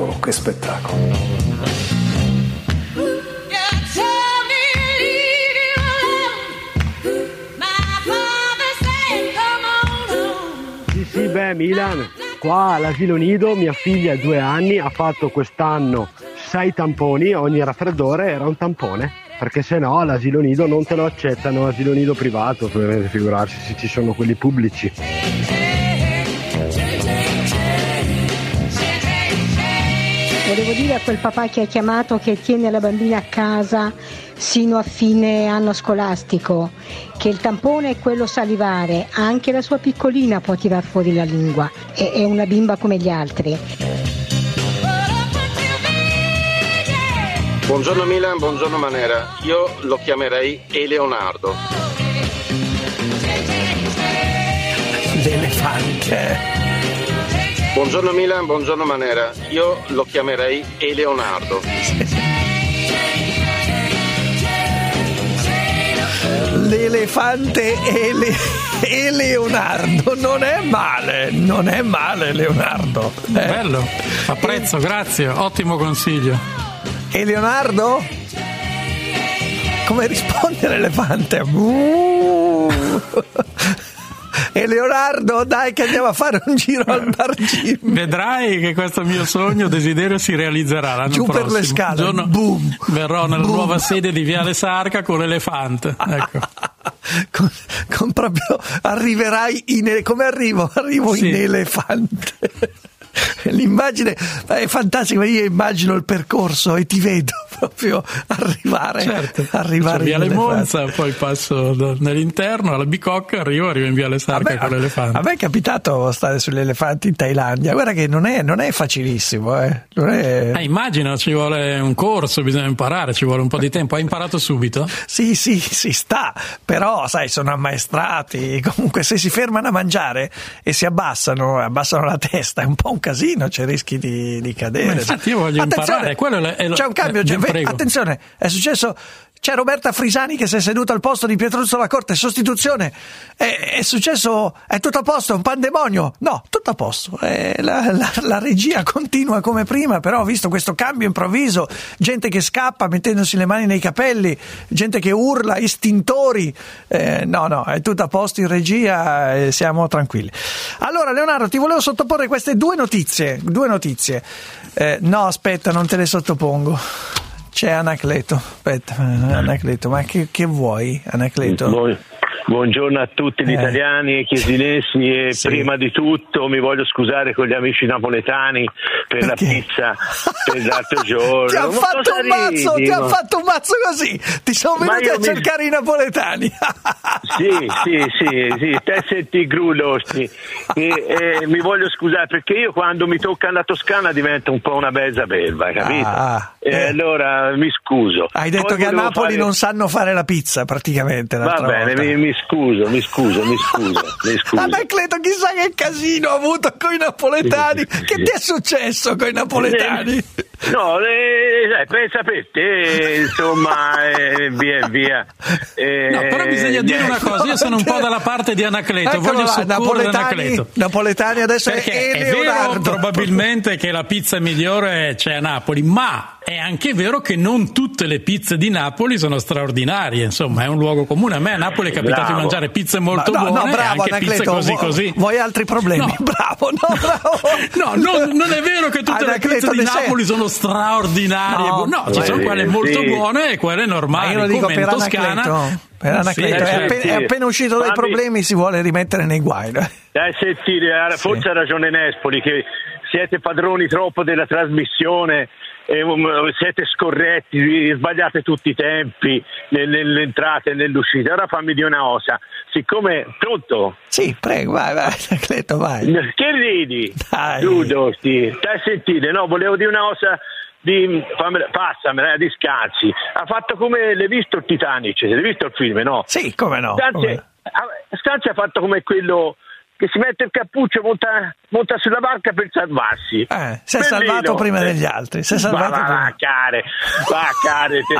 Come 0.00 0.12
on 0.12 0.20
home. 0.84 1.78
Sì, 10.92 11.04
sì, 11.04 11.28
beh, 11.28 11.54
Milan, 11.54 12.08
qua 12.38 12.74
all'asilo 12.74 13.16
nido 13.16 13.54
mia 13.54 13.72
figlia 13.72 14.14
due 14.16 14.38
anni 14.38 14.78
ha 14.78 14.90
fatto 14.90 15.28
quest'anno 15.28 16.08
sei 16.34 16.72
tamponi, 16.72 17.32
ogni 17.32 17.62
raffreddore 17.62 18.30
era 18.32 18.46
un 18.46 18.56
tampone, 18.56 19.12
perché 19.38 19.62
se 19.62 19.78
no 19.78 19.98
all'asilo 19.98 20.40
nido 20.40 20.66
non 20.66 20.84
te 20.84 20.96
lo 20.96 21.04
accettano, 21.04 21.66
asilo 21.66 21.92
nido 21.92 22.14
privato, 22.14 22.68
figurarsi 22.68 23.56
se 23.60 23.76
ci 23.76 23.86
sono 23.86 24.14
quelli 24.14 24.34
pubblici. 24.34 25.59
Quel 31.10 31.22
papà 31.22 31.48
che 31.48 31.62
ha 31.62 31.66
chiamato 31.66 32.18
che 32.18 32.40
tiene 32.40 32.70
la 32.70 32.78
bambina 32.78 33.16
a 33.16 33.22
casa 33.22 33.92
sino 34.36 34.78
a 34.78 34.84
fine 34.84 35.48
anno 35.48 35.72
scolastico 35.72 36.70
che 37.18 37.28
il 37.28 37.38
tampone 37.38 37.90
è 37.90 37.98
quello 37.98 38.26
salivare, 38.26 39.08
anche 39.14 39.50
la 39.50 39.60
sua 39.60 39.78
piccolina 39.78 40.40
può 40.40 40.54
tirar 40.54 40.84
fuori 40.84 41.12
la 41.12 41.24
lingua, 41.24 41.68
è, 41.94 42.12
è 42.12 42.22
una 42.22 42.46
bimba 42.46 42.76
come 42.76 42.96
gli 42.96 43.08
altri. 43.08 43.58
Buongiorno 47.66 48.04
Milan, 48.04 48.38
buongiorno 48.38 48.78
Manera. 48.78 49.34
Io 49.42 49.68
lo 49.80 49.98
chiamerei 50.00 50.60
Eleonardo. 50.70 51.54
L'elefante. 55.24 56.69
Buongiorno 57.74 58.12
Milan, 58.12 58.46
buongiorno 58.46 58.84
Manera. 58.84 59.32
Io 59.50 59.82
lo 59.88 60.04
chiamerei 60.04 60.64
Eleonardo. 60.78 61.60
L'elefante 66.68 67.74
e, 67.82 68.12
le- 68.14 68.36
e 68.80 69.10
Leonardo 69.10 70.14
non 70.16 70.42
è 70.42 70.60
male, 70.62 71.30
non 71.30 71.68
è 71.68 71.82
male 71.82 72.32
Leonardo. 72.32 73.12
Eh. 73.26 73.30
Bello, 73.30 73.86
apprezzo, 74.26 74.78
grazie, 74.78 75.28
ottimo 75.28 75.76
consiglio. 75.76 76.38
E 77.10 77.24
Leonardo? 77.24 78.04
Come 79.86 80.06
risponde 80.06 80.68
l'elefante? 80.68 81.38
Uh. 81.40 82.70
E 84.52 84.66
Leonardo, 84.66 85.44
dai 85.44 85.72
che 85.72 85.84
andiamo 85.84 86.06
a 86.08 86.12
fare 86.12 86.42
un 86.46 86.56
giro 86.56 86.82
al 86.86 87.08
bar 87.14 87.34
gym. 87.34 87.78
Vedrai 87.82 88.58
che 88.60 88.74
questo 88.74 89.02
mio 89.04 89.24
sogno, 89.24 89.68
desiderio 89.68 90.18
si 90.18 90.34
realizzerà 90.34 90.96
l'anno 90.96 91.12
Giù 91.12 91.24
per 91.24 91.42
prossimo. 91.42 91.58
le 91.58 91.64
scale, 91.64 91.96
giorno 91.96 92.26
boom. 92.26 92.76
verrò 92.88 93.26
nella 93.26 93.42
Boom. 93.42 93.54
nuova 93.54 93.78
sede 93.78 94.10
di 94.12 94.22
Viale 94.22 94.54
Sarca 94.54 95.02
con 95.02 95.18
l'elefante. 95.18 95.94
Ecco. 95.98 96.38
Con, 97.30 97.50
con 97.94 98.12
proprio 98.12 98.58
arriverai 98.82 99.64
in 99.68 100.00
come 100.02 100.24
arrivo? 100.24 100.70
Arrivo 100.72 101.14
Sì. 101.14 101.28
in 101.28 101.34
elefante. 101.34 102.38
L'immagine 103.50 104.16
è 104.46 104.66
fantastica, 104.66 105.24
io 105.24 105.44
immagino 105.44 105.94
il 105.94 106.04
percorso 106.04 106.76
e 106.76 106.86
ti 106.86 107.00
vedo 107.00 107.32
proprio 107.58 108.02
arrivare, 108.28 109.02
Certo. 109.02 109.46
arrivare 109.52 110.04
Viale 110.04 110.26
in 110.26 110.32
elefante. 110.32 110.54
Monza, 110.54 110.84
poi 110.94 111.12
passo 111.12 111.74
da- 111.74 111.94
nell'interno 111.98 112.72
alla 112.74 112.86
Bicocca, 112.86 113.40
arrivo, 113.40 113.68
arrivo 113.68 113.86
in 113.86 113.94
Viale 113.94 114.18
Sarca 114.18 114.56
con 114.58 114.70
l'elefante. 114.70 115.18
A 115.18 115.22
me 115.22 115.32
è 115.32 115.36
capitato 115.36 116.10
stare 116.12 116.38
sugli 116.38 116.58
elefanti 116.58 117.08
in 117.08 117.16
Thailandia, 117.16 117.72
guarda 117.72 117.92
che 117.92 118.06
non 118.06 118.26
è, 118.26 118.42
non 118.42 118.60
è 118.60 118.70
facilissimo, 118.72 119.60
eh. 119.62 119.84
Non 119.94 120.08
è- 120.10 120.52
Eh, 120.56 120.62
immagino, 120.62 121.16
ci 121.16 121.32
vuole 121.32 121.78
un 121.80 121.94
corso, 121.94 122.42
bisogna 122.42 122.66
imparare, 122.66 123.12
ci 123.14 123.24
vuole 123.24 123.42
un 123.42 123.48
po' 123.48 123.58
di 123.58 123.68
tempo. 123.70 123.94
Hai 123.96 124.02
imparato 124.02 124.38
subito? 124.38 124.88
Sì, 125.06 125.34
sì, 125.34 125.58
si 125.58 125.92
sta, 125.92 126.32
però 126.64 127.06
sai, 127.08 127.28
sono 127.28 127.52
ammaestrati, 127.52 128.60
comunque 128.62 129.02
se 129.02 129.18
si 129.18 129.28
fermano 129.30 129.68
a 129.68 129.70
mangiare 129.70 130.30
e 130.62 130.72
si 130.72 130.86
abbassano, 130.86 131.58
abbassano 131.60 132.04
la 132.04 132.18
testa, 132.18 132.62
è 132.62 132.64
un 132.64 132.74
po' 132.74 132.90
un 132.90 133.00
casino, 133.00 133.09
c'è 133.48 133.64
rischi 133.64 133.98
di, 133.98 134.40
di 134.40 134.54
cadere. 134.54 134.86
Ma 134.86 134.92
infatti 134.92 135.28
io 135.30 135.38
voglio 135.38 135.62
imparare, 135.62 136.14
quello 136.14 136.38
è 136.56 136.68
lo- 136.68 136.74
c'è 136.74 136.84
un 136.84 136.92
cambio, 136.92 137.20
eh, 137.22 137.38
prego. 137.38 137.70
attenzione, 137.70 138.18
è 138.38 138.48
successo... 138.48 138.94
C'è 139.40 139.54
Roberta 139.54 139.90
Frisani 139.92 140.36
che 140.36 140.46
si 140.46 140.56
è 140.56 140.60
seduta 140.60 140.92
al 140.92 141.00
posto 141.00 141.26
di 141.26 141.34
Pietruzzo 141.34 141.78
la 141.78 141.86
Corte, 141.86 142.14
sostituzione. 142.14 142.92
È, 143.34 143.76
è 143.78 143.82
successo, 143.82 144.54
è 144.66 144.80
tutto 144.80 144.98
a 144.98 145.02
posto, 145.02 145.32
è 145.32 145.36
un 145.36 145.40
pandemonio. 145.40 146.12
No, 146.18 146.42
tutto 146.50 146.68
a 146.72 146.74
posto. 146.74 147.18
Eh, 147.22 147.54
la, 147.62 147.90
la- 147.90 148.12
la 148.20 148.38
regia 148.38 148.82
continua 148.82 149.40
come 149.40 149.64
prima, 149.64 149.98
però 150.00 150.20
ho 150.20 150.24
visto 150.24 150.50
questo 150.50 150.74
cambio 150.74 151.06
improvviso, 151.06 151.66
gente 151.96 152.28
che 152.28 152.42
scappa 152.42 152.86
mettendosi 152.88 153.38
le 153.38 153.46
mani 153.46 153.64
nei 153.64 153.78
capelli, 153.80 154.36
gente 154.68 154.98
che 155.00 155.10
urla, 155.10 155.56
istintori. 155.56 156.54
Eh, 156.86 157.24
no, 157.24 157.46
no, 157.46 157.64
è 157.64 157.80
tutto 157.80 158.02
a 158.02 158.08
posto 158.08 158.42
in 158.42 158.46
regia 158.46 159.34
e 159.36 159.52
siamo 159.52 159.88
tranquilli. 159.88 160.30
Allora, 160.80 161.12
Leonardo, 161.12 161.48
ti 161.48 161.56
volevo 161.56 161.80
sottoporre 161.80 162.28
queste 162.28 162.58
due 162.58 162.76
notizie. 162.76 163.38
Due 163.42 163.66
notizie. 163.68 164.22
Eh, 164.74 164.98
no, 165.00 165.24
aspetta, 165.24 165.72
non 165.72 165.86
te 165.86 165.96
le 165.96 166.04
sottopongo. 166.04 166.78
C'è 167.50 167.70
Anacleto, 167.70 168.36
aspetta, 168.36 168.94
Anacleto, 168.96 169.88
ma 169.90 170.02
che, 170.02 170.28
che 170.30 170.46
vuoi, 170.46 171.00
Anacleto? 171.04 171.68
Buon- 171.68 171.98
buongiorno 172.54 173.00
a 173.00 173.06
tutti 173.06 173.44
gli 173.44 173.50
Eh. 173.52 173.54
italiani 173.54 174.18
e 174.18 174.24
chiesinesi 174.24 175.08
e 175.08 175.32
Sì. 175.32 175.48
prima 175.48 175.76
di 175.76 175.92
tutto 175.92 176.48
mi 176.48 176.58
voglio 176.58 176.84
scusare 176.84 177.32
con 177.32 177.46
gli 177.46 177.52
amici 177.52 177.86
napoletani 177.86 178.68
per 179.06 179.24
la 179.24 179.34
pizza 179.34 179.96
per 180.44 180.66
l'altro 180.66 181.02
giorno. 181.06 181.46
Ti 181.46 181.56
hanno 181.56 181.70
fatto 181.70 182.10
un 182.20 182.26
mazzo, 182.26 182.72
ti 182.74 182.90
hanno 182.90 183.06
fatto 183.08 183.36
un 183.38 183.44
mazzo 183.44 183.72
così, 183.86 184.20
ti 184.42 184.52
sono 184.52 184.76
venuti 184.84 185.08
a 185.10 185.16
mi- 185.18 185.22
cercare 185.22 185.64
i 185.66 185.68
napoletani. 185.70 186.50
Sì, 187.36 187.50
sì, 187.84 188.04
sì, 188.18 188.54
sì, 188.58 188.78
te 188.82 189.04
senti 189.06 189.46
grulosti. 189.46 190.28
E, 190.74 190.88
e 191.40 191.46
mi 191.46 191.60
voglio 191.60 191.88
scusare 191.88 192.26
perché 192.26 192.54
io 192.54 192.72
quando 192.72 193.06
mi 193.06 193.18
tocca 193.18 193.50
la 193.52 193.62
Toscana 193.62 194.10
divento 194.12 194.50
un 194.50 194.60
po' 194.60 194.74
una 194.74 194.90
bella 194.90 195.24
belva, 195.26 195.70
capito? 195.72 196.08
Ah, 196.08 196.54
e 196.58 196.86
allora 196.88 197.54
mi 197.56 197.70
scuso. 197.70 198.26
Hai 198.32 198.50
detto 198.50 198.74
Poi 198.74 198.76
che 198.78 198.86
a 198.86 198.90
Napoli 198.90 199.32
fare- 199.34 199.36
non 199.36 199.54
sanno 199.54 199.86
fare 199.86 200.12
la 200.12 200.24
pizza 200.24 200.64
praticamente. 200.64 201.36
Va 201.36 201.60
bene, 201.60 201.94
volta. 201.94 202.02
mi, 202.02 202.16
mi 202.16 202.32
scuso, 202.46 202.88
mi 202.88 203.00
scuso, 203.00 203.44
mi 203.44 203.56
scuso, 203.56 204.02
mi 204.24 204.36
scuso. 204.42 204.62
Anacleto, 204.62 205.18
chissà 205.20 205.48
che 205.52 205.72
casino 205.74 206.28
ha 206.28 206.34
avuto 206.34 206.74
con 206.78 206.94
i 206.94 206.98
napoletani. 206.98 207.84
Che 207.86 208.14
ti 208.14 208.30
è 208.34 208.38
successo 208.38 209.16
con 209.16 209.28
i 209.28 209.32
napoletani? 209.32 210.22
No, 210.72 210.98
eh, 211.00 211.80
eh, 211.80 211.86
pensa 211.86 212.22
per 212.22 212.46
te, 212.52 213.22
insomma, 213.22 214.10
e 214.10 214.50
via 214.50 214.86
via. 214.88 215.26
Eh, 215.74 216.10
No, 216.10 216.20
però 216.28 216.44
bisogna 216.46 216.82
dire 216.82 217.02
una 217.02 217.18
cosa, 217.18 217.44
io 217.44 217.56
sono 217.56 217.76
un 217.76 217.84
po' 217.84 217.98
dalla 218.00 218.20
parte 218.20 218.54
di 218.54 218.62
Anacleto, 218.62 219.08
Eccolo 219.16 219.20
voglio 219.32 219.40
là, 219.44 219.46
soccorrere 219.46 219.66
napoletani, 219.78 220.16
Anacleto. 220.16 220.66
napoletani 220.74 221.40
adesso 221.40 221.70
Perché 221.70 222.10
è, 222.12 222.18
è 222.26 222.30
vero 222.30 222.80
probabilmente 222.80 223.76
che 223.76 223.90
la 223.90 224.04
pizza 224.04 224.38
migliore 224.38 225.14
c'è 225.16 225.34
a 225.34 225.40
Napoli, 225.40 225.82
ma 225.82 226.36
è 226.44 226.56
anche 226.58 226.92
vero 226.94 227.20
che 227.20 227.36
non 227.36 227.72
tutte 227.72 228.06
le 228.06 228.20
pizze 228.20 228.56
di 228.58 228.68
Napoli 228.70 229.18
sono 229.18 229.38
straordinarie, 229.38 230.24
insomma 230.24 230.64
è 230.64 230.66
un 230.66 230.78
luogo 230.78 231.04
comune. 231.06 231.36
A 231.36 231.38
me 231.38 231.52
a 231.54 231.56
Napoli 231.56 231.90
è 231.90 231.92
capitato 231.92 232.20
Bravo. 232.20 232.34
di 232.34 232.40
mangiare 232.40 232.68
pizze 232.70 232.98
molto 232.98 233.30
Ma 233.32 233.38
no, 233.40 233.44
buone 233.50 233.60
no, 233.64 233.66
e 233.66 233.70
bravo, 233.70 234.02
anche 234.02 234.18
pizze 234.18 234.32
Anacleto, 234.34 234.52
così 234.52 234.72
vuoi- 234.72 234.84
così. 234.84 235.12
Vuoi 235.16 235.38
altri 235.38 235.64
problemi? 235.64 236.04
No. 236.06 236.16
Bravo, 236.40 236.70
no, 236.70 236.96
bravo. 237.00 237.40
No, 237.74 237.94
non, 237.94 238.36
non 238.36 238.52
è 238.52 238.60
vero 238.60 238.88
che 238.88 239.02
tutte 239.02 239.24
le 239.24 239.30
Anacleto, 239.30 239.70
pizze 239.70 239.82
di 239.82 239.84
Napoli 239.84 240.24
sono 240.24 240.48
straordinarie. 240.50 241.66
No. 241.68 241.84
No, 241.86 242.12
ci 242.12 242.20
Eh, 242.20 242.24
sono 242.24 242.42
quelle 242.42 242.66
molto 242.66 243.00
sì. 243.00 243.06
buone 243.06 243.52
e 243.52 243.56
quelle 243.58 243.86
Ma 243.86 243.92
normali. 243.94 244.32
io 244.32 244.38
lo 244.40 244.46
dico 244.46 244.66
per 244.66 244.88
Toscana. 244.88 245.28
Anacleto. 245.42 245.80
Per 245.96 246.10
Sì, 246.12 246.18
Anacleto, 246.18 246.54
è, 246.54 246.66
certo. 246.66 246.94
appena, 246.94 247.12
è 247.18 247.22
appena 247.22 247.44
uscito 247.46 247.78
dai 247.78 247.92
problemi, 247.92 248.42
si 248.42 248.54
vuole 248.54 248.82
rimettere 248.82 249.24
nei 249.24 249.40
guai. 249.40 249.70
Dai, 249.72 250.32
sentire, 250.38 250.98
ha- 250.98 251.10
forse 251.16 251.48
ha 251.48 251.52
ragione 251.52 251.90
Nespoli 251.90 252.40
che 252.40 252.64
siete 253.10 253.38
padroni 253.40 253.86
troppo 253.86 254.22
della 254.24 254.46
trasmissione, 254.46 255.48
e, 255.90 256.02
um, 256.02 256.52
siete 256.52 256.84
scorretti, 256.84 257.92
sbagliate 257.96 258.42
tutti 258.42 258.68
i 258.70 258.74
tempi 258.76 259.42
nel- 259.70 259.88
nell'entrata 259.88 260.70
e 260.70 260.74
nell'uscita. 260.74 261.32
Ora 261.32 261.48
fammi 261.48 261.74
dire 261.74 261.88
una 261.88 261.98
cosa, 261.98 262.38
siccome 262.70 263.26
pronto? 263.40 263.96
Sì, 264.06 264.36
prego, 264.38 264.72
vai, 264.72 264.94
vai, 264.94 265.10
Anacleto, 265.30 265.78
vai. 265.78 266.06
Che 266.34 266.50
ridi? 266.52 267.12
Dai. 267.28 267.64
Nudo, 267.64 268.12
sti. 268.12 268.56
Dai, 268.60 268.80
sentite, 268.84 269.32
no, 269.32 269.48
volevo 269.48 269.76
dire 269.76 269.88
una 269.88 270.02
cosa 270.02 270.38
di 270.80 271.22
fammela- 271.36 271.68
passamela 271.72 272.36
di 272.36 272.48
Scanzi. 272.50 273.12
Ha 273.34 273.44
fatto 273.46 273.76
come 273.76 274.14
l'hai 274.14 274.28
visto 274.28 274.58
il 274.58 274.64
Titanic, 274.64 275.20
l'hai 275.22 275.42
visto 275.42 275.66
il 275.66 275.72
film, 275.74 275.98
no? 275.98 276.22
Sì, 276.26 276.54
come 276.54 276.78
no? 276.78 276.94
Scanzi, 276.96 277.12
come- 277.26 277.44
ha- 277.62 278.16
Scanzi 278.16 278.48
ha 278.48 278.54
fatto 278.54 278.78
come 278.80 279.02
quello 279.02 279.56
che 280.00 280.08
si 280.10 280.18
mette 280.18 280.44
il 280.44 280.50
cappuccio 280.50 281.00
e 281.00 281.02
monta, 281.02 281.54
monta 281.68 281.98
sulla 281.98 282.20
barca 282.20 282.52
per 282.52 282.68
salvarsi. 282.70 283.42
Eh, 283.42 283.80
si 283.84 283.98
è 283.98 284.02
salvato 284.02 284.54
prima 284.54 284.78
degli 284.80 285.04
altri. 285.04 285.42
Si 285.42 285.54
è 285.54 285.58
salvato 285.58 285.90
va, 285.90 285.98
va, 285.98 286.04
prima. 286.04 286.20
va, 286.20 286.34
care, 286.38 286.84
va, 287.28 287.48
care, 287.62 288.00
te, 288.00 288.14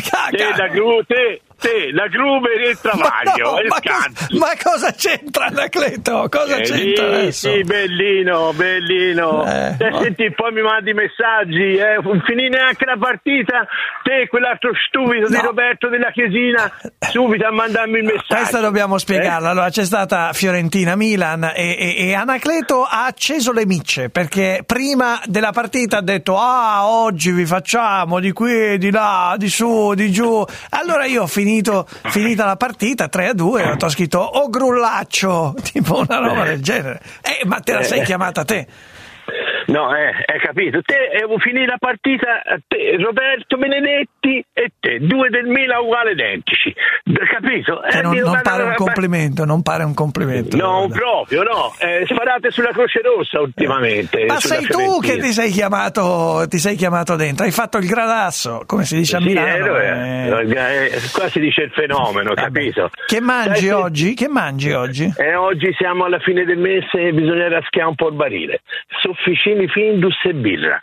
te, 0.36 0.56
la 0.56 0.68
gru, 0.68 1.02
te, 1.04 1.42
te, 1.58 1.90
la 1.92 2.06
gruber 2.08 2.60
e 2.60 2.70
il 2.70 2.78
travaglio, 2.82 3.52
Ma, 3.52 3.60
no, 3.60 3.68
ma 3.68 3.80
cosa, 3.80 4.28
ma 4.38 4.52
cosa 4.62 4.92
c'entra 4.92 5.46
Anacleto? 5.46 6.26
Cosa 6.30 6.56
Eh, 6.56 6.62
c'entra 6.62 7.04
sì, 7.08 7.12
adesso? 7.14 7.52
sì, 7.52 7.62
bellino, 7.62 8.52
bellino. 8.54 9.44
Eh, 9.46 9.74
Eh, 9.78 9.88
no. 9.90 10.00
Senti, 10.02 10.32
poi 10.32 10.52
mi 10.52 10.62
mandi 10.62 10.92
messaggi, 10.92 11.74
eh, 11.74 11.98
finì 12.26 12.48
neanche 12.48 12.84
la 12.84 12.96
partita, 12.98 13.66
te, 14.02 14.26
quell'altro 14.28 14.70
stupido 14.88 15.26
di 15.28 15.34
No. 15.34 15.42
Roberto 15.42 15.88
della 15.88 16.10
Chiesina, 16.10 16.70
subito 17.10 17.46
a 17.46 17.50
mandarmi 17.52 17.98
il 17.98 18.04
messaggio. 18.04 18.34
Questa 18.34 18.60
dobbiamo 18.60 18.98
spiegarla. 18.98 19.50
Allora, 19.50 19.70
c'è 19.70 19.84
stata 19.84 20.32
Fiorentina-Milan 20.32 21.52
e, 21.54 21.76
e- 21.78 22.06
e 22.08 22.14
Anacleto 22.14 22.82
ha 22.84 23.04
acceso 23.06 23.52
le 23.52 23.66
micce 23.66 24.10
perché 24.10 24.62
prima 24.66 25.20
della 25.26 25.52
partita 25.52 25.98
ha 25.98 26.02
detto: 26.02 26.36
Ah, 26.38 26.86
oggi 26.88 27.30
vi 27.32 27.46
facciamo 27.46 28.20
di 28.20 28.32
qui, 28.32 28.78
di 28.78 28.90
là, 28.90 29.34
di 29.38 29.48
su, 29.48 29.94
di 29.94 30.10
giù. 30.12 30.44
Allora 30.70 31.04
io 31.04 31.22
ho 31.22 31.26
finito, 31.26 31.46
finita 32.10 32.44
la 32.44 32.56
partita 32.56 33.08
3 33.08 33.28
a 33.28 33.32
2, 33.34 33.76
ho 33.80 33.88
scritto 33.88 34.18
Oh 34.20 34.48
grullaccio, 34.50 35.54
tipo 35.72 35.98
una 35.98 36.18
roba 36.18 36.44
del 36.44 36.62
genere. 36.62 37.00
Eh, 37.22 37.44
ma 37.46 37.60
te 37.60 37.72
la 37.72 37.82
sei 37.82 38.00
Eh. 38.00 38.04
chiamata 38.04 38.44
te? 38.44 38.66
No, 39.68 39.94
eh, 39.94 40.08
hai 40.26 40.38
capito? 40.40 40.80
Te 40.80 40.94
eh, 41.12 41.26
finì 41.40 41.66
la 41.66 41.76
partita, 41.78 42.40
te, 42.66 42.96
Roberto 42.98 43.58
Benedetti 43.58 44.42
e 44.54 44.72
te, 44.80 44.98
due 45.00 45.28
del 45.28 45.44
Milan 45.44 45.82
uguali 45.82 46.12
identici. 46.12 46.74
Capito? 47.30 47.82
Eh, 47.84 48.00
non, 48.00 48.16
non 48.16 48.40
pare 48.42 48.62
un 48.62 48.74
complimento, 48.74 49.44
non 49.44 49.60
pare 49.62 49.84
un 49.84 49.92
complimento. 49.92 50.56
No, 50.56 50.88
proprio 50.90 51.42
no. 51.42 51.74
Eh, 51.78 52.06
sparate 52.06 52.50
sulla 52.50 52.70
Croce 52.70 53.02
Rossa 53.02 53.40
ultimamente. 53.40 54.24
Ma 54.24 54.40
sei 54.40 54.64
tu 54.64 55.00
che 55.00 55.18
ti 55.18 55.32
sei, 55.32 55.50
chiamato, 55.50 56.46
ti 56.48 56.58
sei 56.58 56.74
chiamato 56.74 57.14
dentro, 57.16 57.44
hai 57.44 57.52
fatto 57.52 57.76
il 57.76 57.86
gradasso, 57.86 58.62
come 58.66 58.84
si 58.84 58.96
dice 58.96 59.16
a 59.16 59.20
Sì, 59.20 59.26
Milano. 59.26 59.76
eh, 59.76 60.28
eh. 60.28 60.84
eh, 60.86 61.00
qua 61.12 61.28
si 61.28 61.40
dice 61.40 61.64
il 61.64 61.70
fenomeno, 61.72 62.32
capito? 62.32 62.88
Che 63.06 63.20
mangi 63.20 63.66
che- 63.66 63.72
oggi? 63.72 64.14
Che 64.14 64.28
mangi 64.28 64.72
oggi? 64.72 65.12
Oggi 65.36 65.74
siamo 65.76 66.04
alla 66.06 66.20
fine 66.20 66.44
del 66.44 66.58
mese 66.58 67.08
e 67.08 67.12
bisogna 67.12 67.48
raschiare 67.50 67.88
un 67.88 67.94
po' 67.96 68.08
il 68.08 68.14
barile. 68.14 68.62
Sofficini 69.58 69.68
Findus 69.68 70.14
e 70.24 70.34
birra. 70.34 70.80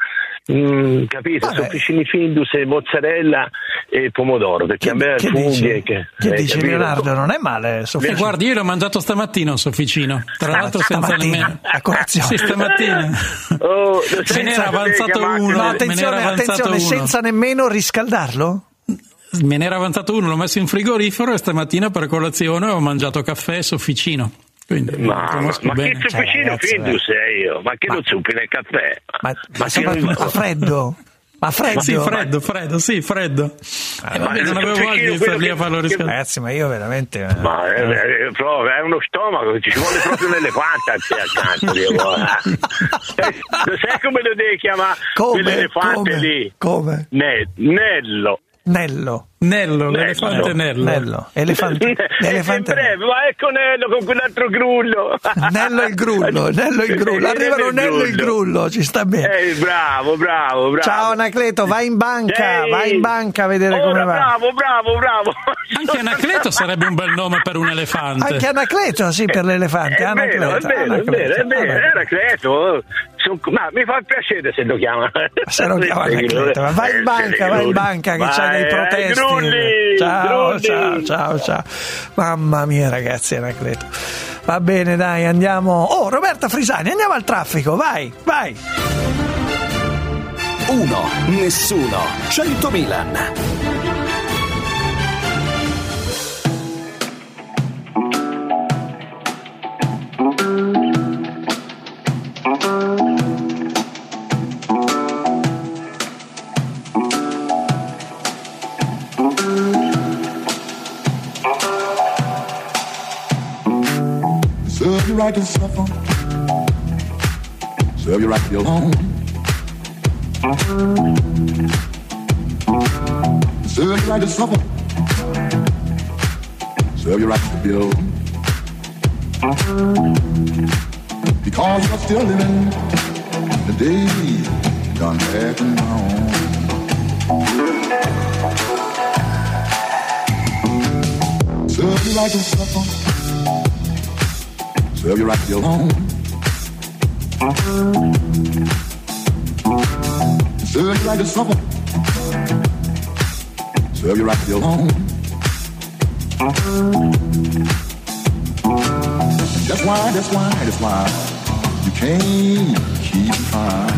Mm, 0.52 1.06
capito? 1.06 1.52
Sofficini 1.52 2.06
Findus 2.06 2.54
e 2.54 2.66
mozzarella 2.66 3.50
e 3.90 4.12
pomodoro 4.12 4.68
perché 4.68 4.92
a 4.92 4.94
me 4.94 5.16
che 5.18 5.30
funghi 5.30 5.50
dici? 5.50 5.82
che, 5.84 6.08
Che 6.20 6.28
eh, 6.30 6.36
dici? 6.36 6.62
Leonardo? 6.62 7.14
Non 7.14 7.32
è 7.32 7.38
male, 7.40 7.86
Sofia. 7.86 8.14
guardi, 8.16 8.46
io 8.46 8.54
l'ho 8.54 8.64
mangiato 8.64 9.00
stamattina 9.00 9.52
un 9.52 9.58
sofficino. 9.58 10.24
Tra 10.38 10.52
l'altro 10.52 10.82
senza 10.82 11.16
nemmeno. 11.16 11.60
a 11.64 11.82
colazione. 11.82 12.28
Sì, 12.28 12.38
stamattina. 12.38 13.10
Oh, 13.66 14.02
Me 14.36 14.44
ne 14.44 14.52
era 14.54 14.68
avanzato 14.68 15.20
uno. 15.20 15.50
Era 15.50 15.70
attenzione, 15.70 16.24
attenzione, 16.24 16.70
uno. 16.76 16.80
senza 16.80 17.20
nemmeno 17.20 17.68
riscaldarlo? 17.68 18.64
Me 19.44 19.58
ne 19.58 19.66
era 19.66 19.76
avanzato 19.78 20.14
uno, 20.16 20.28
l'ho 20.28 20.36
messo 20.36 20.60
in 20.60 20.68
frigorifero 20.68 21.34
e 21.34 21.38
stamattina 21.38 21.90
per 21.90 22.08
colazione 22.08 22.70
ho 22.70 22.80
mangiato 22.80 23.22
caffè 23.22 23.58
e 23.58 23.64
sofficino. 23.64 24.32
Quindi 24.68 24.98
Ma, 24.98 25.30
ma, 25.34 25.42
ma 25.42 25.52
che 25.52 25.70
bene. 25.74 26.00
sofficino 26.08 26.58
Findus 26.58 27.04
sei 27.06 27.42
io? 27.42 27.62
Ma 27.62 27.74
che 27.78 27.88
lo 27.88 28.02
zuppi 28.04 28.34
nel 28.34 28.48
caffè? 28.48 29.00
Ma, 29.22 29.32
Ma 29.60 29.70
soprattutto 29.70 30.24
a 30.24 30.30
freddo. 30.30 30.96
Ma 31.38 31.52
freddo? 31.52 31.82
Sì, 31.82 31.96
freddo, 32.00 32.40
freddo, 32.40 32.80
sì, 32.80 33.02
freddo. 33.02 33.44
Eh, 33.54 34.18
vabbè, 34.20 34.42
non 34.42 34.58
avevo 34.58 34.74
voglia 34.78 35.12
di 35.12 35.18
star 35.18 35.36
lì 35.38 35.50
a 35.50 35.56
farlo 35.56 35.82
riscaldare. 35.82 36.12
Ragazzi, 36.18 36.40
ma 36.40 36.50
io 36.52 36.68
veramente. 36.70 37.20
eh, 37.22 37.36
Ma 37.42 37.72
è, 37.72 37.74
è- 37.74 38.32
è 38.32 38.82
uno 38.82 38.98
stomaco, 39.02 39.60
ci 39.60 39.78
vuole 39.78 40.00
proprio 40.02 40.28
un 40.30 40.34
elefante 40.36 40.92
a 40.92 40.96
te 41.08 41.16
accanto. 41.22 42.54
Eh. 43.18 43.34
Lo 43.66 43.78
sai 43.78 44.00
come 44.02 44.22
lo 44.22 44.34
devi 44.36 44.58
chiamare 44.58 44.98
Come? 45.14 45.42
quell'elefante 45.42 45.94
Come? 46.12 46.20
lì? 46.20 46.54
Come? 46.58 47.08
Ne- 47.12 47.48
Nello. 47.56 48.40
Nello. 48.68 49.28
Nello, 49.46 49.92
l'elefante 49.92 50.54
Nello. 50.54 50.84
Nello. 50.86 51.30
Elefante. 51.34 51.94
l'elefante 52.20 52.72
È 52.72 52.74
breve, 52.74 53.06
ma 53.06 53.28
ecco 53.28 53.50
Nello 53.50 53.96
con 53.96 54.04
quell'altro 54.04 54.50
grullo. 54.50 55.20
Nello 55.52 55.84
il 55.84 55.94
grullo, 55.94 56.50
Nello 56.50 56.84
il 56.84 56.96
grullo. 56.96 57.28
Arrivano 57.28 57.70
Nello 57.70 58.02
il 58.06 58.16
grullo, 58.16 58.72
ci 58.72 58.82
sta 58.82 59.06
bene. 59.06 59.38
Eh, 59.38 59.54
bravo, 59.54 60.18
bravo, 60.18 60.72
bravo. 60.72 60.82
Ciao 60.82 61.12
Anacleto, 61.12 61.68
vai 61.68 61.86
in 61.86 61.98
banca, 61.98 62.64
Ehi. 62.64 62.70
vai 62.72 62.94
in 62.96 63.02
banca 63.02 63.44
a 63.44 63.48
vedere 63.48 63.76
Ora, 63.76 63.84
come 63.84 64.04
va. 64.04 64.14
Bravo, 64.14 64.52
bravo, 64.54 64.98
bravo. 64.98 65.34
Anche 65.78 65.98
Anacleto 66.00 66.50
sarebbe 66.50 66.88
un 66.88 66.96
bel 66.96 67.12
nome 67.12 67.42
per 67.44 67.58
un 67.58 67.70
elefante. 67.70 68.34
Anche 68.34 68.48
Anacleto, 68.48 69.12
sì, 69.12 69.26
per 69.26 69.46
l'elefante. 69.46 70.04
È 70.04 70.12
vero, 70.14 70.50
Anacleto, 70.50 70.56
è 70.56 70.60
vero, 70.60 70.96
è 70.96 71.44
vero, 71.46 71.72
è 71.72 71.92
Anacleto. 71.92 72.52
vero, 72.52 72.84
Vabbè. 72.84 73.15
Ma 73.52 73.70
mi 73.72 73.84
fa 73.86 74.00
piacere 74.06 74.52
se 74.54 74.64
lo 74.64 74.78
chiama. 74.78 75.10
Se 75.48 75.66
lo 75.66 75.78
chiama 75.78 76.04
Anacleto, 76.04 76.62
ma 76.62 76.72
vai 76.72 76.96
in 76.98 77.04
banca, 77.04 77.48
vai 77.48 77.66
in 77.66 77.72
banca 77.72 78.16
che 78.16 78.28
c'è 78.28 78.50
dei 78.52 78.68
protesti. 78.68 79.14
Grulli, 79.14 79.98
Ciao, 79.98 80.48
Grulli. 80.48 80.62
ciao, 80.62 81.04
ciao, 81.04 81.40
ciao. 81.40 81.64
Mamma 82.16 82.66
mia, 82.66 82.90
ragazzi, 82.90 83.36
Anacleto. 83.36 83.86
Va 84.46 84.60
bene, 84.60 84.96
dai, 84.96 85.26
andiamo. 85.26 85.84
Oh, 85.84 86.10
Roberta 86.10 86.48
Frisani, 86.50 86.92
andiamo 86.92 87.14
al 87.14 87.24
traffico, 87.24 87.76
vai, 87.76 88.12
vai. 88.24 88.56
Uno, 90.68 91.10
nessuno, 91.28 91.98
100 92.30 92.70
Milan. 92.72 93.75
You 115.16 115.22
right 115.22 115.36
to 115.36 115.46
suffer. 115.46 115.86
Serve 117.98 118.22
you 118.22 118.28
right 118.28 118.42
to 118.42 118.50
be 118.50 118.56
alone. 118.56 118.92
Serve 123.68 124.04
you 124.04 124.10
right 124.12 124.22
to 124.22 124.28
suffer. 124.28 124.60
Serve 126.98 127.20
you 127.20 127.28
right 127.28 127.40
to 127.40 127.58
be 127.64 127.70
alone. 127.72 128.12
Because 131.44 131.88
you're 131.88 132.00
still 132.00 132.24
living 132.24 132.70
the 133.68 133.74
day 133.80 134.08
done 135.00 135.18
my 135.18 135.56
own. 136.00 136.30
Serve 141.70 142.06
you 142.06 142.14
right 142.18 142.32
to 142.32 142.38
suffer. 142.38 143.05
Serve 145.06 145.20
you 145.20 145.28
right 145.28 145.50
alone. 145.52 145.90
Serve 150.66 150.98
you 150.98 151.18
to 151.18 151.26
suffer. 151.28 151.54
Serve 153.94 154.18
you 154.18 154.26
right 154.26 154.50
alone. 154.50 154.88
That's 159.68 159.84
why, 159.86 160.12
that's 160.12 160.34
why, 160.34 160.50
that's 160.66 160.80
why 160.82 161.08
you 161.86 161.92
can't 161.92 162.76
keep 163.04 163.36
trying. 163.52 163.94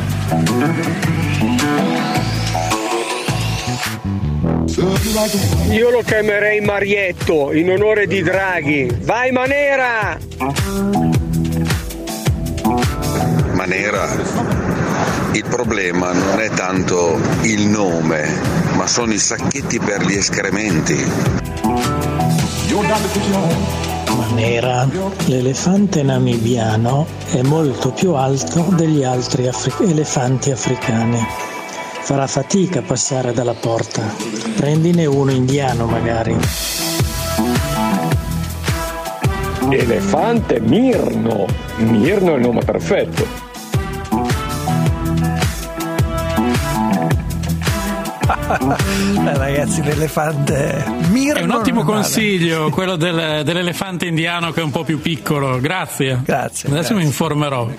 Io 5.72 5.90
lo 5.90 6.04
chiamerei 6.04 6.60
Marietto 6.60 7.54
in 7.54 7.70
onore 7.70 8.08
di 8.08 8.22
Draghi. 8.22 8.92
Vai 9.04 9.32
Manera! 9.32 10.27
Manera, 13.54 14.08
il 15.34 15.44
problema 15.50 16.14
non 16.14 16.40
è 16.40 16.50
tanto 16.50 17.20
il 17.42 17.66
nome, 17.66 18.40
ma 18.76 18.86
sono 18.86 19.14
i 19.14 19.18
sacchetti 19.18 19.80
per 19.80 20.06
gli 20.06 20.14
escrementi. 20.14 20.96
Manera, 24.16 24.88
l'elefante 25.26 26.04
namibiano 26.04 27.08
è 27.32 27.42
molto 27.42 27.92
più 27.92 28.14
alto 28.14 28.68
degli 28.76 29.04
altri 29.04 29.48
afri- 29.48 29.90
elefanti 29.90 30.52
africani. 30.52 31.26
Farà 32.02 32.28
fatica 32.28 32.80
a 32.80 32.84
passare 32.84 33.34
dalla 33.34 33.56
porta. 33.56 34.04
Prendine 34.56 35.08
uno 35.08 35.32
indiano 35.32 35.88
magari. 35.88 36.38
Elefante 39.70 40.60
Mirno. 40.62 41.46
Mirno 41.78 42.34
è 42.34 42.36
il 42.36 42.42
nome 42.42 42.62
perfetto. 42.64 43.46
Eh, 48.50 49.38
ragazzi, 49.38 49.84
l'elefante 49.84 50.84
Mirno 51.10 51.40
È 51.40 51.44
un 51.44 51.52
ottimo 51.52 51.82
non 51.84 51.90
è 51.90 51.92
male. 51.96 52.02
consiglio 52.04 52.70
quello 52.72 52.96
del- 52.96 53.44
dell'elefante 53.44 54.06
indiano 54.06 54.52
che 54.52 54.62
è 54.62 54.64
un 54.64 54.72
po' 54.72 54.84
più 54.84 55.02
piccolo. 55.02 55.60
Grazie. 55.60 56.22
Grazie. 56.24 56.70
Adesso 56.70 56.70
grazie. 56.70 56.96
mi 56.96 57.04
informerò. 57.04 57.70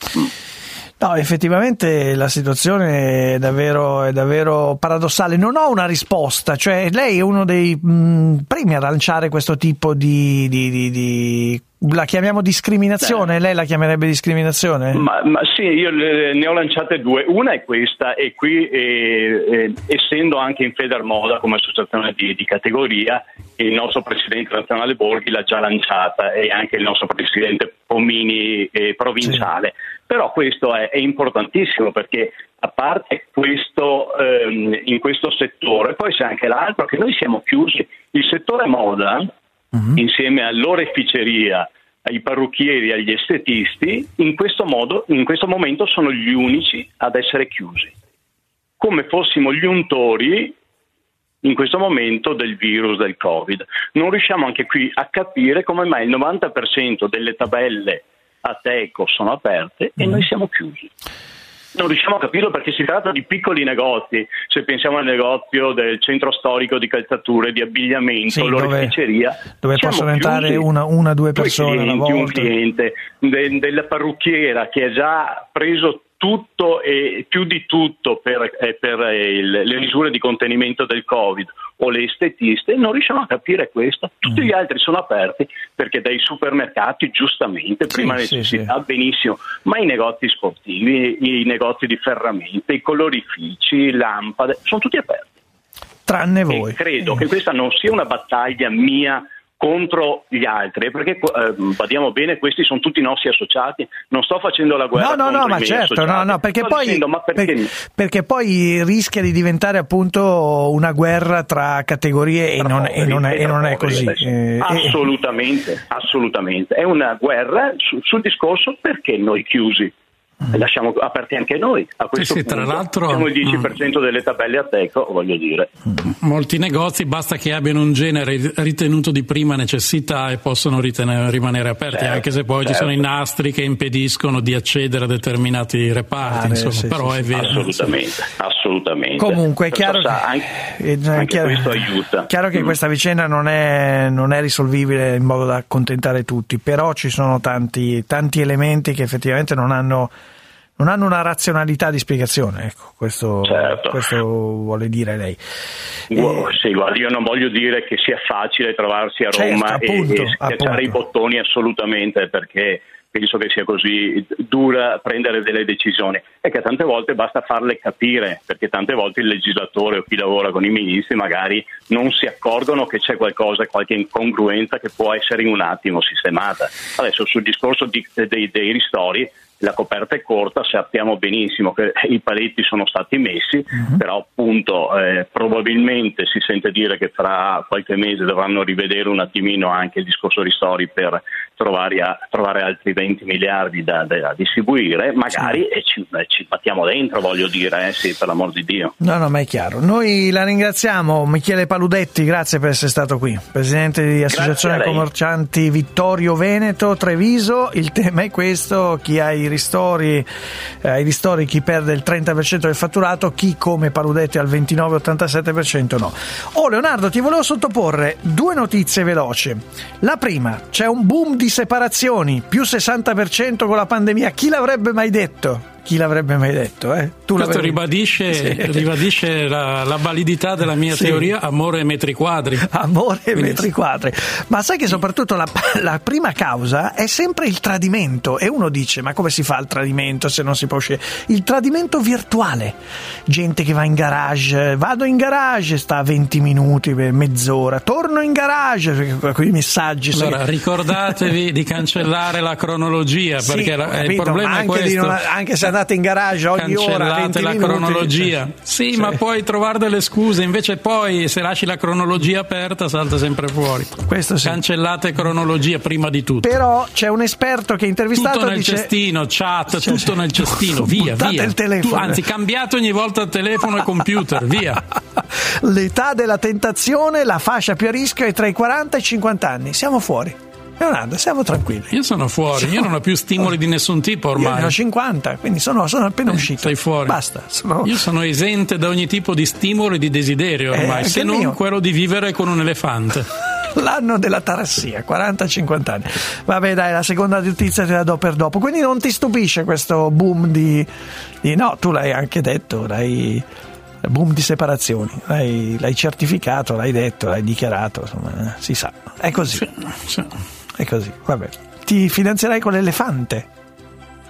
No, 1.02 1.16
effettivamente 1.16 2.14
la 2.14 2.28
situazione 2.28 3.36
è 3.36 3.40
davvero, 3.40 4.04
è 4.04 4.12
davvero 4.12 4.76
paradossale. 4.76 5.38
Non 5.38 5.56
ho 5.56 5.72
una 5.72 5.86
risposta, 5.86 6.58
cioè 6.58 6.90
lei 6.92 7.20
è 7.20 7.22
uno 7.22 7.46
dei 7.46 7.74
mh, 7.74 8.40
primi 8.46 8.76
a 8.76 8.80
lanciare 8.82 9.30
questo 9.30 9.56
tipo 9.56 9.94
di, 9.94 10.50
di, 10.50 10.70
di, 10.70 10.90
di- 10.90 11.64
la 11.88 12.06
chiamiamo 12.06 12.42
discriminazione? 12.42 13.40
Lei 13.40 13.54
la 13.54 13.64
chiamerebbe 13.64 14.06
discriminazione? 14.06 14.94
Ma, 14.94 15.22
ma 15.24 15.40
sì, 15.56 15.62
io 15.62 15.92
ne 15.92 16.46
ho 16.46 16.54
lanciate 16.54 17.00
due. 17.00 17.24
Una 17.28 17.54
è 17.54 17.64
questa, 17.64 18.16
e 18.16 18.34
qui 18.36 18.68
eh, 18.68 19.46
eh, 19.50 19.74
essendo 19.88 20.38
anche 20.38 20.64
in 20.64 20.74
Federmoda 20.74 21.40
come 21.40 21.56
associazione 21.56 22.14
di, 22.16 22.36
di 22.36 22.44
categoria, 22.44 23.24
il 23.56 23.74
nostro 23.74 24.02
presidente 24.02 24.54
nazionale 24.54 24.96
Borghi 24.96 25.30
l'ha 25.30 25.44
già 25.44 25.60
lanciata 25.60 26.34
e 26.34 26.50
anche 26.50 26.76
il 26.76 26.84
nostro 26.84 27.08
presidente 27.08 27.74
Pomini 27.86 28.66
eh, 28.72 28.96
provinciale. 28.96 29.74
Però 30.06 30.32
questo 30.32 30.76
è, 30.76 30.90
è 30.90 30.98
importantissimo 30.98 31.92
perché 31.92 32.34
a 32.60 32.68
parte 32.68 33.28
questo 33.32 34.18
ehm, 34.18 34.82
in 34.84 35.00
questo 35.00 35.32
settore, 35.32 35.94
poi 35.94 36.12
c'è 36.12 36.26
anche 36.26 36.48
l'altro 36.48 36.86
che 36.86 36.98
noi 36.98 37.14
siamo 37.14 37.42
chiusi. 37.42 37.88
Il 38.12 38.26
settore 38.30 38.68
moda, 38.68 39.26
insieme 39.96 40.44
all'oreficeria, 40.44 41.70
ai 42.02 42.22
parrucchieri, 42.22 42.92
agli 42.92 43.12
estetisti, 43.12 44.08
in 44.18 44.36
questo, 44.36 44.66
modo, 44.66 45.06
in 45.10 45.24
questo 45.26 45.48
momento 45.48 45.86
sono 45.86 46.12
gli 46.12 46.34
unici 46.34 46.90
ad 46.98 47.16
essere 47.16 47.48
chiusi. 47.48 47.92
Come 48.78 49.04
fossimo 49.04 49.54
gli 49.54 49.66
untori 49.66 50.56
in 51.42 51.54
questo 51.54 51.78
momento 51.78 52.34
del 52.34 52.58
virus 52.58 52.98
del 52.98 53.16
Covid. 53.16 53.66
Non 53.94 54.10
riusciamo 54.10 54.46
anche 54.46 54.66
qui 54.66 54.90
a 54.94 55.06
capire 55.06 55.64
come 55.64 55.86
mai 55.86 56.08
il 56.08 56.16
90% 56.16 57.08
delle 57.08 57.34
tabelle 57.34 58.04
a 58.42 58.60
Teco 58.62 59.06
sono 59.08 59.32
aperte 59.32 59.92
e 59.96 60.06
noi 60.06 60.24
siamo 60.24 60.48
chiusi. 60.48 60.90
Non 61.80 61.88
riusciamo 61.88 62.18
a 62.18 62.20
capirlo 62.20 62.52
perché 62.52 62.72
si 62.74 62.84
tratta 62.84 63.12
di 63.12 63.24
piccoli 63.24 63.64
negozi. 63.64 64.28
Se 64.48 64.64
pensiamo 64.64 64.98
al 64.98 65.06
negozio 65.06 65.72
del 65.72 66.02
centro 66.02 66.32
storico 66.32 66.78
di 66.78 66.88
calzature, 66.88 67.54
di 67.54 67.62
abbigliamento, 67.62 68.30
Sì, 68.30 68.42
dove- 68.42 68.50
l'oreficeria, 68.66 69.32
Dove 69.60 69.76
siamo 69.78 69.94
possono 69.94 70.12
entrare 70.12 70.56
una, 70.58 70.84
una 70.84 71.14
due 71.14 71.32
persone 71.32 71.82
alla 71.82 71.94
clienti, 71.94 72.12
un 72.12 72.18
volta. 72.20 72.42
cliente, 72.42 72.94
de- 73.20 73.60
della 73.60 73.84
parrucchiera 73.84 74.68
che 74.68 74.84
ha 74.84 74.92
già 74.92 75.48
preso 75.52 76.04
tutto 76.20 76.82
e 76.82 77.26
più 77.30 77.46
di 77.46 77.66
tutto 77.66 78.18
per, 78.18 78.52
eh, 78.60 78.74
per, 78.74 79.00
eh, 79.02 79.38
il- 79.38 79.50
le 79.64 79.80
misure 79.80 80.12
di 80.12 80.20
contenimento 80.20 80.86
del 80.86 81.06
Covid 81.06 81.48
o 81.78 81.90
le 81.90 82.04
estetiste, 82.04 82.76
non 82.76 82.92
riusciamo 82.92 83.22
a 83.22 83.26
capire 83.26 83.70
questo. 83.70 84.12
Tutti 84.20 84.42
Mm. 84.42 84.44
gli 84.44 84.52
altri 84.52 84.80
sono 84.80 84.98
aperti 84.98 85.48
perché 85.74 86.02
dai 86.02 86.20
supermercati, 86.20 87.10
giustamente, 87.10 87.88
prima 87.88 88.18
sì, 88.18 88.36
necessità, 88.36 88.80
benissimo, 88.80 89.40
ma 89.64 89.78
i 89.80 89.86
negozi 89.86 90.28
sportivi, 90.28 91.40
i 91.40 91.46
negozi 91.46 91.88
di 91.88 91.96
ferramenta, 91.96 92.74
i 92.74 92.82
colorifici, 92.82 93.92
lampade, 93.92 94.58
sono 94.64 94.82
tutti 94.82 94.98
aperti. 94.98 95.28
Tranne 96.04 96.42
E 96.42 96.44
voi. 96.44 96.74
credo 96.74 97.16
che 97.16 97.28
questa 97.28 97.54
non 97.54 97.72
sia 97.72 97.94
una 97.94 98.04
battaglia 98.06 98.70
mia 98.70 99.24
contro 99.60 100.24
gli 100.30 100.46
altri, 100.46 100.90
perché 100.90 101.20
eh, 101.20 101.54
badiamo 101.76 102.14
bene, 102.14 102.38
questi 102.40 102.64
sono 102.64 102.80
tutti 102.80 103.00
i 103.00 103.04
nostri 103.04 103.28
associati, 103.28 103.86
non 104.08 104.24
sto 104.24 104.40
facendo 104.40 104.78
la 104.78 104.88
guerra 104.88 105.10
No, 105.10 105.16
no, 105.16 105.24
contro 105.24 105.40
no, 105.40 105.46
i 105.46 105.50
ma 105.50 105.60
certo, 105.66 106.06
no, 106.06 106.24
no, 106.24 106.40
perché 106.40 106.62
poi, 106.62 106.86
dicendo, 106.86 107.22
perché 107.26 107.54
per- 107.54 107.70
perché 107.94 108.24
poi 108.24 108.82
rischia 108.86 109.22
di 109.22 109.34
diventare 109.34 109.78
appunto 109.78 110.70
una 110.72 110.94
guerra 110.94 111.44
tra 111.44 111.84
categorie 111.84 112.54
e 112.54 112.62
non, 112.64 112.88
e 112.90 113.04
non 113.04 113.26
è, 113.26 113.38
e 113.38 113.46
non 113.46 113.66
è 113.66 113.76
così. 113.76 114.06
Eh, 114.06 114.60
Assolutamente, 114.62 115.84
assolutamente. 115.90 116.76
È 116.76 116.84
una 116.84 117.18
guerra 117.20 117.74
su- 117.76 118.00
sul 118.02 118.22
discorso 118.22 118.78
perché 118.80 119.18
noi 119.18 119.44
chiusi. 119.44 119.92
Mm. 120.42 120.56
Lasciamo 120.56 120.94
aperti 121.00 121.36
anche 121.36 121.58
noi. 121.58 121.86
A 121.98 122.06
questo 122.08 122.36
sì, 122.36 122.44
tra 122.46 122.56
punto 122.58 122.72
l'altro- 122.72 123.06
mm. 123.08 123.10
siamo 123.10 123.28
il 123.28 123.34
10% 123.60 124.00
delle 124.02 124.22
tabelle 124.24 124.58
a 124.60 124.64
teco, 124.64 125.06
voglio 125.12 125.36
dire. 125.36 125.70
Molti 126.20 126.58
negozi 126.58 127.06
basta 127.06 127.36
che 127.36 127.52
abbiano 127.54 127.82
un 127.82 127.92
genere 127.94 128.54
ritenuto 128.56 129.12
di 129.12 129.24
prima 129.24 129.56
necessità 129.58 130.30
e 130.32 130.38
possono 130.38 130.80
ritene- 130.80 131.30
rimanere 131.30 131.68
aperti, 131.70 131.98
Certo, 132.00 132.14
anche 132.14 132.32
se 132.32 132.44
poi 132.46 132.62
ci 132.62 132.68
certo. 132.74 132.84
sono 132.84 132.94
i 132.94 133.00
nastri 133.00 133.52
che 133.52 133.64
impediscono 133.64 134.40
di 134.40 134.54
accedere 134.54 135.04
a 135.04 135.08
determinati 135.08 135.92
reparti. 135.92 136.46
Ah, 136.46 136.50
insomma, 136.50 136.72
sì, 136.72 136.88
però 136.88 137.12
sì, 137.12 137.20
è 137.20 137.24
sì. 137.24 137.30
vero. 137.34 137.48
Assolutamente, 137.48 138.24
assolutamente. 138.38 139.18
Comunque 139.18 139.68
è 139.68 139.72
chiaro 139.72 140.02
sa, 140.02 140.20
che- 140.20 140.26
anche, 140.26 141.02
eh, 141.04 141.10
anche 141.10 141.26
chiaro- 141.26 141.48
questo 141.48 141.70
aiuta. 141.70 142.26
Chiaro 142.28 142.50
che 142.50 142.62
Mm. 142.62 142.66
questa 142.66 142.88
vicenda 142.88 143.28
non 143.28 143.48
è, 143.50 144.08
non 144.10 144.32
è 144.34 144.40
risolvibile 144.42 145.16
in 145.16 145.24
modo 145.26 145.46
da 145.46 145.56
accontentare 145.58 146.24
tutti, 146.24 146.58
però 146.60 146.94
ci 146.94 147.10
sono 147.10 147.40
tanti, 147.42 148.06
tanti 148.06 148.40
elementi 148.42 148.94
che 148.94 149.04
effettivamente 149.04 149.54
non 149.56 149.72
hanno, 149.72 150.10
non 150.80 150.88
hanno 150.88 151.06
una 151.06 151.22
razionalità 151.22 151.92
di 151.92 152.00
spiegazione. 152.00 152.68
Ecco, 152.68 152.94
questo, 152.98 153.44
Certo. 153.44 153.90
questo 153.90 154.24
vuole 154.26 154.88
dire 154.90 155.18
lei. 155.18 155.36
Gu- 156.08 156.50
Sì, 156.62 156.72
guarda, 156.74 156.98
io 156.98 157.10
non 157.10 157.24
voglio 157.24 157.50
dire 157.50 157.84
che 157.84 157.98
sia 157.98 158.18
facile 158.26 158.74
trovarsi 158.74 159.24
a 159.24 159.30
Certo, 159.30 159.52
Roma 159.52 159.78
e- 159.78 159.86
appunto, 159.86 160.14
e, 160.22 160.28
schiacciare 160.28 160.54
appunto. 160.56 160.82
i 160.82 160.88
bottoni 160.90 161.40
assolutamente 161.40 162.28
perché 162.30 162.82
penso 163.12 163.38
che 163.40 163.50
sia 163.50 163.64
così 163.64 164.24
dura 164.38 165.00
prendere 165.00 165.42
delle 165.42 165.66
decisioni 165.66 166.22
e 166.40 166.50
che 166.52 166.62
tante 166.62 166.84
volte 166.84 167.16
basta 167.16 167.42
farle 167.42 167.80
capire 167.80 168.40
perché 168.46 168.70
tante 168.70 168.94
volte 168.94 169.22
il 169.22 169.28
legislatore 169.28 169.98
o 169.98 170.04
chi 170.08 170.16
lavora 170.16 170.52
con 170.52 170.64
i 170.64 170.70
ministri 170.70 171.16
magari 171.16 171.66
non 171.88 172.12
si 172.12 172.28
accorgono 172.28 172.86
che 172.86 173.00
c'è 173.00 173.18
qualcosa, 173.18 173.66
qualche 173.66 173.96
incongruenza 173.96 174.78
che 174.80 174.92
può 174.96 175.12
essere 175.14 175.42
in 175.42 175.48
un 175.50 175.60
attimo 175.62 176.02
sistemata. 176.02 176.70
Adesso 176.98 177.26
sul 177.26 177.42
discorso 177.42 177.86
di- 177.86 178.06
dei, 178.14 178.50
dei 178.52 178.72
ristori 178.72 179.30
la 179.60 179.74
coperta 179.74 180.16
è 180.16 180.22
corta, 180.22 180.64
sappiamo 180.64 181.18
benissimo 181.18 181.74
che 181.74 181.92
i 182.10 182.20
paletti 182.20 182.64
sono 182.64 182.86
stati 182.86 183.18
messi, 183.18 183.66
però 183.98 184.18
appunto 184.18 184.98
eh, 184.98 185.28
probabilmente 185.32 186.26
si 186.26 186.40
sente 186.40 186.72
dire 186.72 186.98
che 186.98 187.10
fra 187.14 187.66
qualche 187.68 187.96
mese 187.96 188.24
dovranno 188.24 188.64
rivedere 188.64 189.10
un 189.10 189.20
attimino 189.20 189.70
anche 189.70 190.00
il 190.00 190.06
discorso 190.06 190.42
ristori 190.42 190.88
per 190.88 191.22
trovare, 191.56 192.00
a- 192.00 192.18
trovare 192.30 192.62
altri 192.62 192.94
20 192.94 193.26
miliardi 193.26 193.84
da, 193.84 194.06
da 194.06 194.34
distribuire, 194.36 195.12
magari 195.12 195.68
e 195.68 195.84
ci, 195.84 196.06
e 196.10 196.26
ci 196.28 196.46
battiamo 196.48 196.86
dentro, 196.86 197.20
voglio 197.20 197.50
dire, 197.50 197.90
eh, 197.90 197.92
sì, 197.92 198.16
per 198.18 198.30
l'amor 198.30 198.54
di 198.54 198.64
Dio. 198.64 198.94
No, 198.98 199.18
no, 199.18 199.30
ma 199.30 199.42
è 199.42 199.46
chiaro. 199.46 199.82
Noi 199.82 200.30
la 200.32 200.46
ringraziamo, 200.46 201.26
Michele 201.26 201.68
Paludetti, 201.68 202.24
grazie 202.24 202.60
per 202.60 202.70
essere 202.70 202.90
stato 202.90 203.18
qui. 203.18 203.38
Presidente 203.52 204.08
di 204.08 204.24
Associazione. 204.24 204.84
Commercianti 204.84 205.70
Vittorio 205.70 206.36
Veneto, 206.36 206.96
Treviso. 206.96 207.72
Il 207.74 207.92
tema 207.92 208.24
è 208.24 208.32
questo, 208.32 208.98
chi 209.04 209.20
ha 209.20 209.34
i 209.34 209.49
ristori, 209.50 210.26
eh, 210.82 211.02
i 211.02 211.04
ristori 211.04 211.46
chi 211.46 211.62
perde 211.62 211.94
il 211.94 212.04
30% 212.06 212.68
del 212.68 212.76
fatturato, 212.76 213.34
chi 213.34 213.56
come 213.58 213.92
Paludetti 213.92 214.38
al 214.38 214.48
29-87% 214.48 215.98
no. 215.98 216.14
Oh 216.54 216.70
Leonardo, 216.70 217.10
ti 217.10 217.20
volevo 217.20 217.44
sottoporre 217.44 218.18
due 218.22 218.56
notizie 218.56 219.04
veloci. 219.04 219.56
La 220.00 220.18
prima, 220.18 220.62
c'è 220.70 220.88
un 220.88 221.06
boom 221.06 221.36
di 221.36 221.50
separazioni, 221.50 222.42
più 222.48 222.62
60% 222.62 223.66
con 223.66 223.76
la 223.76 223.86
pandemia. 223.86 224.30
Chi 224.32 224.50
l'avrebbe 224.50 224.94
mai 224.94 225.10
detto? 225.10 225.78
Chi 225.90 225.98
l'avrebbe 225.98 226.38
mai 226.38 226.52
detto? 226.54 226.94
Eh? 226.94 227.10
Tu 227.26 227.34
Questo 227.34 227.60
ribadisce, 227.60 228.32
Sì. 228.32 228.54
ribadisce 228.72 229.48
la, 229.48 229.84
la 229.84 229.96
validità 229.96 230.54
della 230.54 230.76
mia 230.76 230.94
Sì. 230.96 231.06
teoria 231.06 231.40
amore 231.42 231.80
ai 231.80 231.84
metri 231.84 232.14
quadri. 232.14 232.60
Amore 232.70 233.22
e 233.24 233.34
metri 233.34 233.72
quadri. 233.72 234.12
Ma 234.50 234.62
sai 234.62 234.78
che 234.78 234.86
soprattutto 234.86 235.34
la, 235.36 235.48
la 235.82 236.00
prima 236.00 236.32
causa 236.32 236.94
è 236.94 237.08
sempre 237.08 237.48
il 237.48 237.60
tradimento. 237.60 238.38
E 238.38 238.48
uno 238.48 238.70
dice: 238.70 239.02
Ma 239.02 239.14
come 239.14 239.32
si 239.32 239.42
fa 239.42 239.58
il 239.58 239.66
tradimento 239.66 240.30
se 240.30 240.44
non 240.44 240.56
si 240.56 240.68
può 240.68 240.78
uscire? 240.78 241.02
Il 241.30 241.42
tradimento 241.44 242.00
virtuale. 242.00 242.76
Gente 243.26 243.64
che 243.64 243.74
va 243.74 243.84
in 243.84 243.96
garage, 243.96 244.76
vado 244.76 245.06
in 245.06 245.18
garage, 245.18 245.80
sta 245.80 245.98
a 245.98 246.04
20 246.04 246.40
minuti, 246.40 246.94
mezz'ora, 246.94 247.80
torno 247.80 248.22
in 248.22 248.32
garage, 248.32 249.18
con 249.34 249.44
i 249.44 249.50
messaggi. 249.50 250.12
Allora, 250.12 250.46
ricordatevi 250.46 251.52
di 251.52 251.64
cancellare 251.64 252.42
la 252.42 252.56
cronologia, 252.56 253.40
Sì, 253.40 253.54
perché 253.54 253.76
la- 253.76 254.02
eh, 254.04 254.06
il 254.06 254.16
problema 254.16 254.50
ma 254.50 254.60
è 254.62 254.66
questo. 254.66 255.02
non- 255.02 255.18
anche 255.36 255.56
se 255.56 255.66
andate 255.66 255.78
in 255.90 256.02
garage 256.02 256.48
ogni 256.48 256.76
ora, 256.76 257.16
20 257.16 257.22
Cancellate 257.22 257.42
la 257.42 257.50
minuti, 257.52 257.68
cronologia. 257.68 258.40
cioè, 258.46 258.54
Sì, 258.62 258.92
sì. 258.94 259.00
ma 259.00 259.12
puoi 259.12 259.44
trovare 259.44 259.80
delle 259.80 260.02
scuse, 260.02 260.44
invece 260.44 260.78
poi 260.78 261.28
se 261.28 261.42
lasci 261.42 261.66
la 261.66 261.78
cronologia 261.78 262.40
aperta 262.42 262.88
salta 262.88 263.18
sempre 263.18 263.48
fuori. 263.48 263.88
Questo 264.06 264.38
sì. 264.38 264.48
Cancellate 264.48 265.12
cronologia 265.12 265.80
prima 265.80 266.10
di 266.10 266.24
tutto. 266.24 266.48
Però 266.48 266.86
c'è 266.94 267.08
un 267.08 267.22
esperto 267.22 267.76
che 267.76 267.86
è 267.86 267.88
intervistato 267.88 268.38
Tutto 268.40 268.50
nel 268.50 268.58
dice 268.60 268.76
cestino, 268.78 269.26
chat, 269.28 269.80
tutto 269.80 270.16
nel 270.16 270.32
cestino, 270.32 270.84
via, 270.84 271.16
via. 271.16 271.44
il 271.44 271.54
telefono. 271.54 271.96
Tu- 271.96 272.02
anzi, 272.02 272.22
cambiate 272.22 272.76
ogni 272.76 272.92
volta 272.92 273.26
telefono 273.28 273.78
e 273.78 273.84
computer, 273.84 274.46
via. 274.46 274.84
L'età 275.62 276.14
della 276.14 276.38
tentazione, 276.38 277.24
la 277.24 277.40
fascia 277.40 277.76
più 277.76 277.88
a 277.88 277.92
rischio 277.92 278.26
è 278.26 278.34
tra 278.34 278.48
i 278.48 278.54
40 278.54 278.98
e 278.98 279.00
i 279.00 279.04
50 279.04 279.50
anni. 279.50 279.74
Siamo 279.74 280.00
fuori. 280.00 280.48
Leonardo, 280.80 281.18
siamo 281.18 281.44
tranquilli. 281.44 281.86
Io 281.90 282.04
sono 282.04 282.28
fuori, 282.30 282.68
io 282.70 282.82
non 282.82 282.94
ho 282.94 283.00
più 283.02 283.14
stimoli 283.16 283.58
di 283.58 283.68
nessun 283.68 284.00
tipo 284.02 284.30
Io 284.32 284.38
ne 284.38 284.46
ormai. 284.48 284.64
ho 284.64 284.70
50, 284.72 285.38
quindi 285.38 285.60
sono, 285.60 285.88
sono 285.88 286.06
appena 286.06 286.32
uscito. 286.32 286.62
Sei 286.62 286.76
fuori. 286.76 287.06
Basta. 287.08 287.44
Sono... 287.48 287.84
Io 287.86 287.98
sono 287.98 288.22
esente 288.22 288.78
da 288.78 288.88
ogni 288.88 289.06
tipo 289.06 289.34
di 289.34 289.46
stimolo 289.46 289.96
e 289.96 289.98
di 290.00 290.10
desiderio 290.10 290.74
Eh, 290.74 290.80
ormai, 290.80 290.98
anche 290.98 291.10
se 291.10 291.24
non 291.24 291.38
mio. 291.40 291.52
quello 291.52 291.80
di 291.80 291.92
vivere 291.92 292.32
con 292.32 292.48
un 292.48 292.62
elefante. 292.62 293.26
L'anno 293.76 294.18
della 294.18 294.42
tarassia, 294.42 295.04
40-50 295.08 295.92
anni. 295.92 296.04
Vabbè, 296.46 296.74
dai, 296.74 296.92
la 296.94 297.04
seconda 297.04 297.40
notizia 297.42 297.86
te 297.86 297.92
la 297.92 298.04
do 298.04 298.18
per 298.18 298.34
dopo. 298.36 298.58
Quindi 298.60 298.80
non 298.80 299.00
ti 299.00 299.12
stupisce 299.12 299.64
questo 299.66 300.10
boom 300.10 300.48
di. 300.48 300.84
di- 301.42 301.56
no, 301.56 301.76
tu 301.80 301.92
l'hai 301.92 302.12
anche 302.12 302.42
detto, 302.42 302.88
l'hai. 302.88 303.44
Boom 304.08 304.32
di 304.34 304.42
separazioni, 304.42 305.12
l'hai, 305.26 305.76
l'hai 305.78 305.94
certificato, 305.94 306.78
l'hai 306.78 306.94
detto, 306.94 307.28
l'hai 307.28 307.44
dichiarato, 307.44 308.00
insomma, 308.02 308.56
eh, 308.56 308.62
si 308.62 308.74
sa. 308.74 308.92
È 309.18 309.30
così. 309.30 309.60
È 310.80 310.86
così, 310.86 311.12
vabbè. 311.26 311.50
Ti 311.84 312.08
finanzierai 312.08 312.60
con 312.62 312.72
l'elefante. 312.72 313.48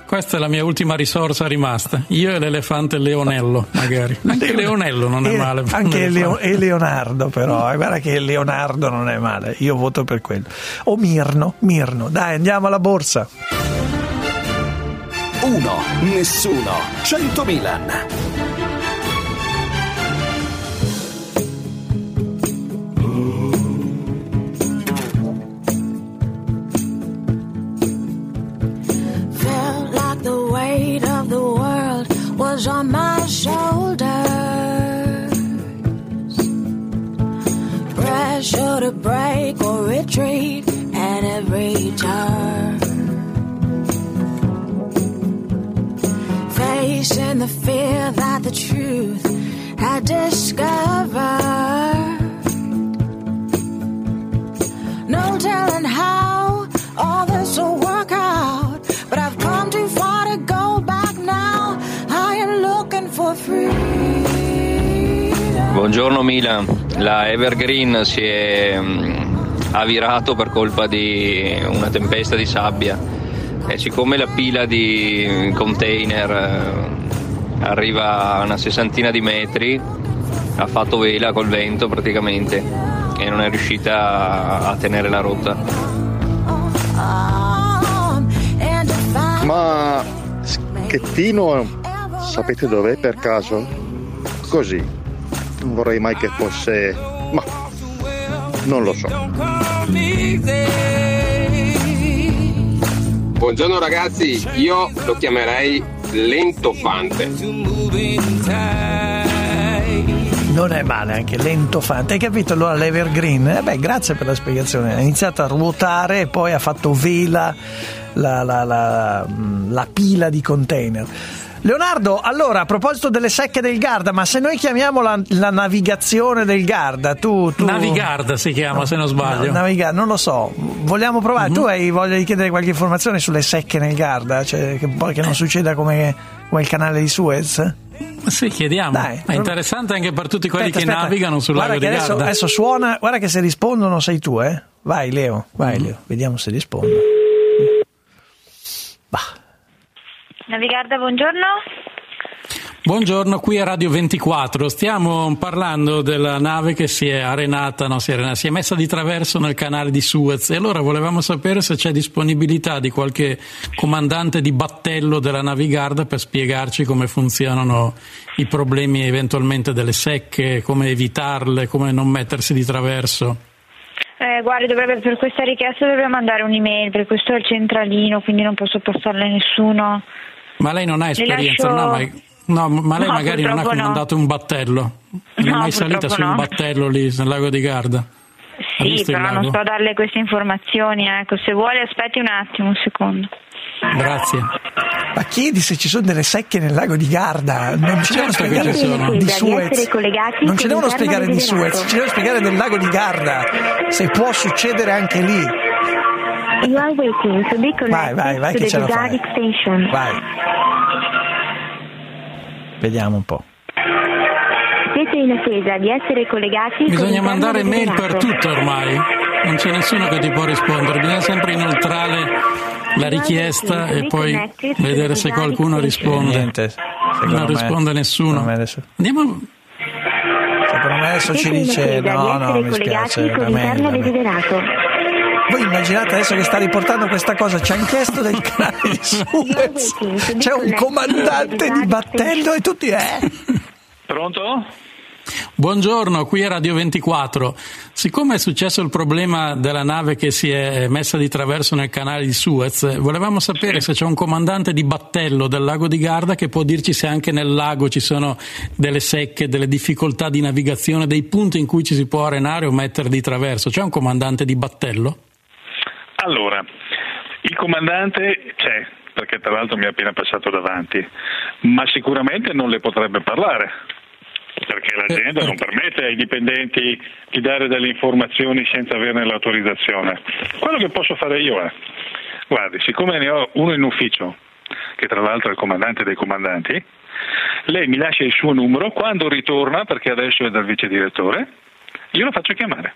Questa 0.08 0.38
è 0.38 0.40
la 0.40 0.48
mia 0.48 0.66
ultima 0.66 0.96
risorsa 0.96 1.46
rimasta. 1.46 2.02
Io 2.08 2.32
e 2.32 2.40
l'elefante 2.40 2.98
Leonello, 2.98 3.68
magari. 3.74 4.18
Anche 4.26 4.56
Leonello 4.56 5.08
non 5.08 5.28
è 5.28 5.34
E- 5.34 5.38
male. 5.38 5.64
Anche. 5.70 6.10
Leo- 6.10 6.40
e 6.40 6.58
Leonardo, 6.58 7.28
però. 7.30 7.72
eh, 7.72 7.76
Guarda 7.76 8.00
che 8.00 8.18
Leonardo 8.20 8.90
non 8.90 9.08
è 9.08 9.20
male. 9.20 9.54
Io 9.60 9.76
voto 9.76 10.04
per 10.06 10.22
quello. 10.22 10.46
O 10.86 10.98
Mirno, 10.98 11.54
Mirno. 11.60 12.10
Dai, 12.10 12.34
andiamo 12.34 12.66
alla 12.66 12.80
borsa. 12.80 13.28
Uno, 15.44 15.74
nessuno, 16.02 16.72
100 17.04 17.46
Milan. 17.46 17.86
Retreat 40.20 40.68
at 40.94 41.24
every 41.24 41.94
turn. 41.98 42.80
Facing 46.52 47.40
the 47.40 47.48
fear 47.48 48.12
that 48.12 48.44
the 48.44 48.52
truth 48.52 49.24
had 49.80 50.06
discovered. 50.06 51.20
No 55.08 55.38
telling 55.40 55.86
how 55.86 56.68
all 56.98 57.26
this 57.26 57.58
will 57.58 57.80
work 57.80 58.12
out. 58.12 58.80
But 59.10 59.20
I've 59.20 59.38
come 59.38 59.70
too 59.72 59.88
far 59.88 60.26
to 60.26 60.38
go 60.38 60.82
back 60.82 61.16
now. 61.18 61.78
I 62.10 62.36
am 62.36 62.62
looking 62.62 63.08
for 63.10 63.36
freedom. 63.36 63.88
Buongiorno 65.74 66.24
Milan, 66.24 66.66
la 66.98 67.30
Evergreen 67.30 68.02
si 68.04 68.22
è 68.22 68.78
mm, 68.78 69.19
mm, 69.70 69.76
avvirato 69.76 70.36
per 70.36 70.50
colpa 70.50 70.88
di 70.88 71.58
una 71.68 71.90
tempesta 71.90 72.36
di 72.36 72.46
sabbia 72.46 72.98
e 73.68 73.78
siccome 73.78 74.18
la 74.18 74.28
pila 74.28 74.66
di 74.66 75.52
container 75.56 76.32
eh, 76.32 77.66
arriva 77.66 78.34
a 78.36 78.44
una 78.44 78.58
sessantina 78.58 79.12
di 79.12 79.22
metri 79.22 79.80
ha 80.56 80.68
fatto 80.68 80.98
vela 80.98 81.32
col 81.32 81.48
vento 81.48 81.88
praticamente 81.88 82.58
e 83.18 83.30
non 83.30 83.42
è 83.42 83.50
riuscita 83.50 84.70
a 84.70 84.76
tenere 84.76 85.10
la 85.10 85.20
rotta. 85.20 85.56
Ma 89.44 90.04
Schettino 90.42 91.66
sapete 92.22 92.68
dov'è 92.68 92.98
per 92.98 93.16
caso? 93.16 93.66
Così. 94.48 94.84
Non 95.62 95.76
vorrei 95.76 96.00
mai 96.00 96.16
che 96.16 96.28
fosse. 96.28 96.96
Ma 97.32 97.44
non 98.70 98.84
lo 98.84 98.94
so. 98.94 99.08
Buongiorno 103.40 103.80
ragazzi, 103.80 104.48
io 104.56 104.92
lo 105.06 105.14
chiamerei 105.16 105.82
lentofante. 106.12 107.26
Non 110.52 110.72
è 110.74 110.84
male 110.84 111.14
anche 111.14 111.38
lento 111.38 111.80
fante. 111.80 112.14
Hai 112.14 112.20
capito 112.20 112.54
allora 112.54 112.74
l'Evergreen? 112.74 113.48
Eh 113.48 113.62
beh, 113.62 113.80
grazie 113.80 114.14
per 114.16 114.28
la 114.28 114.36
spiegazione. 114.36 114.94
Ha 114.94 115.00
iniziato 115.00 115.42
a 115.42 115.48
ruotare 115.48 116.22
e 116.22 116.28
poi 116.28 116.52
ha 116.52 116.60
fatto 116.60 116.94
vela 116.94 117.56
la, 118.14 118.44
la- 118.44 118.64
la- 118.66 119.26
mm, 119.28 119.72
la 119.72 119.88
pila 119.92 120.30
di 120.30 120.42
container. 120.42 121.06
Leonardo, 121.62 122.20
allora 122.20 122.62
a 122.62 122.66
proposito 122.66 123.10
delle 123.10 123.28
secche 123.30 123.60
del 123.62 123.78
Garda, 123.78 124.12
ma 124.14 124.24
se 124.26 124.40
noi 124.40 124.58
chiamiamo 124.58 125.02
la, 125.02 125.20
la 125.30 125.50
navigazione 125.52 126.46
del 126.46 126.64
Garda, 126.64 127.16
tu. 127.16 127.52
tu... 127.54 127.66
Navigarda 127.66 128.38
si 128.38 128.52
chiama, 128.54 128.86
se 128.86 128.96
non 128.96 129.08
sbaglio. 129.08 129.48
No, 129.48 129.52
Naviga- 129.52 129.92
non 129.92 130.08
lo 130.08 130.16
so, 130.18 130.52
vogliamo 130.56 131.20
provare. 131.22 131.52
Tu 131.52 131.62
hai 131.64 131.90
voglia 131.90 132.16
di 132.16 132.24
chiedere 132.24 132.50
qualche 132.50 132.70
informazione 132.70 133.20
sulle 133.20 133.42
secche 133.42 133.78
nel 133.78 133.94
Garda? 133.94 134.44
Cioè, 134.44 134.78
che 134.80 134.88
poi 134.88 135.14
che 135.14 135.22
non 135.22 135.36
succeda 135.36 135.76
come, 135.76 136.16
come 136.48 136.62
il 136.62 136.68
canale 136.68 137.02
di 137.02 137.10
Suez? 137.10 137.74
Sì, 138.28 138.48
chiediamo. 138.48 138.92
Dai. 138.92 139.22
è 139.26 139.34
interessante 139.36 139.94
anche 139.94 140.14
per 140.14 140.28
tutti 140.30 140.48
quelli 140.48 140.68
Aspetta, 140.68 140.86
che 140.86 140.90
aspetta. 140.92 141.08
navigano 141.10 141.40
sul 141.42 141.56
guarda 141.56 141.74
lago 141.74 141.86
di 141.86 141.92
adesso, 141.92 142.08
Garda. 142.10 142.24
adesso 142.24 142.48
suona, 142.48 142.98
guarda 143.00 143.18
che 143.18 143.28
se 143.28 143.42
rispondono 143.42 144.00
sei 144.00 144.20
tu, 144.20 144.40
eh? 144.40 144.62
Vai 144.84 145.12
Leo, 145.12 145.48
vai 145.52 145.78
Mm. 145.78 145.84
Leo, 145.84 145.96
vediamo 146.06 146.38
se 146.38 146.52
rispondono. 146.52 146.94
Navigarda, 150.50 150.98
buongiorno. 150.98 151.46
Buongiorno, 152.84 153.40
qui 153.40 153.58
è 153.58 153.64
Radio 153.64 153.92
24. 153.92 154.68
Stiamo 154.68 155.38
parlando 155.38 156.02
della 156.02 156.40
nave 156.40 156.74
che 156.74 156.88
si 156.88 157.08
è 157.08 157.20
arenata, 157.20 157.86
no, 157.88 158.00
si 158.00 158.10
è, 158.10 158.14
arenata, 158.16 158.34
si 158.34 158.48
è 158.48 158.50
messa 158.50 158.74
di 158.74 158.88
traverso 158.88 159.38
nel 159.38 159.54
canale 159.54 159.92
di 159.92 160.02
Suez 160.02 160.50
e 160.50 160.56
allora 160.56 160.82
volevamo 160.82 161.22
sapere 161.22 161.62
se 161.62 161.76
c'è 161.76 161.92
disponibilità 161.92 162.80
di 162.80 162.90
qualche 162.90 163.38
comandante 163.76 164.42
di 164.42 164.52
battello 164.52 165.20
della 165.20 165.44
Navigarda 165.44 166.06
per 166.06 166.18
spiegarci 166.18 166.84
come 166.84 167.06
funzionano 167.06 167.94
i 168.38 168.48
problemi 168.48 169.04
eventualmente 169.04 169.72
delle 169.72 169.94
secche, 169.94 170.64
come 170.64 170.88
evitarle, 170.88 171.68
come 171.68 171.92
non 171.92 172.08
mettersi 172.08 172.56
di 172.56 172.66
traverso. 172.66 173.38
Eh, 174.18 174.42
guardi, 174.42 174.66
dovrebbe, 174.66 174.98
per 174.98 175.16
questa 175.18 175.44
richiesta 175.44 175.86
dovrebbe 175.86 176.08
mandare 176.08 176.42
un'email, 176.42 176.90
perché 176.90 177.06
questo 177.06 177.34
è 177.34 177.38
il 177.38 177.46
centralino, 177.46 178.22
quindi 178.22 178.42
non 178.42 178.56
posso 178.56 178.80
passarle 178.80 179.26
a 179.26 179.28
nessuno. 179.28 180.02
Ma 180.60 180.72
lei 180.74 180.86
non 180.86 181.02
ha 181.02 181.10
esperienza, 181.10 181.70
lascio- 181.70 181.86
no? 181.86 181.92
Ma, 181.92 182.68
no, 182.68 182.70
ma 182.82 182.98
lei 182.98 183.08
No, 183.08 183.14
magari 183.14 183.42
non 183.44 183.52
ha 183.52 183.62
purtroppo 183.62 183.76
no. 183.76 183.82
comandato 183.82 184.16
un 184.16 184.26
battello. 184.26 184.82
Non 185.12 185.22
è 185.36 185.50
No, 185.50 185.58
mai 185.58 185.72
salita 185.72 186.10
su 186.10 186.22
un 186.22 186.36
battello 186.36 186.88
lì 186.88 187.14
nel 187.18 187.28
lago 187.28 187.50
di 187.50 187.60
Garda? 187.62 188.04
Sì, 188.78 189.04
però 189.06 189.32
non 189.32 189.46
sto 189.46 189.60
a 189.60 189.64
darle 189.64 189.94
queste 189.94 190.20
informazioni, 190.20 191.08
ecco. 191.08 191.38
Se 191.38 191.54
vuole 191.54 191.82
aspetti 191.82 192.20
un 192.20 192.28
attimo, 192.28 192.70
un 192.70 192.76
secondo. 192.84 193.28
Grazie. 193.96 194.40
Ma 195.16 195.24
chiedi 195.24 195.62
se 195.62 195.78
ci 195.78 195.88
sono 195.88 196.06
delle 196.06 196.24
secche 196.24 196.60
nel 196.60 196.74
lago 196.74 196.98
di 196.98 197.08
Garda. 197.08 197.76
Non 197.78 198.04
ci 198.04 198.14
devono 198.14 198.32
Certo 198.34 198.44
spiegare 198.46 198.72
di 199.18 199.30
Suez. 199.30 199.90
Non 200.42 200.58
ci 200.58 200.68
devono 200.68 200.90
spiegare 200.90 201.26
di. 201.28 201.40
Suez, 201.40 201.86
ci 201.88 201.94
devono 201.94 202.10
spiegare 202.12 202.40
del 202.42 202.58
lago 202.58 202.78
di 202.78 202.88
Garda. 202.90 203.44
Se 203.88 204.08
può 204.10 204.32
succedere 204.34 204.92
anche 204.92 205.22
lì. 205.22 205.42
You 206.68 206.78
are 206.78 206.94
waiting 206.94 207.44
to 207.50 207.58
be 207.60 207.72
connected 207.78 207.90
Vai, 207.92 208.14
vai, 208.14 208.40
vai 208.40 208.54
to 208.54 208.60
che 208.60 208.66
the. 208.70 208.80
Gigadic 208.86 209.22
Station. 209.32 209.90
Vai. 209.92 210.22
Vediamo 212.80 213.16
un 213.18 213.24
po'. 213.24 213.44
Siete 214.94 215.18
in 215.18 215.32
attesa 215.32 215.78
di 215.78 215.90
essere 215.90 216.28
collegati 216.28 216.84
Bisogna 216.86 217.22
mandare 217.22 217.64
mail 217.64 217.92
per 217.94 218.16
tutto 218.16 218.50
ormai. 218.50 218.96
Non 219.46 219.56
c'è 219.56 219.72
nessuno 219.72 220.08
che 220.08 220.20
ti 220.20 220.30
può 220.32 220.44
rispondere, 220.46 221.00
bisogna 221.00 221.22
sempre 221.22 221.54
inoltrare 221.54 222.26
la 222.96 223.08
richiesta 223.08 223.88
e 223.88 224.06
poi 224.08 224.38
vedere 224.78 225.16
se 225.16 225.32
qualcuno 225.32 225.80
risponde. 225.80 226.36
Niente, 226.36 226.74
Non 227.26 227.42
me- 227.42 227.46
risponde 227.48 227.94
nessuno. 227.94 228.40
Andiamo. 228.40 229.40
Secondo 230.68 230.96
me 230.98 231.08
adesso 231.08 231.36
ci 231.36 231.50
dice 231.52 232.00
no, 232.02 232.38
no, 232.38 232.62
mi 232.62 232.72
spiace, 232.74 233.32
collegati 233.32 234.89
Voi 235.50 235.62
immaginate 235.62 236.14
adesso 236.14 236.36
che 236.36 236.44
sta 236.44 236.58
riportando 236.58 237.08
questa 237.08 237.36
cosa, 237.36 237.60
ci 237.60 237.72
hanno 237.72 237.86
chiesto 237.86 238.22
del 238.22 238.40
canale 238.40 238.78
di 238.84 239.00
Suez, 239.02 239.96
c'è 240.38 240.54
un 240.54 240.74
comandante 240.74 241.72
di 241.72 241.86
battello 241.88 242.54
e 242.54 242.60
tutti 242.60 242.90
eh. 242.90 243.32
Pronto? 244.06 244.42
Buongiorno, 245.56 246.26
qui 246.26 246.42
è 246.42 246.48
Radio 246.48 246.74
24. 246.76 247.56
Siccome 247.94 248.36
è 248.36 248.38
successo 248.38 248.82
il 248.82 248.90
problema 248.90 249.56
della 249.56 249.84
nave 249.84 250.16
che 250.16 250.32
si 250.32 250.50
è 250.50 250.88
messa 250.88 251.18
di 251.18 251.28
traverso 251.28 251.76
nel 251.76 251.90
canale 251.90 252.26
di 252.26 252.34
Suez, 252.34 252.98
volevamo 252.98 253.40
sapere 253.40 253.82
se 253.82 253.94
c'è 253.94 254.06
un 254.06 254.14
comandante 254.14 254.72
di 254.72 254.84
battello 254.84 255.48
del 255.48 255.64
lago 255.64 255.88
di 255.88 255.98
Garda 255.98 256.36
che 256.36 256.50
può 256.50 256.64
dirci 256.64 256.94
se 256.94 257.08
anche 257.08 257.32
nel 257.32 257.54
lago 257.54 257.90
ci 257.90 258.00
sono 258.00 258.38
delle 258.76 259.00
secche, 259.00 259.50
delle 259.50 259.68
difficoltà 259.68 260.30
di 260.30 260.42
navigazione, 260.42 261.08
dei 261.08 261.24
punti 261.24 261.60
in 261.60 261.66
cui 261.66 261.84
ci 261.84 261.96
si 261.96 262.06
può 262.06 262.26
arenare 262.26 262.66
o 262.66 262.72
mettere 262.72 263.10
di 263.10 263.22
traverso. 263.22 263.70
C'è 263.70 263.82
un 263.82 263.90
comandante 263.90 264.46
di 264.46 264.56
battello? 264.56 265.18
Allora, 266.22 266.64
il 267.42 267.56
comandante 267.56 268.54
c'è, 268.58 268.86
perché 269.14 269.40
tra 269.40 269.52
l'altro 269.52 269.78
mi 269.78 269.86
è 269.86 269.88
appena 269.88 270.12
passato 270.12 270.50
davanti, 270.50 271.08
ma 271.62 271.88
sicuramente 271.88 272.52
non 272.52 272.70
le 272.70 272.82
potrebbe 272.82 273.22
parlare, 273.22 273.72
perché 274.68 274.96
l'azienda 274.98 275.46
non 275.46 275.56
permette 275.56 276.04
ai 276.04 276.16
dipendenti 276.16 277.02
di 277.30 277.40
dare 277.40 277.70
delle 277.70 277.88
informazioni 277.88 278.66
senza 278.66 278.96
averne 278.96 279.26
l'autorizzazione. 279.26 280.20
Quello 280.60 280.78
che 280.78 280.90
posso 280.90 281.16
fare 281.16 281.40
io 281.40 281.62
è, 281.62 281.72
guardi, 282.48 282.82
siccome 282.82 283.18
ne 283.18 283.30
ho 283.30 283.50
uno 283.54 283.74
in 283.74 283.84
ufficio, 283.84 284.36
che 284.96 285.08
tra 285.08 285.22
l'altro 285.22 285.50
è 285.50 285.52
il 285.52 285.58
comandante 285.58 286.04
dei 286.04 286.16
comandanti, 286.16 286.84
lei 287.66 287.88
mi 287.88 287.96
lascia 287.96 288.26
il 288.26 288.34
suo 288.34 288.52
numero, 288.52 288.92
quando 288.92 289.30
ritorna, 289.30 289.86
perché 289.86 290.12
adesso 290.12 290.46
è 290.46 290.50
dal 290.50 290.66
vice 290.66 290.90
direttore, 290.90 291.48
io 292.12 292.26
lo 292.26 292.32
faccio 292.32 292.54
chiamare. 292.54 292.94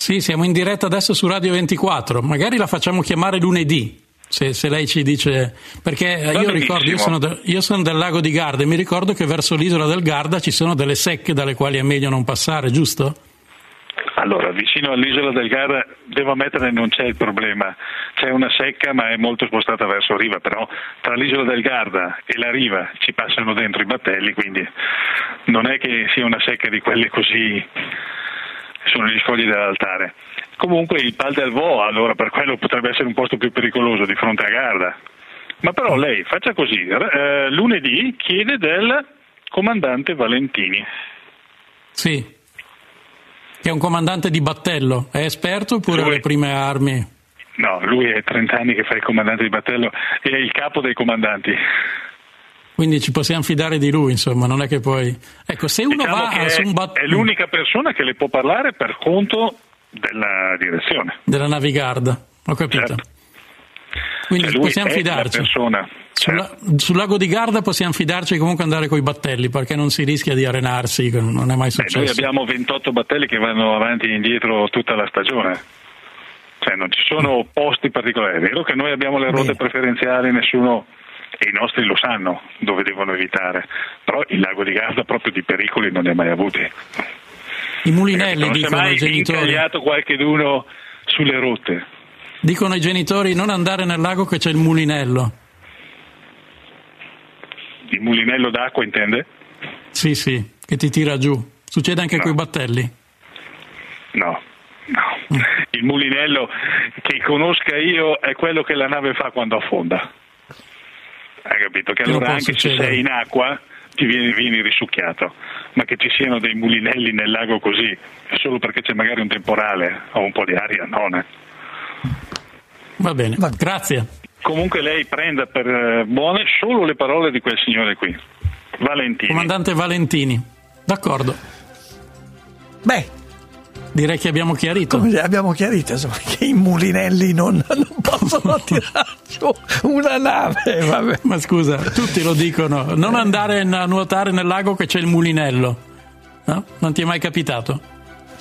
Sì, 0.00 0.22
siamo 0.22 0.44
in 0.44 0.52
diretta 0.52 0.86
adesso 0.86 1.12
su 1.12 1.28
Radio 1.28 1.52
24, 1.52 2.22
magari 2.22 2.56
la 2.56 2.66
facciamo 2.66 3.02
chiamare 3.02 3.38
lunedì. 3.38 4.00
Se, 4.26 4.54
se 4.54 4.70
lei 4.70 4.86
ci 4.86 5.02
dice 5.02 5.54
perché 5.82 6.22
eh, 6.22 6.32
Va 6.32 6.40
io 6.40 6.50
ricordo 6.50 6.88
io 6.88 6.96
sono, 6.96 7.18
de- 7.18 7.40
io 7.42 7.60
sono 7.60 7.82
del 7.82 7.98
lago 7.98 8.20
di 8.20 8.30
Garda 8.30 8.62
e 8.62 8.66
mi 8.66 8.76
ricordo 8.76 9.12
che 9.12 9.26
verso 9.26 9.56
l'isola 9.56 9.84
del 9.84 10.00
Garda 10.00 10.40
ci 10.40 10.52
sono 10.52 10.74
delle 10.74 10.94
secche 10.94 11.34
dalle 11.34 11.54
quali 11.54 11.76
è 11.76 11.82
meglio 11.82 12.08
non 12.08 12.24
passare, 12.24 12.70
giusto? 12.70 13.14
Allora, 14.14 14.52
vicino 14.52 14.92
all'isola 14.92 15.32
del 15.32 15.48
Garda, 15.48 15.84
devo 16.06 16.32
ammettere 16.32 16.70
non 16.70 16.88
c'è 16.88 17.04
il 17.04 17.16
problema, 17.16 17.76
c'è 18.14 18.30
una 18.30 18.48
secca 18.56 18.94
ma 18.94 19.10
è 19.10 19.18
molto 19.18 19.44
spostata 19.46 19.84
verso 19.84 20.16
riva, 20.16 20.40
però 20.40 20.66
tra 21.02 21.14
l'isola 21.14 21.44
del 21.44 21.60
Garda 21.60 22.20
e 22.24 22.38
la 22.38 22.50
riva 22.50 22.90
ci 23.00 23.12
passano 23.12 23.52
dentro 23.52 23.82
i 23.82 23.86
battelli, 23.86 24.32
quindi 24.32 24.66
non 25.46 25.66
è 25.66 25.76
che 25.76 26.06
sia 26.14 26.24
una 26.24 26.40
secca 26.40 26.70
di 26.70 26.80
quelle 26.80 27.10
così, 27.10 27.62
sono 28.86 29.06
gli 29.06 29.18
scogli 29.20 29.44
dell'altare. 29.44 30.14
Comunque 30.56 31.00
il 31.00 31.14
Pal 31.14 31.32
del 31.32 31.50
Vo, 31.50 31.82
allora 31.82 32.14
per 32.14 32.30
quello 32.30 32.56
potrebbe 32.56 32.90
essere 32.90 33.06
un 33.06 33.14
posto 33.14 33.36
più 33.36 33.50
pericoloso 33.50 34.04
di 34.04 34.14
fronte 34.14 34.44
a 34.44 34.48
Garda. 34.48 34.96
Ma 35.60 35.72
però 35.72 35.96
lei 35.96 36.22
faccia 36.24 36.54
così, 36.54 36.86
eh, 36.86 37.50
lunedì 37.50 38.14
chiede 38.16 38.56
del 38.56 39.06
comandante 39.48 40.14
Valentini. 40.14 40.84
Sì. 41.90 42.38
Che 43.60 43.68
è 43.68 43.72
un 43.72 43.78
comandante 43.78 44.30
di 44.30 44.40
battello, 44.40 45.08
è 45.12 45.18
esperto 45.18 45.76
oppure 45.76 46.02
alle 46.02 46.20
prime 46.20 46.50
armi? 46.52 47.18
No, 47.56 47.78
lui 47.84 48.10
è 48.10 48.22
30 48.22 48.56
anni 48.56 48.74
che 48.74 48.84
fa 48.84 48.94
il 48.94 49.02
comandante 49.02 49.42
di 49.42 49.50
battello 49.50 49.90
e 50.22 50.30
è 50.30 50.38
il 50.38 50.50
capo 50.50 50.80
dei 50.80 50.94
comandanti. 50.94 51.54
Quindi 52.80 52.98
ci 53.02 53.12
possiamo 53.12 53.42
fidare 53.42 53.76
di 53.76 53.90
lui, 53.90 54.12
insomma, 54.12 54.46
non 54.46 54.62
è 54.62 54.66
che 54.66 54.80
poi... 54.80 55.14
Ecco, 55.44 55.68
se 55.68 55.84
uno 55.84 55.96
Diciamo 55.96 56.16
va 56.16 56.48
su 56.48 56.62
un 56.62 56.72
bat- 56.72 56.96
è 56.98 57.04
l'unica 57.04 57.46
persona 57.46 57.92
che 57.92 58.02
le 58.02 58.14
può 58.14 58.28
parlare 58.28 58.72
per 58.72 58.96
conto 58.98 59.58
della 59.90 60.56
direzione. 60.58 61.18
della 61.24 61.46
Navigarda, 61.46 62.18
ho 62.46 62.54
capito. 62.54 62.94
Quindi 64.28 64.48
Cioè, 64.48 64.60
possiamo 64.62 64.88
fidarci. 64.88 65.42
Sulla- 66.14 66.56
sul 66.76 66.96
lago 66.96 67.18
di 67.18 67.26
Garda 67.26 67.60
possiamo 67.60 67.92
fidarci 67.92 68.38
comunque 68.38 68.64
andare 68.64 68.88
coi 68.88 69.02
battelli 69.02 69.50
perché 69.50 69.76
non 69.76 69.90
si 69.90 70.02
rischia 70.04 70.34
di 70.34 70.46
arenarsi, 70.46 71.10
non 71.10 71.50
è 71.50 71.56
mai 71.56 71.70
successo. 71.70 71.98
noi 71.98 72.08
abbiamo 72.08 72.46
28 72.46 72.92
battelli 72.92 73.26
che 73.26 73.36
vanno 73.36 73.76
avanti 73.76 74.06
e 74.06 74.14
indietro 74.14 74.70
tutta 74.70 74.94
la 74.94 75.06
stagione. 75.08 75.60
Cioè 76.60 76.76
non 76.76 76.90
ci 76.90 77.02
sono 77.04 77.46
posti 77.52 77.90
particolari. 77.90 78.38
È 78.38 78.40
vero 78.40 78.62
che 78.62 78.74
noi 78.74 78.90
abbiamo 78.90 79.18
le 79.18 79.30
rotte 79.30 79.54
preferenziali, 79.54 80.32
nessuno 80.32 80.86
e 81.38 81.48
i 81.48 81.52
nostri 81.52 81.84
lo 81.84 81.96
sanno 81.96 82.42
dove 82.58 82.82
devono 82.82 83.12
evitare, 83.14 83.66
però 84.04 84.20
il 84.28 84.40
lago 84.40 84.64
di 84.64 84.72
Garda 84.72 85.04
proprio 85.04 85.32
di 85.32 85.42
pericoli 85.42 85.90
non 85.90 86.02
ne 86.04 86.10
ha 86.10 86.14
mai 86.14 86.30
avuti. 86.30 86.60
I 87.84 87.90
mulinelli 87.92 88.40
non 88.40 88.50
è 88.50 88.52
dicono 88.52 88.76
mai 88.76 88.92
i 88.92 88.96
genitori. 88.96 89.38
incagliato 89.38 89.80
qualcheduno 89.80 90.66
sulle 91.06 91.38
rotte. 91.38 91.86
Dicono 92.40 92.74
i 92.74 92.80
genitori 92.80 93.34
non 93.34 93.50
andare 93.50 93.84
nel 93.84 94.00
lago 94.00 94.24
che 94.24 94.38
c'è 94.38 94.50
il 94.50 94.56
mulinello. 94.56 95.32
Il 97.90 98.00
mulinello 98.02 98.50
d'acqua 98.50 98.84
intende? 98.84 99.26
Sì, 99.90 100.14
sì, 100.14 100.42
che 100.64 100.76
ti 100.76 100.90
tira 100.90 101.16
giù. 101.18 101.32
Succede 101.64 102.00
anche 102.00 102.16
No. 102.16 102.22
coi 102.22 102.34
battelli. 102.34 102.90
No, 104.12 104.40
no. 104.86 105.36
Il 105.70 105.84
mulinello 105.84 106.48
che 107.02 107.22
conosca 107.22 107.76
io 107.76 108.18
è 108.18 108.32
quello 108.34 108.62
che 108.62 108.74
la 108.74 108.86
nave 108.88 109.14
fa 109.14 109.30
quando 109.30 109.56
affonda. 109.56 110.12
Hai 111.42 111.62
capito? 111.62 111.92
Che 111.92 112.02
non 112.04 112.16
allora 112.16 112.30
anche 112.32 112.42
se 112.42 112.52
succedere. 112.52 112.88
sei 112.88 112.98
in 113.00 113.08
acqua 113.08 113.58
ti 113.94 114.04
vieni, 114.06 114.32
vieni 114.32 114.62
risucchiato, 114.62 115.34
ma 115.74 115.84
che 115.84 115.96
ci 115.96 116.08
siano 116.16 116.38
dei 116.38 116.54
mulinelli 116.54 117.12
nel 117.12 117.30
lago 117.30 117.58
così, 117.58 117.96
solo 118.40 118.58
perché 118.58 118.82
c'è 118.82 118.94
magari 118.94 119.20
un 119.20 119.28
temporale 119.28 120.02
o 120.12 120.20
un 120.20 120.32
po' 120.32 120.44
di 120.44 120.54
aria, 120.54 120.84
no. 120.86 121.06
ne. 121.08 121.24
Va 122.96 123.14
bene, 123.14 123.36
grazie. 123.56 124.06
Comunque 124.42 124.80
lei 124.80 125.04
prenda 125.04 125.46
per 125.46 125.66
eh, 125.66 126.04
buone 126.06 126.44
solo 126.58 126.84
le 126.84 126.94
parole 126.94 127.30
di 127.30 127.40
quel 127.40 127.58
signore 127.58 127.94
qui, 127.94 128.16
Valentino. 128.78 129.32
Comandante 129.32 129.74
Valentini. 129.74 130.40
D'accordo. 130.84 131.34
Beh, 132.82 133.06
Direi 133.92 134.18
che 134.18 134.28
abbiamo 134.28 134.54
chiarito. 134.54 134.98
come 134.98 135.18
abbiamo 135.18 135.52
chiarito 135.52 135.92
insomma, 135.92 136.16
che 136.24 136.44
i 136.44 136.52
mulinelli 136.52 137.32
non, 137.32 137.62
non 137.68 137.88
possono 138.00 138.60
tirare 138.64 139.08
giù 139.28 139.50
una 139.82 140.16
nave. 140.18 140.80
Vabbè. 140.84 141.20
Ma 141.22 141.38
scusa, 141.40 141.76
tutti 141.76 142.22
lo 142.22 142.34
dicono, 142.34 142.94
non 142.94 143.14
andare 143.14 143.60
a 143.60 143.86
nuotare 143.86 144.30
nel 144.30 144.46
lago 144.46 144.74
che 144.74 144.86
c'è 144.86 144.98
il 144.98 145.06
mulinello. 145.06 145.88
No? 146.44 146.64
Non 146.78 146.92
ti 146.92 147.02
è 147.02 147.04
mai 147.04 147.18
capitato? 147.18 147.98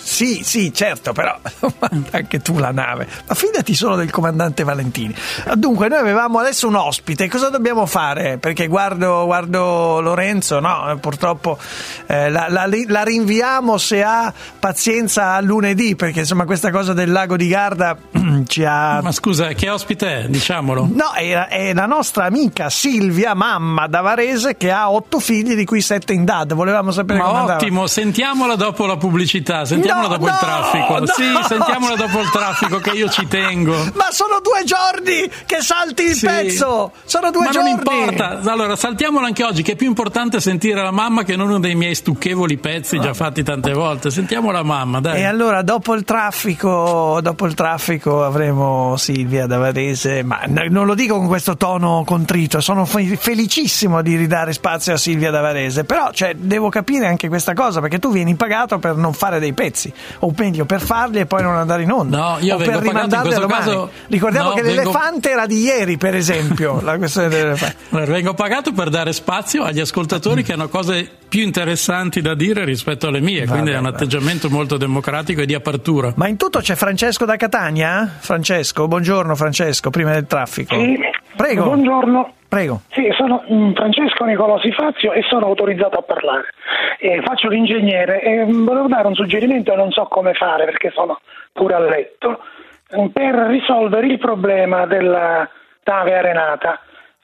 Sì, 0.09 0.41
sì, 0.43 0.73
certo, 0.73 1.13
però 1.13 1.37
anche 2.11 2.39
tu 2.41 2.57
la 2.57 2.71
nave. 2.71 3.07
Ma 3.27 3.35
fidati 3.35 3.75
solo 3.75 3.95
del 3.95 4.09
comandante 4.09 4.63
Valentini. 4.63 5.13
Dunque, 5.53 5.87
noi 5.87 5.99
avevamo 5.99 6.39
adesso 6.39 6.67
un 6.67 6.75
ospite, 6.75 7.29
cosa 7.29 7.49
dobbiamo 7.49 7.85
fare? 7.85 8.39
Perché 8.39 8.65
guardo, 8.65 9.25
guardo 9.25 10.01
Lorenzo, 10.01 10.59
no, 10.59 10.97
purtroppo 10.99 11.59
eh, 12.07 12.29
la, 12.31 12.47
la- 12.49 12.67
la 12.87 13.03
rinviamo 13.03 13.77
se 13.77 14.01
ha 14.01 14.33
pazienza 14.57 15.33
a 15.33 15.41
lunedì, 15.41 15.95
perché 15.95 16.19
insomma 16.21 16.45
questa 16.45 16.71
cosa 16.71 16.93
del 16.93 17.11
lago 17.11 17.37
di 17.37 17.47
Garda 17.47 17.95
ci 18.47 18.65
ha... 18.65 18.99
Ma 19.03 19.11
scusa, 19.11 19.49
che 19.49 19.69
ospite 19.69 20.23
è? 20.23 20.27
Diciamolo. 20.27 20.89
No, 20.91 21.11
è, 21.13 21.33
è 21.49 21.73
la 21.73 21.85
nostra 21.85 22.25
amica 22.25 22.71
Silvia, 22.71 23.35
mamma 23.35 23.85
da 23.85 24.01
Varese, 24.01 24.57
che 24.57 24.71
ha 24.71 24.89
otto 24.89 25.19
figli, 25.19 25.53
di 25.53 25.65
cui 25.65 25.81
sette 25.81 26.13
in 26.13 26.25
DAD. 26.25 26.55
Volevamo 26.55 26.89
sapere 26.91 27.19
Ma 27.19 27.25
andava. 27.27 27.55
ottimo, 27.57 27.85
sentiamola 27.85 28.55
dopo 28.55 28.87
la 28.87 28.97
pubblicità, 28.97 29.65
sentiamola 29.99 30.07
No, 30.07 30.07
dopo 30.07 30.25
il 30.25 30.31
no, 30.31 30.37
traffico. 30.39 30.99
no. 30.99 31.05
Sì, 31.07 31.47
sentiamola 31.47 31.95
dopo 31.95 32.19
il 32.19 32.29
traffico 32.29 32.77
che 32.79 32.89
io 32.91 33.09
ci 33.09 33.27
tengo. 33.27 33.73
Ma 33.93 34.07
sono 34.11 34.39
due 34.41 34.63
giorni 34.65 35.29
che 35.45 35.61
salti 35.61 36.03
il 36.03 36.15
Sì. 36.15 36.25
pezzo! 36.25 36.91
Sono 37.05 37.31
due 37.31 37.45
Ma 37.45 37.51
giorni! 37.51 37.69
non 37.71 37.79
importa, 37.79 38.39
allora 38.51 38.75
saltiamolo 38.75 39.25
anche 39.25 39.43
oggi, 39.43 39.61
che 39.63 39.73
è 39.73 39.75
più 39.75 39.87
importante 39.87 40.39
sentire 40.39 40.81
la 40.81 40.91
mamma 40.91 41.23
che 41.23 41.35
non 41.35 41.47
uno 41.49 41.59
dei 41.59 41.75
miei 41.75 41.95
stucchevoli 41.95 42.57
pezzi 42.57 42.99
già 42.99 43.13
fatti 43.13 43.43
tante 43.43 43.73
volte. 43.73 44.09
Sentiamo 44.11 44.51
la 44.51 44.63
mamma, 44.63 44.99
dai. 45.01 45.19
E 45.21 45.23
allora 45.25 45.61
dopo 45.61 45.93
il 45.93 46.03
traffico, 46.03 47.19
dopo 47.21 47.45
il 47.45 47.53
traffico 47.53 48.23
avremo 48.23 48.95
Silvia 48.97 49.45
da 49.45 49.57
Varese, 49.57 50.23
ma 50.23 50.41
non 50.47 50.85
lo 50.85 50.95
dico 50.95 51.17
con 51.17 51.27
questo 51.27 51.55
tono 51.57 52.03
contrito, 52.05 52.59
sono 52.59 52.85
fe- 52.85 53.17
felicissimo 53.17 54.01
di 54.01 54.15
ridare 54.15 54.53
spazio 54.53 54.93
a 54.93 54.97
Silvia 54.97 55.31
da 55.31 55.41
Varese, 55.41 55.83
però 55.83 56.09
cioè, 56.11 56.33
devo 56.35 56.69
capire 56.69 57.07
anche 57.07 57.27
questa 57.27 57.53
cosa 57.53 57.79
perché 57.81 57.99
tu 57.99 58.11
vieni 58.11 58.35
pagato 58.35 58.79
per 58.79 58.95
non 58.95 59.13
fare 59.13 59.39
dei 59.39 59.53
pezzi, 59.53 59.78
o 60.19 60.33
meglio 60.35 60.65
per 60.65 60.81
farli 60.81 61.19
e 61.19 61.25
poi 61.25 61.41
non 61.41 61.55
andare 61.55 61.83
in 61.83 61.91
onda, 61.91 62.17
No, 62.17 62.37
io 62.39 62.55
o 62.55 62.57
vengo 62.57 62.73
per 62.79 62.81
rimandarli 62.87 63.33
a 63.33 63.39
domani. 63.39 63.63
caso- 63.65 63.89
Ricordiamo 64.07 64.49
no, 64.49 64.55
che 64.55 64.61
vengo- 64.61 64.81
l'elefante 64.81 65.29
era 65.31 65.45
di 65.45 65.59
ieri, 65.61 65.97
per 65.97 66.15
esempio, 66.15 66.81
la 66.81 66.97
questione 66.97 67.29
dell'elefante. 67.29 67.77
Vengo 68.09 68.33
pagato 68.33 68.71
per 68.71 68.89
dare 68.89 69.13
spazio 69.13 69.63
agli 69.63 69.79
ascoltatori 69.79 70.43
che 70.43 70.53
hanno 70.53 70.67
cose 70.69 71.09
più 71.29 71.41
interessanti 71.41 72.21
da 72.21 72.33
dire 72.33 72.63
rispetto 72.65 73.07
alle 73.07 73.19
mie, 73.21 73.45
quindi 73.45 73.71
è 73.71 73.77
un 73.77 73.85
atteggiamento 73.85 74.49
molto 74.49 74.77
democratico 74.77 75.41
e 75.41 75.45
di 75.45 75.53
apertura. 75.53 76.11
Ma 76.15 76.27
in 76.27 76.37
tutto 76.37 76.59
c'è 76.59 76.75
Francesco 76.75 77.25
da 77.25 77.35
Catania? 77.35 78.17
Francesco, 78.19 78.87
buongiorno 78.87 79.35
Francesco, 79.35 79.89
prima 79.91 80.11
del 80.13 80.25
traffico. 80.27 80.75
Sì. 80.75 80.97
Prego. 81.39 81.63
Buongiorno. 81.63 82.33
Prego. 82.49 82.81
Sì, 82.91 83.09
sono 83.15 83.45
mm, 83.49 83.71
Francesco 83.71 84.25
Nicolosi 84.25 84.73
Fazio 84.73 85.13
e 85.13 85.21
sono 85.21 85.45
autorizzato 85.45 85.99
a 85.99 86.01
parlare. 86.01 86.47
Eh, 86.99 87.21
faccio 87.23 87.47
l'ingegnere 87.47 88.21
e 88.21 88.43
mm, 88.43 88.65
volevo 88.65 88.87
dare 88.87 89.07
un 89.07 89.15
suggerimento 89.15 89.71
e 89.71 89.77
non 89.77 89.89
so 89.91 90.03
come 90.07 90.33
fare 90.33 90.65
perché 90.65 90.91
sono 90.93 91.21
pure 91.53 91.75
a 91.75 91.79
letto 91.79 92.41
mm, 92.93 93.05
per 93.07 93.35
risolvere 93.35 94.07
il 94.07 94.17
problema 94.17 94.85
della 94.85 95.49
nave 95.85 96.17
arenata. 96.17 96.81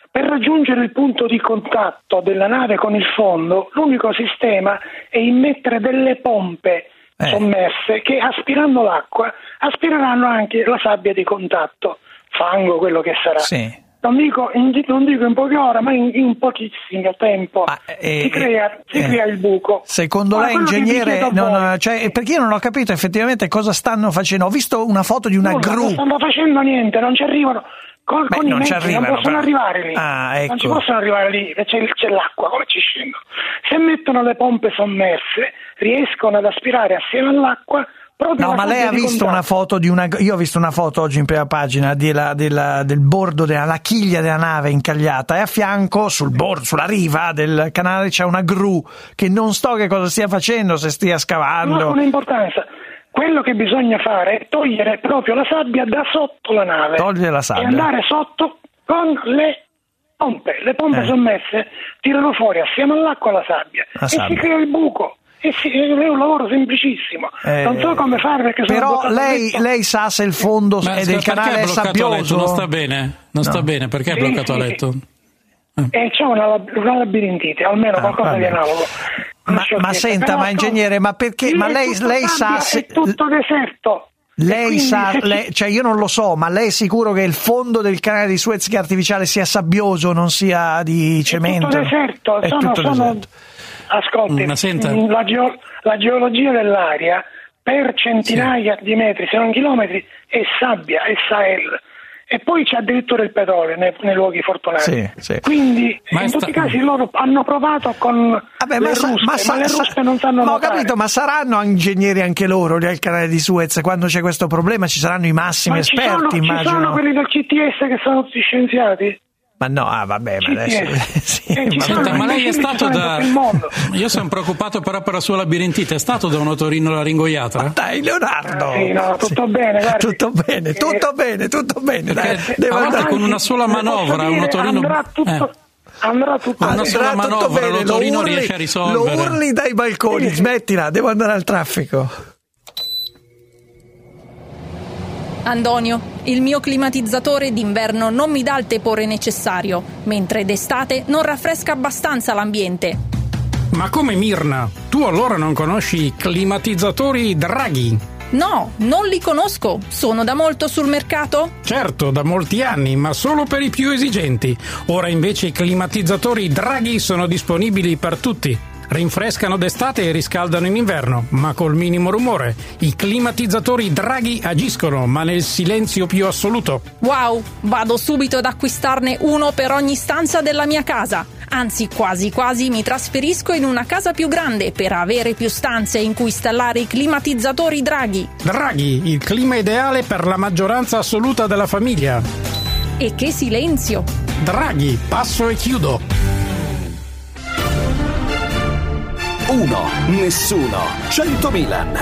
Per 0.09 0.23
raggiungere 0.23 0.81
il 0.81 0.93
punto 0.93 1.25
di 1.25 1.37
contatto 1.37 2.21
della 2.21 2.47
nave 2.47 2.77
con 2.77 2.95
il 2.95 3.03
fondo, 3.17 3.69
l'unico 3.73 4.13
sistema 4.13 4.79
è 5.09 5.17
immettere 5.17 5.81
delle 5.81 6.15
pompe 6.21 6.89
Eh. 7.17 7.25
sommerse 7.25 8.01
che 8.01 8.17
aspirando 8.19 8.81
l'acqua 8.81 9.33
aspireranno 9.59 10.25
anche 10.25 10.63
la 10.65 10.79
sabbia 10.81 11.13
di 11.13 11.25
contatto, 11.25 11.99
fango, 12.29 12.77
quello 12.77 13.01
che 13.01 13.13
sarà. 13.21 13.39
Sì. 13.39 13.83
Non 14.05 14.17
dico, 14.17 14.51
in, 14.53 14.83
non 14.85 15.03
dico 15.05 15.25
in 15.25 15.33
poche 15.33 15.57
ore, 15.57 15.81
ma 15.81 15.91
in, 15.91 16.11
in 16.13 16.37
pochissimo 16.37 17.15
tempo 17.17 17.65
eh, 17.99 18.21
si, 18.21 18.29
crea, 18.29 18.77
si 18.85 18.99
eh, 18.99 19.03
crea 19.07 19.25
il 19.25 19.37
buco. 19.37 19.81
Secondo 19.85 20.37
Ma 20.37 20.45
lei, 20.45 20.53
ingegnere, 20.55 21.29
non- 21.31 21.49
voi- 21.51 21.79
cioè, 21.79 22.11
perché 22.11 22.33
io 22.33 22.41
non 22.41 22.51
ho 22.51 22.59
capito 22.59 22.91
effettivamente 22.91 23.47
cosa 23.47 23.73
stanno 23.73 24.11
facendo. 24.11 24.45
Ho 24.45 24.49
visto 24.49 24.85
una 24.87 25.01
foto 25.01 25.27
di 25.27 25.37
una 25.37 25.49
Nulla, 25.51 25.67
gru. 25.67 25.81
Non 25.85 25.89
stanno 25.93 26.19
facendo 26.19 26.59
niente, 26.61 26.99
non 26.99 27.15
ci 27.15 27.23
arrivano. 27.23 27.63
Con, 28.03 28.27
Beh, 28.29 28.35
con 28.37 28.45
i 28.45 28.49
non 28.49 28.63
ci 28.63 28.71
mezzi 28.73 28.85
arrivano, 28.85 29.05
non 29.07 29.15
possono 29.15 29.35
però. 29.39 29.41
arrivare 29.47 29.87
lì. 29.87 29.93
Ah, 29.95 30.33
Non 30.47 30.57
ci 30.59 30.65
ecco. 30.67 30.75
possono 30.75 30.97
arrivare 30.99 31.29
lì, 31.31 31.53
c'è, 31.55 31.87
c'è 31.93 32.07
l'acqua, 32.09 32.49
come 32.49 32.65
ci 32.67 32.79
scendono? 32.79 33.23
Se 33.67 33.77
mettono 33.79 34.21
le 34.21 34.35
pompe 34.35 34.69
sommerse, 34.75 35.53
riescono 35.77 36.37
ad 36.37 36.45
aspirare 36.45 36.93
assieme 36.97 37.29
all'acqua 37.29 37.83
proprio 38.15 38.45
No, 38.47 38.53
ma 38.53 38.65
lei 38.65 38.83
ha 38.83 38.91
visto 38.91 39.25
una 39.25 39.41
foto 39.41 39.77
di 39.77 39.87
una. 39.89 40.07
Io 40.19 40.33
ho 40.33 40.37
visto 40.37 40.57
una 40.57 40.71
foto 40.71 41.01
oggi 41.01 41.19
in 41.19 41.25
prima 41.25 41.45
pagina 41.45 41.93
della- 41.95 42.33
della- 42.33 42.83
del 42.83 42.99
bordo 42.99 43.45
della 43.45 43.65
la 43.65 43.77
chiglia 43.77 44.21
della 44.21 44.37
nave 44.37 44.69
incagliata 44.69 45.35
e 45.37 45.39
a 45.41 45.45
fianco, 45.45 46.07
sul 46.09 46.31
bordo, 46.31 46.63
sulla 46.63 46.85
riva 46.85 47.31
del 47.33 47.69
canale, 47.71 48.09
c'è 48.09 48.23
una 48.23 48.41
gru 48.41 48.81
che 49.15 49.27
non 49.29 49.53
so 49.53 49.73
che 49.73 49.87
cosa 49.87 50.07
stia 50.09 50.27
facendo, 50.27 50.77
se 50.77 50.89
stia 50.89 51.07
Non 51.07 51.15
ha 51.15 51.19
scavando. 51.19 52.01
importanza. 52.01 52.65
Quello 53.11 53.41
che 53.41 53.53
bisogna 53.53 53.97
fare 53.99 54.37
è 54.39 54.47
togliere 54.49 54.97
proprio 54.99 55.35
la 55.35 55.45
sabbia 55.49 55.85
da 55.85 56.03
sotto 56.11 56.51
la 56.53 56.63
nave. 56.65 56.97
Togliere 56.97 57.31
la 57.31 57.41
sabbia. 57.41 57.63
E 57.63 57.65
andare 57.67 58.01
sotto 58.07 58.59
con 58.85 59.13
le 59.25 59.65
pompe. 60.17 60.57
Le 60.63 60.73
pompe 60.75 60.99
Eh. 61.01 61.05
sommerse 61.05 61.67
tirano 62.01 62.33
fuori 62.33 62.59
assieme 62.59 62.91
all'acqua 62.93 63.31
la 63.31 63.43
sabbia. 63.47 63.85
La 63.93 64.05
e 64.05 64.09
sabbia. 64.09 64.35
si 64.35 64.41
crea 64.41 64.57
il 64.57 64.67
buco. 64.67 65.17
E 65.47 65.53
si- 65.61 65.69
è 65.69 66.07
un 66.09 66.17
lavoro 66.17 66.47
semplicissimo. 66.47 67.29
Eh, 67.43 67.63
non 67.63 67.79
so 67.79 67.93
come 67.95 68.17
fare 68.17 68.43
perché 68.43 68.63
sono 68.65 68.79
Però 68.79 69.09
lei, 69.13 69.51
lei 69.59 69.83
sa 69.83 70.09
se 70.09 70.23
il 70.23 70.33
fondo 70.33 70.79
Ma 70.81 70.95
è 70.95 71.05
del 71.05 71.21
canale 71.21 71.59
è 71.59 71.63
è 71.63 71.67
sabbioso? 71.67 72.35
Non 72.37 72.47
sta 72.47 72.67
bene? 72.67 72.99
Non 73.31 73.43
No. 73.43 73.43
sta 73.43 73.61
bene, 73.61 73.87
perché 73.87 74.11
è 74.11 74.13
Sì, 74.13 74.19
bloccato 74.19 74.53
a 74.53 74.55
sì, 74.55 74.61
letto? 74.61 74.93
E 75.91 76.09
c'è 76.11 76.23
una, 76.23 76.55
una 76.55 76.97
labirintite, 76.99 77.63
almeno 77.63 77.99
qualcosa 77.99 78.33
di 78.35 78.45
Ah, 78.45 78.49
vabbè. 78.49 78.61
analogo. 78.61 78.85
Ma, 79.47 79.63
ma 79.77 79.93
senta, 79.93 80.25
Però 80.25 80.37
ma 80.39 80.49
ingegnere, 80.49 80.99
ma 80.99 81.13
perché? 81.13 81.53
Ma 81.53 81.67
è 81.67 81.71
lei, 81.73 81.93
tutto 81.93 82.07
lei 82.07 82.27
sa 82.27 82.59
se. 82.59 82.79
È 82.79 82.85
tutto 82.93 83.25
deserto. 83.27 84.09
Lei 84.37 84.79
sa, 84.79 85.11
se 85.11 85.19
lei- 85.25 85.53
cioè 85.53 85.67
io 85.69 85.81
non 85.81 85.95
lo 85.97 86.07
so, 86.07 86.35
ma 86.35 86.49
lei 86.49 86.67
è 86.67 86.71
sicuro 86.71 87.13
che 87.13 87.21
il 87.21 87.33
fondo 87.33 87.81
del 87.81 87.99
canale 88.01 88.27
di 88.27 88.37
Suez 88.37 88.67
che 88.67 88.75
è 88.75 88.79
artificiale 88.79 89.25
sia 89.25 89.45
sabbioso, 89.45 90.11
non 90.13 90.29
sia 90.29 90.81
di 90.83 91.23
cemento? 91.23 91.67
tutto 91.67 91.79
deserto, 91.79 92.41
È 92.41 92.47
sono, 92.49 92.59
tutto 92.59 92.81
sono- 92.81 92.93
deserto. 93.13 93.27
Ascolti, 93.97 94.45
Ma 94.45 94.55
senta- 94.55 94.93
mh, 94.93 95.07
la, 95.09 95.23
geo- 95.23 95.57
la 95.81 95.97
geologia 95.97 96.51
dell'aria 96.51 97.23
per 97.61 97.93
centinaia 97.95 98.77
di 98.81 98.95
metri, 98.95 99.27
se 99.29 99.37
non 99.37 99.51
chilometri, 99.51 100.05
è 100.27 100.41
sabbia, 100.59 101.03
è 101.03 101.13
Sahel. 101.27 101.79
E 102.27 102.39
poi 102.39 102.63
c'è 102.65 102.77
addirittura 102.77 103.21
il 103.21 103.31
petrolio 103.31 103.75
nei, 103.75 103.93
nei 104.01 104.15
luoghi 104.15 104.41
fortunati. 104.41 104.81
Sì, 104.81 105.09
sì. 105.17 105.39
Quindi 105.41 105.99
Ma 106.09 106.23
in 106.23 106.29
sta- 106.29 106.39
tutti 106.39 106.49
i 106.49 106.53
casi 106.53 106.79
loro 106.79 107.07
hanno 107.13 107.43
provato 107.43 107.93
con 107.99 108.31
Vabbè, 108.31 108.79
le 108.79 108.95
sa- 108.95 109.09
ruspe, 109.09 109.25
ma, 109.25 109.37
sa- 109.37 109.55
le 109.57 109.67
sa- 109.67 109.77
ruspe 109.77 110.01
non 110.01 110.17
sanno 110.17 110.43
ma 110.43 110.53
ho 110.55 110.57
capito, 110.57 110.95
ma 110.95 111.07
saranno 111.07 111.61
ingegneri 111.61 112.21
anche 112.21 112.47
loro 112.47 112.77
lì 112.77 112.87
al 112.87 112.97
canale 112.97 113.27
di 113.27 113.37
Suez? 113.39 113.79
Quando 113.81 114.07
c'è 114.07 114.21
questo 114.21 114.47
problema 114.47 114.87
ci 114.87 114.97
saranno 114.97 115.27
i 115.27 115.33
massimi 115.33 115.75
Ma 115.77 115.83
ci 115.83 115.93
esperti, 115.95 116.17
sono, 116.17 116.29
ci 116.31 116.37
immagino. 116.37 116.69
sono 116.71 116.91
quelli 116.93 117.13
del 117.13 117.27
CTS 117.27 117.77
che 117.87 117.99
sono 118.03 118.23
tutti 118.23 118.39
scienziati? 118.41 119.21
Ma 119.65 119.81
no, 119.81 119.87
ah, 119.89 120.05
vabbè, 120.05 120.37
ma 120.41 120.61
adesso. 120.61 120.83
Sì, 121.25 121.41
Eh, 121.47 121.67
sono 121.79 122.03
Senta, 122.03 122.13
ma 122.13 122.25
lei 122.25 122.45
è 122.47 122.51
stato 122.51 122.87
da. 122.89 123.17
tutto. 123.19 123.69
Io 123.93 124.07
sono 124.09 124.27
preoccupato 124.27 124.79
però 124.81 125.01
per 125.01 125.13
la 125.13 125.19
sua 125.19 125.37
labirintite. 125.37 125.95
È 125.95 125.99
stato 125.99 126.27
da 126.27 126.37
un 126.39 126.47
otorino-laringoiatra? 126.49 127.71
Dai, 127.73 128.01
Leonardo! 128.01 128.71
Sì, 128.73 128.91
no, 128.91 129.15
tutto 129.17 129.47
bene, 129.47 129.81
guardi. 129.81 130.05
Tutto 130.05 130.31
bene, 130.31 130.73
tutto 130.73 131.11
bene, 131.13 131.47
tutto 131.47 131.79
bene. 131.81 132.13
Dai, 132.13 132.29
a 132.29 132.37
volte 132.37 132.65
andare- 132.75 133.09
con 133.09 133.21
una 133.21 133.39
sola 133.39 133.65
posso 133.65 133.75
manovra, 133.81 134.27
un 134.29 134.39
otorino. 134.39 134.79
Andrà 134.79 135.03
tutto, 135.11 135.29
Eh. 135.29 135.49
andrà 135.99 136.37
tutto 136.39 136.63
Una 136.63 136.75
bene. 136.75 136.87
Andrà 136.87 137.09
tutto 137.09 137.15
manovra, 137.15 137.47
bene, 137.59 137.71
lo 137.71 137.77
l'otorino 137.81 138.19
urli, 138.19 138.33
riesce 138.33 138.53
a 138.53 138.57
risolvere. 138.57 139.15
Lo 139.15 139.21
urli 139.23 139.53
dai 139.53 139.73
balconi, 139.73 140.29
smettila, 140.29 140.89
devo 140.89 141.09
andare 141.09 141.31
al 141.33 141.43
traffico. 141.43 142.09
Antonio, 145.43 145.99
il 146.25 146.41
mio 146.41 146.59
climatizzatore 146.59 147.53
d'inverno 147.53 148.09
non 148.09 148.31
mi 148.31 148.41
dà 148.41 148.57
il 148.57 148.65
tepore 148.65 149.05
necessario, 149.05 149.83
mentre 150.03 150.43
d'estate 150.45 151.03
non 151.07 151.21
raffresca 151.21 151.73
abbastanza 151.73 152.33
l'ambiente. 152.33 152.97
Ma 153.71 153.89
come 153.89 154.15
Mirna? 154.15 154.69
Tu 154.89 155.03
allora 155.03 155.37
non 155.37 155.53
conosci 155.53 156.05
i 156.05 156.13
climatizzatori 156.15 157.35
Draghi? 157.35 157.97
No, 158.31 158.71
non 158.77 159.05
li 159.05 159.19
conosco. 159.19 159.79
Sono 159.87 160.23
da 160.23 160.33
molto 160.33 160.67
sul 160.67 160.87
mercato? 160.87 161.51
Certo, 161.63 162.09
da 162.09 162.23
molti 162.23 162.63
anni, 162.63 162.95
ma 162.95 163.13
solo 163.13 163.43
per 163.45 163.61
i 163.61 163.69
più 163.69 163.91
esigenti. 163.91 164.57
Ora 164.87 165.09
invece 165.09 165.47
i 165.47 165.51
climatizzatori 165.51 166.47
Draghi 166.47 166.99
sono 166.99 167.27
disponibili 167.27 167.97
per 167.97 168.17
tutti. 168.17 168.57
Rinfrescano 168.87 169.57
d'estate 169.57 170.03
e 170.03 170.11
riscaldano 170.11 170.67
in 170.67 170.75
inverno, 170.75 171.25
ma 171.29 171.53
col 171.53 171.75
minimo 171.75 172.09
rumore. 172.11 172.55
I 172.79 172.95
climatizzatori 172.95 173.91
Draghi 173.91 174.41
agiscono, 174.43 175.05
ma 175.05 175.23
nel 175.23 175.43
silenzio 175.43 176.05
più 176.05 176.25
assoluto. 176.25 176.81
Wow, 176.99 177.41
vado 177.61 177.97
subito 177.97 178.37
ad 178.37 178.45
acquistarne 178.45 179.17
uno 179.21 179.51
per 179.53 179.71
ogni 179.71 179.95
stanza 179.95 180.41
della 180.41 180.65
mia 180.65 180.83
casa. 180.83 181.25
Anzi, 181.49 181.87
quasi 181.87 182.31
quasi 182.31 182.69
mi 182.69 182.83
trasferisco 182.83 183.53
in 183.53 183.63
una 183.63 183.85
casa 183.85 184.11
più 184.11 184.27
grande 184.27 184.71
per 184.71 184.91
avere 184.91 185.33
più 185.33 185.49
stanze 185.49 185.99
in 185.99 186.13
cui 186.13 186.25
installare 186.25 186.79
i 186.79 186.87
climatizzatori 186.87 187.81
Draghi. 187.81 188.27
Draghi, 188.41 189.01
il 189.11 189.19
clima 189.19 189.55
ideale 189.55 190.03
per 190.03 190.25
la 190.25 190.37
maggioranza 190.37 190.97
assoluta 190.97 191.47
della 191.47 191.67
famiglia. 191.67 192.21
E 192.97 193.13
che 193.15 193.31
silenzio! 193.31 194.03
Draghi, 194.43 194.99
passo 195.07 195.47
e 195.47 195.55
chiudo. 195.55 196.14
One. 199.47 200.11
nessuno, 200.11 200.81
100 201.09 201.51
Milan. 201.51 201.95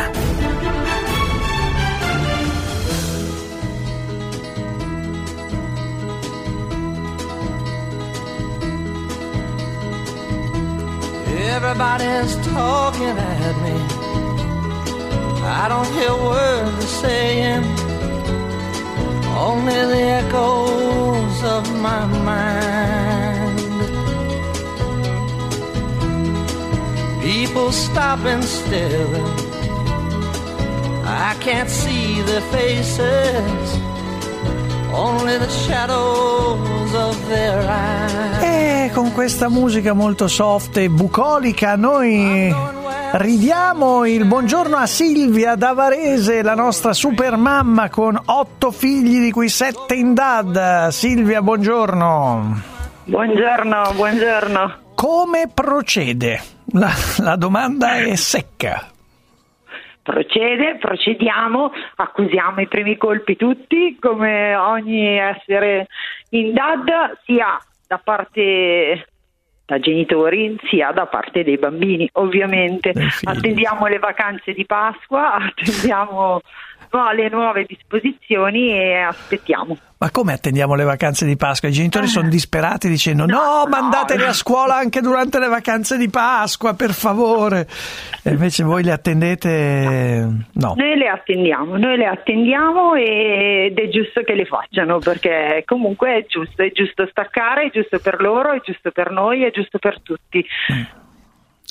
Everybody's 11.56 12.36
talking 12.48 13.18
at 13.18 13.56
me. 13.62 13.76
I 15.46 15.68
don't 15.68 15.88
hear 15.94 16.14
words 16.16 16.78
they're 16.78 16.88
saying, 17.04 17.64
only 19.38 19.80
the 19.92 20.02
echoes 20.22 21.44
of 21.44 21.64
my 21.82 22.06
mind. 22.06 23.13
People 27.24 27.72
stop 27.72 28.26
and 28.26 28.44
stare. 28.44 29.08
I 31.06 31.34
can't 31.40 31.70
see 31.70 32.22
their 32.24 32.42
faces, 32.52 33.80
only 34.92 35.38
the 35.38 35.48
shadows 35.48 36.94
of 36.94 37.18
their 37.30 37.66
eyes. 37.66 38.42
E 38.42 38.92
con 38.94 39.14
questa 39.14 39.48
musica 39.48 39.94
molto 39.94 40.28
soft 40.28 40.76
e 40.76 40.90
bucolica 40.90 41.78
noi 41.78 42.54
ridiamo 43.14 44.06
il 44.06 44.26
buongiorno 44.26 44.76
a 44.76 44.86
Silvia 44.86 45.56
da 45.56 45.72
Varese, 45.72 46.42
la 46.42 46.56
nostra 46.56 46.92
super 46.92 47.38
mamma 47.38 47.90
con 47.90 48.20
otto 48.22 48.70
figli 48.72 49.22
di 49.22 49.32
cui 49.32 49.48
sette 49.48 49.96
in 49.96 50.14
dad. 50.14 50.90
Silvia, 50.90 51.42
buongiorno. 51.42 52.62
Buongiorno, 53.06 53.92
buongiorno. 53.96 54.74
Come 54.96 55.50
procede? 55.54 56.42
La, 56.74 56.92
la 57.20 57.36
domanda 57.36 57.98
è 57.98 58.16
secca. 58.16 58.90
Procede, 60.02 60.78
procediamo, 60.80 61.72
accusiamo 61.96 62.62
i 62.62 62.68
primi 62.68 62.98
colpi 62.98 63.36
tutti, 63.36 63.96
come 64.00 64.56
ogni 64.56 65.18
essere 65.18 65.88
in 66.30 66.54
DAD, 66.54 67.20
sia 67.26 67.58
da 67.88 68.00
parte 68.04 69.08
da 69.66 69.80
genitori 69.80 70.60
sia 70.70 70.92
da 70.92 71.06
parte 71.06 71.44
dei 71.44 71.58
bambini, 71.58 72.10
ovviamente. 72.14 72.92
Attendiamo 73.24 73.88
le 73.88 74.00
vacanze 74.00 74.52
di 74.54 74.66
Pasqua, 74.66 75.36
attendiamo 75.56 76.42
no, 76.94 77.12
le 77.12 77.28
nuove 77.30 77.66
disposizioni 77.68 78.72
e 78.72 79.00
aspettiamo. 79.00 79.78
Ma 79.98 80.12
come 80.12 80.34
attendiamo 80.34 80.76
le 80.76 80.84
vacanze 80.84 81.26
di 81.26 81.36
Pasqua? 81.36 81.70
I 81.70 81.72
genitori 81.72 82.08
sono 82.08 82.28
disperati 82.28 82.90
dicendo 82.90 83.26
no, 83.26 83.66
mandateli 83.70 84.24
a 84.24 84.34
scuola 84.34 84.76
anche 84.76 85.00
durante 85.00 85.40
le 85.40 85.48
vacanze 85.48 85.98
di 85.98 86.10
Pasqua, 86.10 86.74
per 86.74 86.92
favore. 86.92 87.68
E 88.22 88.32
invece 88.32 88.64
voi 88.64 88.84
le 88.84 88.92
attendete... 88.92 90.28
No. 90.52 90.74
Noi 90.76 90.98
le 90.98 91.08
attendiamo, 91.08 91.78
noi 91.78 91.98
le 91.98 92.06
attendiamo 92.06 92.96
ed 92.96 93.78
è 93.78 93.88
giusto 93.88 94.22
che 94.24 94.34
le 94.34 94.46
facciano 94.46 95.00
perché 95.00 95.64
comunque 95.66 96.18
è 96.18 96.26
giusto, 96.28 96.62
è 96.64 96.72
giusto 96.72 97.08
staccare, 97.10 97.68
è 97.68 97.70
giusto 97.72 97.98
per 98.00 98.22
loro, 98.22 98.52
è 98.52 98.60
giusto 98.60 98.92
per 98.92 99.10
noi, 99.10 99.44
è 99.44 99.52
giusto 99.52 99.80
per 99.80 100.02
tutti. 100.02 100.46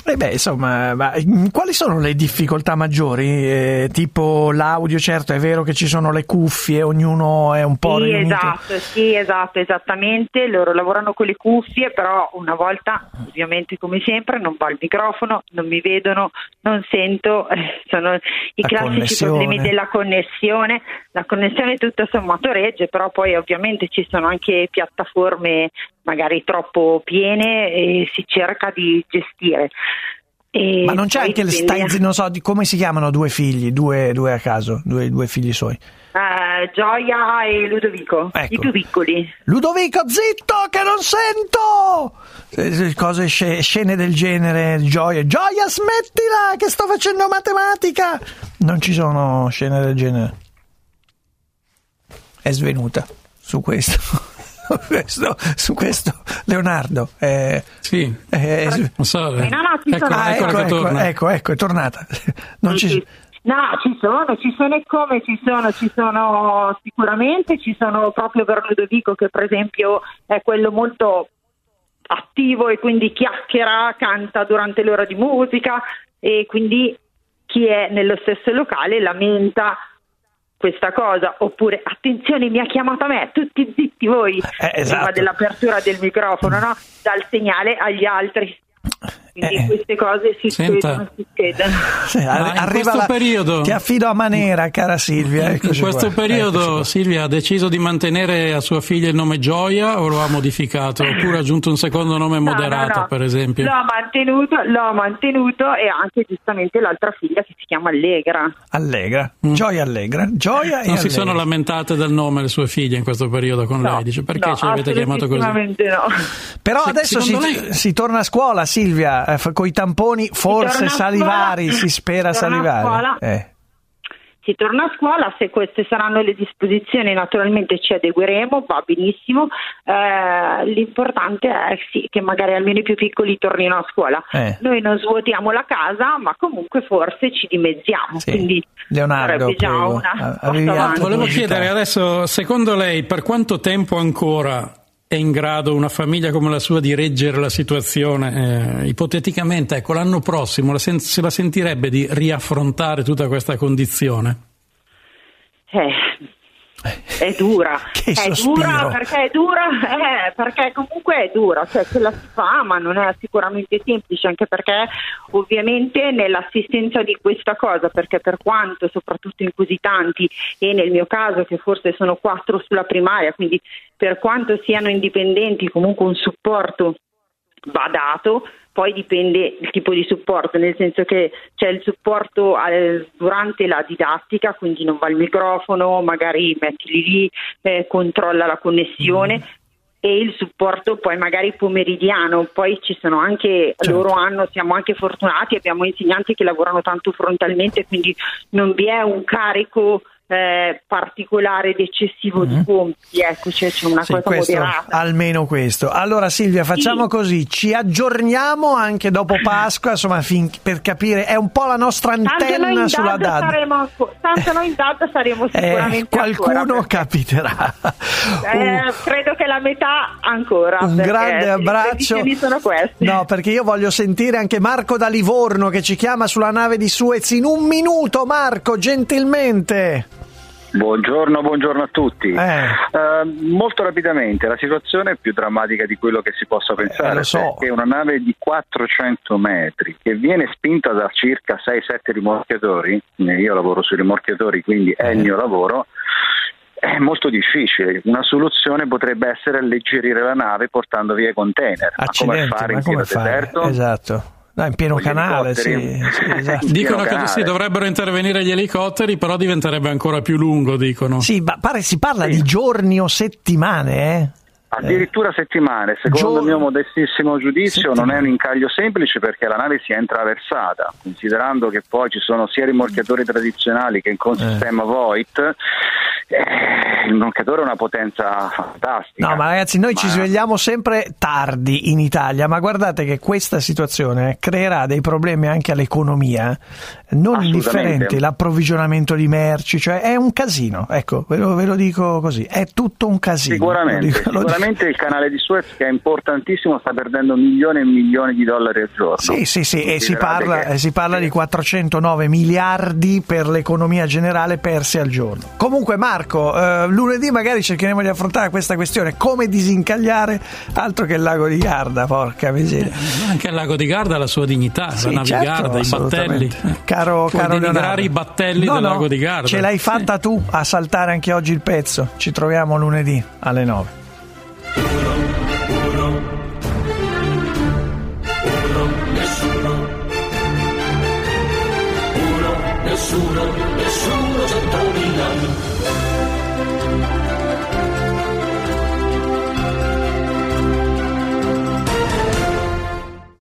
E 0.05 0.17
beh, 0.17 0.33
insomma, 0.33 0.95
ma, 0.97 1.13
mm, 1.17 1.47
quali 1.53 1.73
sono 1.73 2.01
le 2.01 2.15
difficoltà 2.15 2.75
maggiori? 2.75 3.29
Eh, 3.29 3.89
tipo 3.93 4.51
l'audio, 4.51 4.99
certo, 4.99 5.33
è 5.33 5.39
vero 5.39 5.63
che 5.63 5.75
ci 5.75 5.87
sono 5.87 6.11
le 6.11 6.27
cuffie, 6.27 6.83
ognuno 6.83 7.55
è 7.55 7.63
un 7.63 7.77
po' 7.77 7.99
Sì, 7.99 8.05
riunito. 8.05 8.35
esatto, 8.35 8.79
sì, 8.79 9.15
esatto, 9.15 9.59
esattamente. 9.61 10.49
Loro 10.49 10.73
lavorano 10.75 11.13
con 11.13 11.27
le 11.27 11.37
cuffie, 11.37 11.93
però 11.93 12.29
una 12.33 12.55
volta, 12.57 13.09
ovviamente 13.29 13.79
come 13.79 14.01
sempre, 14.05 14.41
non 14.41 14.57
va 14.59 14.71
il 14.71 14.79
microfono, 14.81 15.45
non 15.53 15.69
mi 15.69 15.81
vedono, 15.81 16.31
non 16.63 16.85
sento, 16.91 17.49
eh, 17.49 17.81
sono 17.89 18.15
i 18.15 18.63
La 18.63 18.69
classici 18.69 18.91
connessione. 18.91 19.33
problemi 19.39 19.63
della 19.63 19.87
connessione. 19.89 20.83
La 21.13 21.25
connessione 21.25 21.77
tutto 21.77 22.09
sommato 22.11 22.51
regge, 22.51 22.89
però 22.89 23.11
poi 23.11 23.37
ovviamente 23.37 23.87
ci 23.89 24.05
sono 24.11 24.27
anche 24.27 24.67
piattaforme 24.69 25.71
magari 26.03 26.43
troppo 26.45 27.01
piene 27.05 27.73
e 27.73 28.11
si 28.13 28.25
cerca 28.27 28.73
di 28.75 29.05
gestire. 29.09 29.71
E 30.55 30.83
Ma 30.85 30.93
non 30.93 31.07
c'è 31.07 31.21
anche 31.21 31.41
il 31.41 31.49
dipende- 31.49 31.89
stai, 31.89 32.01
non 32.01 32.13
so, 32.13 32.29
di 32.29 32.43
come 32.43 32.67
si 32.67 32.77
chiamano 32.77 33.11
due 33.11 33.31
figli, 33.31 33.71
due, 33.73 34.13
due 34.13 34.35
a 34.35 34.39
caso, 34.39 34.83
due, 34.85 35.09
due 35.09 35.27
figli 35.27 35.51
suoi. 35.51 35.73
Eh, 36.15 36.71
Gioia 36.75 37.47
e 37.47 37.69
Ludovico, 37.69 38.29
Ecco. 38.35 38.53
i 38.55 38.59
più 38.59 38.71
piccoli. 38.71 39.27
Ludovico, 39.45 40.03
zitto, 40.07 40.55
che 40.69 40.83
non 40.83 40.99
sento! 40.99 42.13
Eh, 42.51 42.93
Cose, 42.95 43.29
sce- 43.29 43.63
scene 43.63 43.97
del 43.97 44.13
genere, 44.13 44.79
gioia. 44.83 45.27
Gioia, 45.27 45.67
smettila, 45.69 46.55
che 46.59 46.69
sto 46.69 46.85
facendo 46.87 47.27
matematica! 47.29 48.21
Non 48.59 48.79
ci 48.79 48.93
sono 48.93 49.49
scene 49.49 49.81
del 49.81 49.95
genere. 49.95 50.35
È 52.43 52.51
svenuta 52.51 53.07
su 53.41 53.63
questo. 53.63 53.99
Su 54.79 54.87
questo, 54.89 55.37
su 55.57 55.75
questo. 55.75 56.13
Leonardo. 56.47 57.09
Eh, 57.19 57.63
sì. 57.81 58.13
non 58.31 59.05
so, 59.05 59.35
eh. 59.37 59.49
No, 59.49 59.61
no, 59.61 59.81
ci 59.83 59.95
ecco, 59.95 60.07
sono. 60.07 60.25
ecco, 60.29 60.47
che 60.47 60.61
ecco, 60.61 60.69
torna. 60.69 61.09
ecco, 61.09 61.29
ecco, 61.29 61.53
è 61.53 61.57
tornata. 61.57 62.07
Non 62.61 62.77
Sì, 62.79 62.89
ci- 62.89 62.93
sì. 62.95 63.07
No, 63.45 63.57
ci 63.83 63.99
sono, 64.01 64.37
ci 64.37 64.55
sono 64.57 64.77
e 64.77 64.85
come 64.87 65.21
ci 65.25 65.41
sono, 65.45 65.73
ci 65.73 65.91
sono 65.93 66.79
sicuramente, 66.85 67.59
ci 67.59 67.75
sono 67.77 68.13
proprio 68.13 68.45
per 68.45 68.63
Ludovico 68.69 69.17
che 69.17 69.29
per 69.31 69.43
esempio 69.43 70.01
è 70.27 70.41
quello 70.43 70.71
molto 70.71 71.29
attivo 72.07 72.69
e 72.69 72.79
quindi 72.79 73.13
chiacchiera, 73.13 73.97
canta 73.99 74.45
durante 74.45 74.85
l'ora 74.85 75.05
di 75.05 75.17
musica 75.17 75.83
e 76.21 76.47
quindi 76.49 76.97
chi 77.47 77.67
è 77.67 77.89
nello 77.91 78.17
stesso 78.21 78.53
locale 78.53 79.01
lamenta 79.01 79.77
questa 80.63 80.93
cosa 80.93 81.35
oppure 81.39 81.81
attenzione 81.83 82.49
mi 82.49 82.61
ha 82.61 82.67
chiamato 82.67 83.03
a 83.03 83.09
me 83.09 83.31
tutti 83.33 83.73
zitti 83.77 84.07
voi 84.07 84.41
esatto. 84.75 84.95
prima 84.95 85.11
dell'apertura 85.11 85.81
del 85.81 85.99
microfono 86.01 86.61
no? 86.61 86.77
dal 87.03 87.27
segnale 87.29 87.75
agli 87.75 88.05
altri 88.05 88.57
quindi 89.33 89.67
queste 89.67 89.95
cose 89.97 90.37
si 90.41 90.51
Senta. 90.51 91.09
succedono, 91.09 91.11
succedono. 91.17 91.75
Sì, 92.07 92.19
Ma 92.25 92.31
arri- 92.33 92.51
in 92.51 92.57
arriva 92.59 92.71
questo 92.91 92.97
la- 92.99 93.07
periodo- 93.07 93.61
Ti 93.63 93.71
affido 93.71 94.07
a 94.09 94.13
Manera, 94.15 94.69
cara 94.71 94.99
Silvia. 94.99 95.51
In 95.53 95.59
questo 95.59 96.07
qua. 96.07 96.11
periodo 96.11 96.59
Eccoci 96.61 96.73
qua. 96.75 96.85
Silvia 96.85 97.23
ha 97.25 97.29
deciso 97.29 97.69
di 97.69 97.79
mantenere 97.79 98.53
a 98.53 98.61
sua 98.61 98.81
figlia 98.81 99.09
il 99.09 99.15
nome 99.15 99.39
Gioia 99.39 100.01
o 100.01 100.09
lo 100.09 100.21
ha 100.21 100.29
modificato? 100.29 101.03
Oppure 101.03 101.37
ha 101.37 101.41
aggiunto 101.41 101.71
un 101.71 101.77
secondo 101.77 102.19
nome 102.19 102.37
No, 102.39 102.51
moderato, 102.51 102.95
no, 102.95 103.01
no. 103.03 103.07
per 103.07 103.23
esempio? 103.23 103.65
L'ho 103.65 103.85
mantenuto, 103.91 104.57
l'ho 104.67 104.93
mantenuto 104.93 105.65
e 105.75 105.89
anche 105.89 106.25
giustamente 106.29 106.81
l'altra 106.81 107.11
figlia 107.19 107.43
che 107.43 107.55
si 107.59 107.65
chiama 107.67 107.89
Allegra. 107.91 108.53
Allegra, 108.71 109.33
gioia 109.41 109.83
allegra, 109.83 110.29
gioia 110.33 110.81
e 110.83 110.85
Mm. 110.85 110.89
Non 110.89 110.97
si 110.99 111.07
allegra. 111.07 111.11
sono 111.11 111.33
lamentate 111.33 111.97
del 111.97 112.11
nome 112.13 112.43
le 112.43 112.49
sue 112.49 112.67
figlie 112.67 112.97
in 112.99 113.05
questo 113.05 113.29
periodo 113.29 113.65
con 113.67 113.81
lei? 113.83 114.03
Dice 114.03 114.23
perché 114.25 114.49
No, 114.51 114.57
ci 114.57 114.65
avete 114.67 114.93
chiamato 114.93 115.27
così? 115.27 115.41
assolutamente 115.41 115.85
no. 115.89 116.03
Però 116.61 116.83
Se- 116.85 116.91
adesso 116.91 117.21
si, 117.21 117.39
lei- 117.39 117.73
si 117.73 117.93
torna 117.93 118.19
a 118.19 118.23
scuola, 118.23 118.65
Silvia, 118.73 119.27
eh, 119.27 119.53
con 119.53 119.67
i 119.67 119.73
tamponi 119.73 120.29
forse 120.33 120.87
a 120.87 120.89
salivari, 120.89 121.65
scuola, 121.65 121.79
si 121.79 121.89
spera 121.89 122.33
si 122.33 122.47
scuola. 122.47 123.19
Eh. 123.21 123.51
Si 124.45 124.57
torna 124.57 124.85
a 124.85 124.93
scuola, 124.97 125.33
se 125.39 125.51
queste 125.51 125.87
saranno 125.89 126.21
le 126.21 126.35
disposizioni 126.35 127.13
naturalmente 127.13 127.79
ci 127.79 127.93
adegueremo, 127.93 128.65
va 128.67 128.83
benissimo. 128.85 129.47
Eh, 129.85 130.65
l'importante 130.73 131.49
è 131.49 131.79
sì, 131.93 132.09
che 132.11 132.21
magari 132.21 132.55
almeno 132.55 132.81
i 132.81 132.83
più 132.83 132.95
piccoli 132.95 133.39
tornino 133.39 133.77
a 133.77 133.87
scuola. 133.93 134.21
Eh. 134.33 134.57
Noi 134.63 134.81
non 134.81 134.99
svuotiamo 134.99 135.53
la 135.53 135.65
casa, 135.65 136.19
ma 136.19 136.35
comunque 136.37 136.83
forse 136.83 137.31
ci 137.33 137.47
dimezziamo. 137.49 138.19
Sì. 138.19 138.33
Quindi 138.33 138.65
Leonardo, 138.89 139.55
già 139.55 139.87
una 139.87 140.11
A- 140.11 140.19
cosa 140.19 140.39
avevi 140.41 140.69
avanti. 140.69 140.89
altre 140.89 141.03
Volevo 141.03 141.25
chiedere 141.27 141.69
adesso, 141.69 142.27
secondo 142.27 142.75
lei, 142.75 143.05
per 143.05 143.23
quanto 143.23 143.61
tempo 143.61 143.97
ancora 143.97 144.73
è 145.13 145.17
in 145.17 145.31
grado 145.31 145.75
una 145.75 145.91
famiglia 145.91 146.31
come 146.31 146.49
la 146.49 146.59
sua 146.59 146.81
di 146.81 146.95
reggere 146.95 147.39
la 147.39 147.51
situazione? 147.51 148.85
Eh, 148.85 148.89
ipoteticamente, 148.89 149.77
ecco, 149.77 149.93
l'anno 149.93 150.21
prossimo 150.21 150.73
la 150.73 150.79
sen- 150.79 151.01
se 151.01 151.21
la 151.21 151.29
sentirebbe 151.29 151.91
di 151.91 152.07
riaffrontare 152.09 153.03
tutta 153.03 153.29
questa 153.29 153.59
condizione? 153.59 154.39
Eh, 155.71 155.93
è 157.19 157.35
dura, 157.37 157.79
è 158.05 158.13
sospiro. 158.13 158.55
dura 158.55 158.89
perché 158.89 159.25
è 159.25 159.31
dura, 159.31 159.69
eh, 160.27 160.33
perché 160.33 160.73
comunque 160.73 161.15
è 161.17 161.31
dura, 161.33 161.65
cioè 161.67 161.85
ce 161.85 161.99
la 162.01 162.11
si 162.11 162.27
fa, 162.33 162.63
ma 162.65 162.79
non 162.79 162.99
è 162.99 163.15
sicuramente 163.21 163.81
semplice, 163.85 164.27
anche 164.27 164.47
perché 164.47 164.89
ovviamente 165.31 166.11
nell'assistenza 166.11 167.03
di 167.03 167.17
questa 167.21 167.55
cosa, 167.55 167.89
perché 167.89 168.19
per 168.19 168.37
quanto 168.37 168.89
soprattutto 168.93 169.43
in 169.43 169.51
così 169.55 169.79
tanti 169.81 170.29
e 170.59 170.73
nel 170.73 170.91
mio 170.91 171.07
caso 171.07 171.45
che 171.45 171.59
forse 171.59 171.93
sono 171.93 172.17
quattro 172.17 172.63
sulla 172.67 172.85
primaria, 172.85 173.33
quindi 173.33 173.61
per 173.97 174.19
quanto 174.19 174.61
siano 174.65 174.89
indipendenti 174.89 175.69
comunque 175.69 176.07
un 176.07 176.15
supporto 176.15 176.97
va 177.67 177.89
dato, 177.91 178.49
poi 178.73 178.93
dipende 178.93 179.59
il 179.61 179.71
tipo 179.71 179.93
di 179.93 180.05
supporto, 180.05 180.57
nel 180.57 180.75
senso 180.77 181.05
che 181.05 181.31
c'è 181.55 181.69
il 181.69 181.83
supporto 181.83 182.55
al- 182.55 183.07
durante 183.13 183.67
la 183.67 183.85
didattica, 183.87 184.55
quindi 184.55 184.85
non 184.85 184.97
va 184.99 185.09
il 185.09 185.17
microfono, 185.17 186.01
magari 186.01 186.57
mettili 186.59 187.03
lì, 187.03 187.31
eh, 187.61 187.87
controlla 187.87 188.47
la 188.47 188.59
connessione. 188.59 189.59
E 190.05 190.19
il 190.19 190.35
supporto 190.37 190.97
poi 190.97 191.17
magari 191.17 191.53
pomeridiano, 191.53 192.49
poi 192.53 192.77
ci 192.83 192.99
sono 193.01 193.21
anche, 193.21 193.77
loro 193.89 194.11
hanno, 194.11 194.49
siamo 194.51 194.75
anche 194.75 194.95
fortunati, 194.95 195.55
abbiamo 195.55 195.85
insegnanti 195.85 196.35
che 196.35 196.43
lavorano 196.43 196.83
tanto 196.83 197.13
frontalmente, 197.13 197.87
quindi 197.87 198.13
non 198.49 198.73
vi 198.73 198.87
è 198.87 199.03
un 199.03 199.23
carico 199.23 200.03
eh, 200.33 200.83
particolare 200.87 201.71
ed 201.71 201.81
eccessivo 201.81 202.45
di 202.45 202.63
compiti, 202.65 203.21
ecco, 203.21 203.51
cioè 203.51 203.71
c'è 203.71 203.87
una 203.87 203.95
Mm-hmm. 203.97 204.05
Sì, 204.05 204.13
cosa 204.13 204.23
questo- 204.23 204.53
moderata. 204.55 204.97
almeno 204.97 205.47
questo. 205.47 205.91
Allora 205.91 206.29
Silvia, 206.29 206.65
facciamo 206.65 207.07
così, 207.07 207.49
ci 207.49 207.73
aggiorniamo 207.73 208.75
anche 208.75 209.11
dopo 209.11 209.35
Pasqua, 209.43 209.93
insomma, 209.93 210.21
fin- 210.23 210.51
per 210.63 210.81
capire, 210.81 211.25
è 211.25 211.35
un 211.37 211.51
po' 211.51 211.67
la 211.67 211.77
nostra 211.77 212.13
antenna 212.15 212.89
sulla 212.89 213.17
DAD 213.17 213.21
DAD. 213.21 213.41
saremo, 213.51 213.89
tanto 214.21 214.53
noi 214.53 214.67
in 214.69 214.75
DAD 214.77 215.11
saremo 215.13 215.45
Eh, 215.47 215.51
sicuramente 215.53 216.09
qualcuno 216.09 216.59
ancora, 216.61 216.85
capiterà. 216.87 217.75
Eh, 218.53 218.93
credo 219.05 219.35
che 219.35 219.47
la 219.47 219.61
metà 219.61 220.19
ancora. 220.21 220.79
Un 220.83 220.97
grande 220.97 221.51
abbraccio. 221.51 222.17
No, 222.99 223.25
perché 223.25 223.51
io 223.51 223.63
voglio 223.65 223.91
sentire 223.91 224.37
anche 224.37 224.61
Marco 224.61 224.97
da 224.97 225.09
Livorno 225.09 225.69
che 225.69 225.83
ci 225.83 225.97
chiama 225.97 226.27
sulla 226.27 226.51
nave 226.51 226.77
di 226.77 226.89
Suez 226.89 227.31
in 227.31 227.45
un 227.45 227.67
minuto, 227.67 228.25
Marco, 228.27 228.79
gentilmente. 228.79 230.07
Buongiorno, 230.75 231.43
buongiorno 231.43 231.83
a 231.83 231.89
tutti. 231.91 232.31
Eh. 232.31 232.65
Eh, 232.65 233.25
molto 233.41 233.83
rapidamente, 233.83 234.47
la 234.47 234.57
situazione 234.57 235.13
è 235.13 235.17
più 235.21 235.33
drammatica 235.33 235.85
di 235.87 235.97
quello 235.97 236.23
che 236.23 236.33
si 236.39 236.47
possa 236.47 236.75
pensare, 236.75 237.21
Eh, 237.21 237.25
so. 237.25 237.57
perché 237.59 237.71
una 237.73 237.85
nave 237.85 238.21
di 238.21 238.35
400 238.39 239.37
metri 239.37 239.97
che 240.03 240.15
viene 240.15 240.49
spinta 240.53 240.93
da 240.93 241.09
circa 241.13 241.59
6-7 241.63 242.13
rimorchiatori, 242.13 243.01
eh, 243.17 243.41
io 243.41 243.55
lavoro 243.55 243.83
sui 243.83 243.97
rimorchiatori, 243.99 244.63
quindi 244.63 244.93
è 244.97 245.09
il 245.09 245.19
Eh. 245.19 245.23
mio 245.23 245.37
lavoro, 245.37 245.87
è 246.75 246.99
molto 246.99 247.29
difficile. 247.29 248.01
Una 248.05 248.23
soluzione 248.23 248.89
potrebbe 248.89 249.29
essere 249.29 249.59
alleggerire 249.59 250.23
la 250.23 250.35
nave 250.35 250.69
portando 250.69 251.15
via 251.15 251.31
i 251.31 251.35
container. 251.35 251.93
Ma 251.97 252.07
come 252.07 252.33
Accidenti, 252.41 252.57
fare 252.57 252.73
ma 252.73 252.79
in 252.79 252.85
come 252.85 253.05
fare? 253.05 253.25
deserto? 253.31 253.63
Esatto. 253.69 254.23
No, 254.55 254.67
in 254.67 254.75
pieno 254.75 254.97
canale, 254.97 255.55
sì, 255.55 255.63
sì, 255.63 255.99
esatto. 256.37 256.67
Dicono 256.67 257.05
che 257.05 257.27
sì, 257.27 257.43
dovrebbero 257.43 257.87
intervenire 257.87 258.45
gli 258.45 258.51
elicotteri, 258.51 259.17
però 259.17 259.39
diventerebbe 259.39 259.89
ancora 259.89 260.21
più 260.21 260.37
lungo, 260.37 260.77
dicono. 260.77 261.21
Sì, 261.21 261.41
ma 261.41 261.57
pare 261.59 261.81
si 261.81 261.99
parla 261.99 262.27
di 262.27 262.43
giorni 262.43 263.01
o 263.01 263.09
settimane, 263.09 264.21
eh? 264.21 264.31
Addirittura 264.75 265.31
settimane, 265.35 265.99
secondo 266.03 266.39
il 266.39 266.47
mio 266.47 266.59
modestissimo 266.59 267.37
giudizio 267.39 267.93
non 267.93 268.11
è 268.11 268.17
un 268.17 268.27
incaglio 268.27 268.71
semplice 268.71 269.19
perché 269.19 269.47
la 269.47 269.57
nave 269.57 269.81
si 269.85 269.93
è 269.93 269.99
intraversata, 269.99 270.95
considerando 271.03 271.69
che 271.69 271.83
poi 271.87 272.09
ci 272.09 272.19
sono 272.21 272.47
sia 272.47 272.65
rimorchiatori 272.65 273.23
tradizionali 273.23 274.01
che 274.01 274.17
con 274.17 274.35
sistema 274.35 274.83
Voigt, 274.85 275.39
eh, 276.29 277.05
il 277.07 277.13
rimorchiatore 277.13 277.61
è 277.61 277.65
una 277.65 277.77
potenza 277.77 278.49
fantastica. 278.49 279.29
No, 279.29 279.37
ma 279.37 279.49
ragazzi, 279.51 279.79
noi 279.79 279.95
ci 279.95 280.07
Ma- 280.07 280.13
svegliamo 280.13 280.57
sempre 280.57 281.15
tardi 281.19 281.91
in 281.91 281.99
Italia, 282.01 282.49
ma 282.49 282.59
guardate 282.59 283.05
che 283.05 283.19
questa 283.19 283.61
situazione 283.61 284.39
creerà 284.41 284.87
dei 284.87 285.03
problemi 285.03 285.49
anche 285.49 285.73
all'economia 285.73 286.59
non 287.11 287.35
Assolutamente. 287.35 287.47
indifferenti, 287.47 288.19
l'approvvigionamento 288.19 289.15
di 289.15 289.29
merci, 289.29 289.79
cioè 289.79 290.01
è 290.01 290.17
un 290.17 290.33
casino, 290.33 290.87
ecco, 290.89 291.27
ve 291.29 291.37
lo, 291.37 291.55
ve 291.55 291.67
lo 291.67 291.75
dico 291.75 292.21
così, 292.21 292.45
è 292.45 292.65
tutto 292.73 293.07
un 293.07 293.19
casino. 293.19 293.57
Sicuramente, 293.57 294.07
Lo 294.07 294.07
dico- 294.07 294.31
dico- 294.31 294.49
sicuramente 294.63 294.87
il 294.87 294.97
canale 294.97 295.29
di 295.31 295.39
Suez 295.39 295.67
che 295.77 295.87
è 295.87 295.91
importantissimo 295.91 296.79
sta 296.79 296.93
perdendo 296.93 297.35
milioni 297.37 297.81
e 297.81 297.85
milioni 297.85 298.35
di 298.35 298.45
dollari 298.45 298.83
al 298.83 298.91
giorno. 298.95 299.17
Sì, 299.19 299.45
sì, 299.45 299.65
sì, 299.65 299.83
e 299.83 300.01
si 300.01 300.17
parla, 300.17 300.61
che- 300.61 300.73
e 300.75 300.79
si 300.79 300.93
parla 300.93 301.19
di 301.19 301.29
409 301.29 302.29
miliardi 302.29 303.23
per 303.27 303.49
l'economia 303.49 304.07
generale 304.07 304.59
persi 304.59 304.99
al 304.99 305.09
giorno. 305.09 305.43
Comunque 305.57 305.97
Marco, 305.97 306.57
eh, 306.57 306.87
lunedì 306.89 307.31
magari 307.31 307.63
cercheremo 307.63 308.01
di 308.03 308.09
affrontare 308.09 308.51
questa 308.51 308.75
questione, 308.77 309.15
come 309.17 309.49
disincagliare 309.49 310.41
altro 310.75 311.07
che 311.07 311.15
il 311.15 311.23
lago 311.23 311.49
di 311.49 311.59
Garda, 311.59 312.07
porca 312.07 312.51
miseria. 312.53 312.93
Anche 313.29 313.49
il 313.49 313.55
lago 313.55 313.77
di 313.77 313.87
Garda 313.87 314.15
ha 314.17 314.19
la 314.19 314.27
sua 314.27 314.47
dignità, 314.47 314.91
Sì, 314.91 315.07
la 315.07 315.23
navigarda, 315.23 315.83
certo, 315.83 315.97
i 315.97 316.01
battelli. 316.01 316.51
Caro, 316.85 317.27
Puoi 317.31 317.43
caro 317.43 317.59
Leonardo. 317.59 318.01
i 318.01 318.09
battelli 318.09 318.65
No, 318.67 318.75
del 318.75 318.83
no, 318.83 318.89
lago 318.91 319.09
di 319.09 319.19
Garda. 319.19 319.47
Ce 319.49 319.61
l'hai 319.61 319.79
fatta 319.79 320.19
tu 320.19 320.41
a 320.51 320.63
saltare 320.65 321.13
anche 321.13 321.33
oggi 321.33 321.53
il 321.53 321.61
pezzo. 321.61 322.11
Ci 322.17 322.31
troviamo 322.33 322.77
lunedì 322.77 323.23
alle 323.41 323.65
9. 323.65 324.01
Nessuno, 324.75 325.13
uno, 325.69 326.21
nessuno, 329.13 329.73
nessuno 332.85 333.72